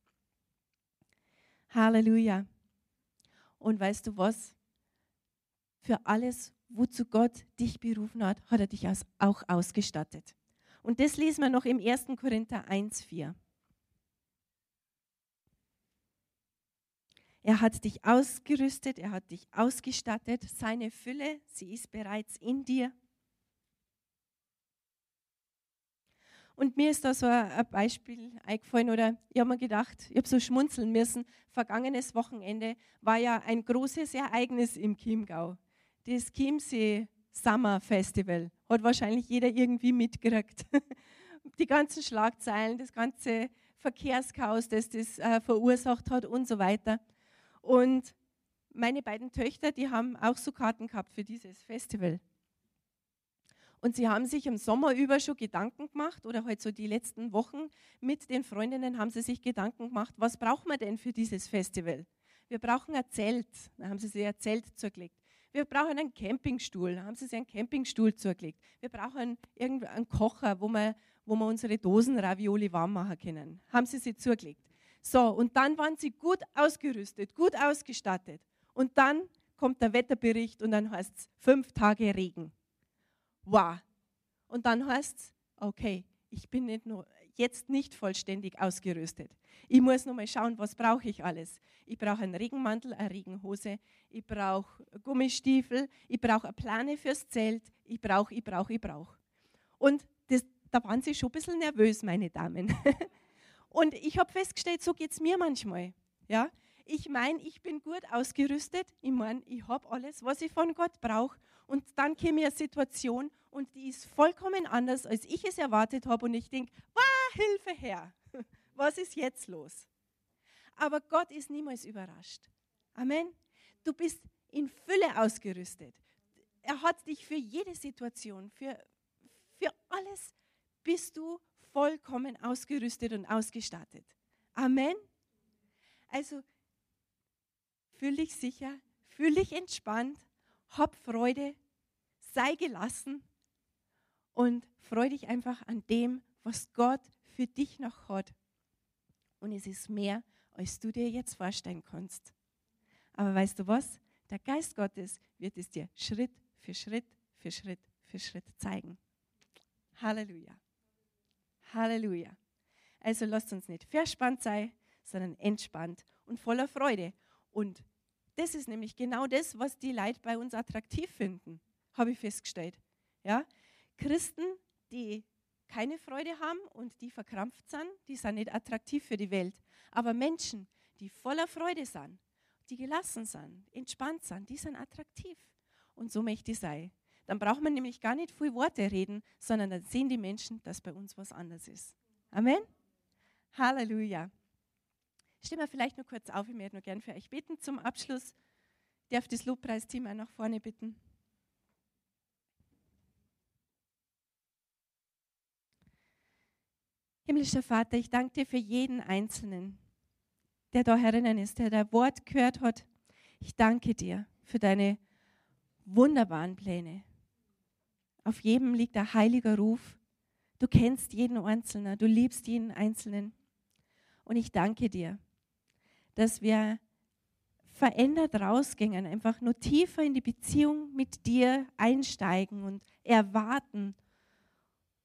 Halleluja. 1.70 2.46
Und 3.60 3.80
weißt 3.80 4.08
du 4.08 4.18
was? 4.18 4.54
Für 5.80 6.06
alles, 6.06 6.54
wozu 6.68 7.06
Gott 7.06 7.46
dich 7.62 7.80
berufen 7.80 8.26
hat, 8.26 8.44
hat 8.48 8.60
er 8.60 8.68
dich 8.68 8.86
auch 9.20 9.44
ausgestattet. 9.48 10.36
Und 10.82 11.00
das 11.00 11.16
lesen 11.16 11.44
wir 11.44 11.50
noch 11.50 11.64
im 11.64 11.80
1. 11.80 12.08
Korinther 12.20 12.68
1,4. 12.68 13.34
Er 17.42 17.62
hat 17.62 17.86
dich 17.86 18.04
ausgerüstet, 18.04 19.00
er 19.00 19.12
hat 19.12 19.32
dich 19.32 19.48
ausgestattet. 19.54 20.44
Seine 20.44 20.92
Fülle, 20.92 21.40
sie 21.46 21.74
ist 21.74 21.90
bereits 21.90 22.36
in 22.38 22.66
dir. 22.66 22.92
Und 26.56 26.78
mir 26.78 26.92
ist 26.92 27.04
da 27.04 27.14
so 27.14 27.26
ein 27.26 27.66
Beispiel 27.72 28.32
eingefallen 28.46 28.90
oder 28.90 29.18
ich 29.30 29.40
habe 29.40 29.50
mir 29.50 29.58
gedacht, 29.58 30.08
ich 30.10 30.18
habe 30.18 30.28
so 30.28 30.40
schmunzeln 30.40 30.92
müssen. 30.92 31.26
Vergangenes 31.50 32.14
Wochenende 32.14 32.76
war 33.02 33.18
ja 33.18 33.42
ein 33.46 33.66
großes 33.66 34.14
Ereignis 34.14 34.78
im 34.78 34.96
Chiemgau. 34.96 35.58
Das 36.06 36.32
Chiemsee 36.32 37.08
Summer 37.32 37.80
Festival 37.80 38.52
hat 38.70 38.84
wahrscheinlich 38.84 39.28
jeder 39.28 39.50
irgendwie 39.50 39.92
mitgekriegt. 39.92 40.66
Die 41.60 41.66
ganzen 41.66 42.02
Schlagzeilen, 42.02 42.78
das 42.78 42.94
ganze 42.94 43.50
Verkehrschaos, 43.78 44.70
das 44.70 44.88
das 44.90 45.20
äh, 45.20 45.42
verursacht 45.42 46.10
hat 46.10 46.26
und 46.26 46.48
so 46.48 46.58
weiter. 46.58 47.02
Und 47.62 48.16
meine 48.74 49.02
beiden 49.02 49.32
Töchter, 49.32 49.72
die 49.72 49.90
haben 49.90 50.16
auch 50.16 50.38
so 50.38 50.52
Karten 50.52 50.88
gehabt 50.88 51.14
für 51.14 51.24
dieses 51.24 51.62
Festival. 51.64 52.20
Und 53.84 53.98
sie 53.98 54.08
haben 54.08 54.26
sich 54.26 54.46
im 54.46 54.56
Sommer 54.56 54.96
über 54.96 55.20
schon 55.20 55.36
Gedanken 55.36 55.90
gemacht 55.90 56.26
oder 56.26 56.46
halt 56.46 56.62
so 56.62 56.72
die 56.72 56.88
letzten 56.88 57.34
Wochen 57.34 57.70
mit 58.00 58.30
den 58.30 58.46
Freundinnen 58.46 58.98
haben 58.98 59.12
sie 59.12 59.22
sich 59.22 59.42
Gedanken 59.42 59.90
gemacht, 59.90 60.14
was 60.16 60.38
brauchen 60.38 60.70
wir 60.70 60.78
denn 60.78 60.98
für 60.98 61.12
dieses 61.12 61.50
Festival? 61.50 62.06
Wir 62.48 62.60
brauchen 62.60 62.96
ein 62.96 63.04
Zelt. 63.10 63.46
Da 63.78 63.90
haben 63.90 64.00
sie 64.00 64.08
sich 64.08 64.26
ein 64.26 64.40
Zelt 64.40 64.64
zugelegt. 64.80 65.18
Wir 65.52 65.66
brauchen 65.66 66.00
einen 66.00 66.14
Campingstuhl. 66.14 66.96
Da 66.96 67.04
haben 67.04 67.18
sie 67.18 67.26
sich 67.26 67.36
einen 67.36 67.46
Campingstuhl 67.46 68.16
zugelegt. 68.16 68.58
Wir 68.80 68.88
brauchen 68.88 69.38
einen 69.60 70.08
Kocher, 70.08 70.62
wo 70.62 70.70
wir, 70.70 70.96
wo 71.26 71.36
wir 71.36 71.46
unsere 71.46 71.78
Dosen 71.78 72.18
Ravioli 72.18 72.72
warm 72.72 72.94
machen 72.94 73.18
können. 73.18 73.60
Haben 73.68 73.86
sie 73.86 73.98
sich 73.98 74.18
zugelegt. 74.18 74.64
So, 75.02 75.28
und 75.28 75.58
dann 75.58 75.78
waren 75.78 75.98
sie 75.98 76.12
gut 76.12 76.40
ausgerüstet, 76.54 77.36
gut 77.36 77.54
ausgestattet. 77.58 78.40
Und 78.74 78.98
dann 78.98 79.24
kommt 79.58 79.82
der 79.82 79.92
Wetterbericht 79.92 80.62
und 80.62 80.72
dann 80.72 80.90
heißt 80.90 81.14
es 81.18 81.30
fünf 81.42 81.74
Tage 81.74 82.16
Regen 82.16 82.54
wow. 83.44 83.78
Und 84.48 84.66
dann 84.66 84.86
heißt 84.86 85.18
es, 85.18 85.34
okay, 85.58 86.06
ich 86.30 86.50
bin 86.50 86.66
nicht 86.66 86.86
nur 86.86 87.06
jetzt 87.36 87.70
nicht 87.70 87.96
vollständig 87.96 88.60
ausgerüstet. 88.60 89.32
Ich 89.68 89.82
muss 89.82 90.06
noch 90.06 90.14
mal 90.14 90.28
schauen, 90.28 90.58
was 90.58 90.76
brauche 90.76 91.08
ich 91.08 91.24
alles. 91.24 91.60
Ich 91.86 91.98
brauche 91.98 92.22
einen 92.22 92.36
Regenmantel, 92.36 92.94
eine 92.94 93.10
Regenhose, 93.10 93.80
ich 94.10 94.26
brauche 94.26 94.86
Gummistiefel, 95.04 95.90
ich 96.08 96.20
brauche 96.20 96.48
eine 96.48 96.54
Plane 96.54 96.98
fürs 96.98 97.28
Zelt, 97.28 97.64
ich 97.84 98.00
brauche, 98.00 98.34
ich 98.34 98.44
brauche, 98.44 98.74
ich 98.74 98.82
brauche. 98.82 99.18
Und 99.78 100.06
das, 100.28 100.46
da 100.72 100.84
waren 100.84 101.02
sie 101.02 101.14
schon 101.14 101.30
ein 101.30 101.34
bisschen 101.34 101.60
nervös, 101.60 102.04
meine 102.04 102.30
Damen. 102.30 102.74
Und 103.70 103.94
ich 103.96 104.18
habe 104.18 104.32
festgestellt, 104.32 104.82
so 104.82 104.94
geht 104.94 105.12
es 105.12 105.20
mir 105.20 105.38
manchmal. 105.38 105.94
Ja? 106.28 106.50
Ich 106.86 107.10
meine, 107.10 107.40
ich 107.42 107.62
bin 107.62 107.80
gut 107.82 108.04
ausgerüstet. 108.12 108.88
Ich 109.02 109.12
meine, 109.12 109.42
ich 109.46 109.68
habe 109.68 109.90
alles, 109.90 110.24
was 110.24 110.42
ich 110.42 110.52
von 110.52 110.74
Gott 110.74 111.00
brauche. 111.02 111.38
Und 111.68 111.84
dann 111.96 112.16
käme 112.16 112.42
eine 112.42 112.52
Situation 112.52 113.32
und 113.50 113.74
die 113.74 113.88
ist 113.88 114.06
vollkommen 114.06 114.68
anders, 114.68 115.06
als 115.06 115.26
ich 115.26 115.46
es 115.46 115.58
erwartet 115.58 116.06
habe. 116.06 116.26
Und 116.26 116.34
ich 116.34 116.50
denke, 116.50 116.72
Hilfe 117.34 117.72
her. 117.72 118.14
Was 118.76 118.98
ist 118.98 119.16
jetzt 119.16 119.48
los? 119.48 119.88
Aber 120.76 121.02
Gott 121.02 121.32
ist 121.32 121.50
niemals 121.50 121.86
überrascht. 121.86 122.50
Amen. 122.94 123.34
Du 123.84 123.94
bist 123.94 124.22
in 124.50 124.70
Fülle 124.70 125.20
ausgerüstet. 125.20 125.96
Er 126.62 126.82
hat 126.82 127.06
dich 127.08 127.26
für 127.26 127.36
jede 127.36 127.76
Situation, 127.76 128.50
für, 128.52 128.78
für 129.58 129.74
alles 129.90 130.34
bist 130.84 131.18
du 131.18 131.40
vollkommen 131.72 132.42
ausgerüstet 132.42 133.14
und 133.14 133.26
ausgestattet. 133.26 134.06
Amen. 134.54 134.96
Also 136.08 136.42
fühl 137.94 138.16
dich 138.16 138.36
sicher, 138.36 138.78
fühl 139.08 139.34
dich 139.36 139.54
entspannt, 139.54 140.20
hab 140.70 140.96
Freude, 140.96 141.56
sei 142.34 142.56
gelassen 142.56 143.24
und 144.34 144.68
freu 144.80 145.10
dich 145.10 145.28
einfach 145.28 145.62
an 145.68 145.84
dem, 145.88 146.22
was 146.44 146.72
Gott 146.74 147.02
für 147.36 147.48
dich 147.48 147.80
noch 147.80 148.10
hat. 148.10 148.34
Und 149.40 149.52
es 149.52 149.68
ist 149.68 149.90
mehr, 149.90 150.24
als 150.54 150.80
du 150.80 150.92
dir 150.92 151.10
jetzt 151.10 151.36
vorstellen 151.36 151.84
kannst. 151.84 152.34
Aber 153.14 153.34
weißt 153.36 153.60
du 153.60 153.68
was? 153.68 154.00
Der 154.30 154.40
Geist 154.40 154.76
Gottes 154.76 155.20
wird 155.38 155.58
es 155.58 155.70
dir 155.70 155.90
Schritt 155.96 156.32
für 156.60 156.74
Schritt 156.74 157.06
für 157.38 157.52
Schritt 157.52 157.80
für 158.06 158.20
Schritt 158.20 158.46
zeigen. 158.58 158.98
Halleluja. 160.02 160.56
Halleluja. 161.74 162.32
Also 163.00 163.26
lasst 163.26 163.52
uns 163.52 163.68
nicht 163.68 163.84
verspannt 163.84 164.42
sein, 164.42 164.72
sondern 165.04 165.38
entspannt 165.40 166.06
und 166.26 166.40
voller 166.40 166.68
Freude. 166.68 167.14
Und 167.54 167.84
das 168.36 168.56
ist 168.56 168.68
nämlich 168.68 168.96
genau 168.96 169.28
das, 169.28 169.58
was 169.58 169.78
die 169.78 169.92
Leute 169.94 170.20
bei 170.22 170.38
uns 170.38 170.54
attraktiv 170.54 171.10
finden, 171.10 171.62
habe 171.94 172.12
ich 172.12 172.20
festgestellt. 172.20 172.78
Ja? 173.24 173.46
Christen, 173.98 174.44
die 174.92 175.24
keine 175.68 175.98
Freude 175.98 176.38
haben 176.40 176.60
und 176.74 177.00
die 177.00 177.10
verkrampft 177.10 177.70
sind, 177.70 177.90
die 178.08 178.16
sind 178.16 178.36
nicht 178.36 178.54
attraktiv 178.54 179.06
für 179.06 179.18
die 179.18 179.32
Welt. 179.32 179.56
Aber 179.92 180.14
Menschen, 180.14 180.68
die 181.00 181.10
voller 181.10 181.48
Freude 181.48 181.86
sind, 181.86 182.20
die 182.70 182.76
gelassen 182.76 183.26
sind, 183.26 183.66
entspannt 183.72 184.24
sind, 184.24 184.50
die 184.50 184.58
sind 184.58 184.76
attraktiv. 184.76 185.38
Und 185.96 186.12
so 186.12 186.22
möchte 186.22 186.52
ich 186.52 186.60
sein. 186.60 186.92
Dann 187.26 187.40
braucht 187.40 187.62
man 187.62 187.74
nämlich 187.74 188.02
gar 188.02 188.16
nicht 188.16 188.32
viel 188.32 188.54
Worte 188.54 188.92
reden, 188.92 189.24
sondern 189.40 189.70
dann 189.70 189.84
sehen 189.84 190.10
die 190.10 190.18
Menschen, 190.18 190.62
dass 190.64 190.82
bei 190.82 190.94
uns 190.94 191.18
was 191.18 191.32
anderes 191.32 191.68
ist. 191.68 191.96
Amen. 192.32 192.60
Halleluja. 193.54 194.30
Stehen 195.46 195.60
wir 195.60 195.68
vielleicht 195.68 195.98
nur 195.98 196.06
kurz 196.06 196.30
auf, 196.30 196.48
ich 196.48 196.56
möchte 196.56 196.76
nur 196.76 196.82
gern 196.82 197.02
für 197.02 197.14
euch 197.14 197.30
beten 197.30 197.60
zum 197.60 197.78
Abschluss. 197.78 198.34
Ich 199.04 199.10
darf 199.10 199.28
das 199.28 199.46
Lobpreisteam 199.46 200.08
auch 200.08 200.14
nach 200.14 200.30
vorne 200.30 200.62
bitten. 200.62 200.96
Himmlischer 207.26 207.62
Vater, 207.62 207.98
ich 207.98 208.10
danke 208.10 208.34
dir 208.34 208.46
für 208.46 208.58
jeden 208.58 209.02
Einzelnen, 209.02 209.78
der 210.72 210.86
da 210.86 210.96
herinnen 210.96 211.38
ist, 211.38 211.60
der 211.60 211.70
dein 211.70 211.92
Wort 211.92 212.26
gehört 212.26 212.62
hat. 212.62 212.86
Ich 213.40 213.56
danke 213.56 213.96
dir 213.96 214.26
für 214.44 214.60
deine 214.60 214.98
wunderbaren 215.86 216.56
Pläne. 216.56 217.04
Auf 218.24 218.40
jedem 218.40 218.74
liegt 218.74 218.96
ein 218.96 219.14
heiliger 219.14 219.58
Ruf. 219.58 219.98
Du 220.60 220.68
kennst 220.68 221.12
jeden 221.12 221.38
Einzelnen, 221.38 221.98
du 221.98 222.06
liebst 222.06 222.48
jeden 222.48 222.72
Einzelnen. 222.72 223.34
Und 224.24 224.38
ich 224.38 224.52
danke 224.52 224.90
dir, 224.90 225.20
dass 226.16 226.42
wir 226.42 226.80
verändert 227.72 228.36
rausgehen, 228.36 229.06
einfach 229.06 229.42
nur 229.42 229.60
tiefer 229.60 230.04
in 230.04 230.14
die 230.14 230.22
Beziehung 230.22 230.94
mit 230.94 231.26
dir 231.26 231.66
einsteigen 231.76 232.64
und 232.64 232.84
erwarten. 233.04 233.96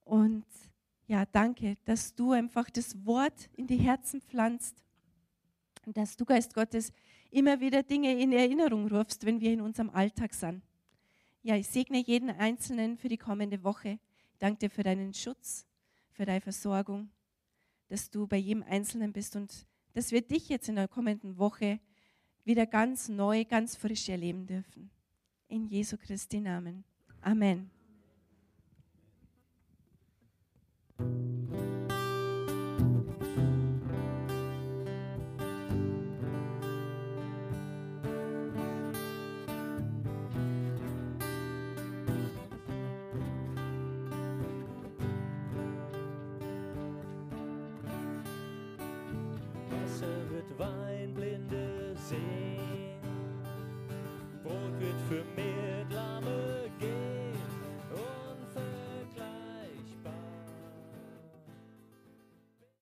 Und 0.05 0.45
ja, 1.07 1.25
danke, 1.25 1.77
dass 1.85 2.15
du 2.15 2.33
einfach 2.33 2.69
das 2.71 3.07
Wort 3.07 3.49
in 3.57 3.67
die 3.67 3.79
Herzen 3.79 4.21
pflanzt 4.21 4.85
und 5.87 5.97
dass 5.97 6.17
du, 6.17 6.27
Geist 6.27 6.53
Gottes, 6.55 6.93
immer 7.31 7.61
wieder 7.61 7.83
Dinge 7.83 8.21
in 8.21 8.33
Erinnerung 8.33 8.89
rufst, 8.89 9.25
wenn 9.25 9.41
wir 9.41 9.53
in 9.53 9.61
unserem 9.61 9.91
Alltag 9.91 10.35
sind. 10.35 10.63
Ja, 11.43 11.57
ich 11.57 11.69
segne 11.69 11.99
jeden 11.99 12.31
Einzelnen 12.31 12.99
für 12.99 13.09
die 13.09 13.17
kommende 13.17 13.63
Woche. 13.65 13.99
Ich 14.33 14.39
danke 14.39 14.59
dir 14.59 14.71
für 14.71 14.83
deinen 14.83 15.15
Schutz, 15.15 15.67
für 16.13 16.27
deine 16.27 16.41
Versorgung, 16.41 17.11
dass 17.89 18.11
du 18.11 18.27
bei 18.27 18.37
jedem 18.37 18.63
Einzelnen 18.65 19.13
bist 19.13 19.35
und 19.35 19.67
dass 19.99 20.13
wir 20.13 20.21
dich 20.21 20.49
jetzt 20.49 20.69
in 20.69 20.77
der 20.77 20.87
kommenden 20.87 21.39
Woche 21.39 21.81
wieder 22.45 22.67
ganz 22.67 23.09
neu, 23.09 23.45
ganz 23.45 23.75
frisch 23.75 24.09
erleben 24.09 24.47
dürfen. 24.47 24.93
In 25.49 25.67
Jesu 25.67 25.97
Christi 25.97 26.39
Namen. 26.39 26.85
Amen. 27.21 27.69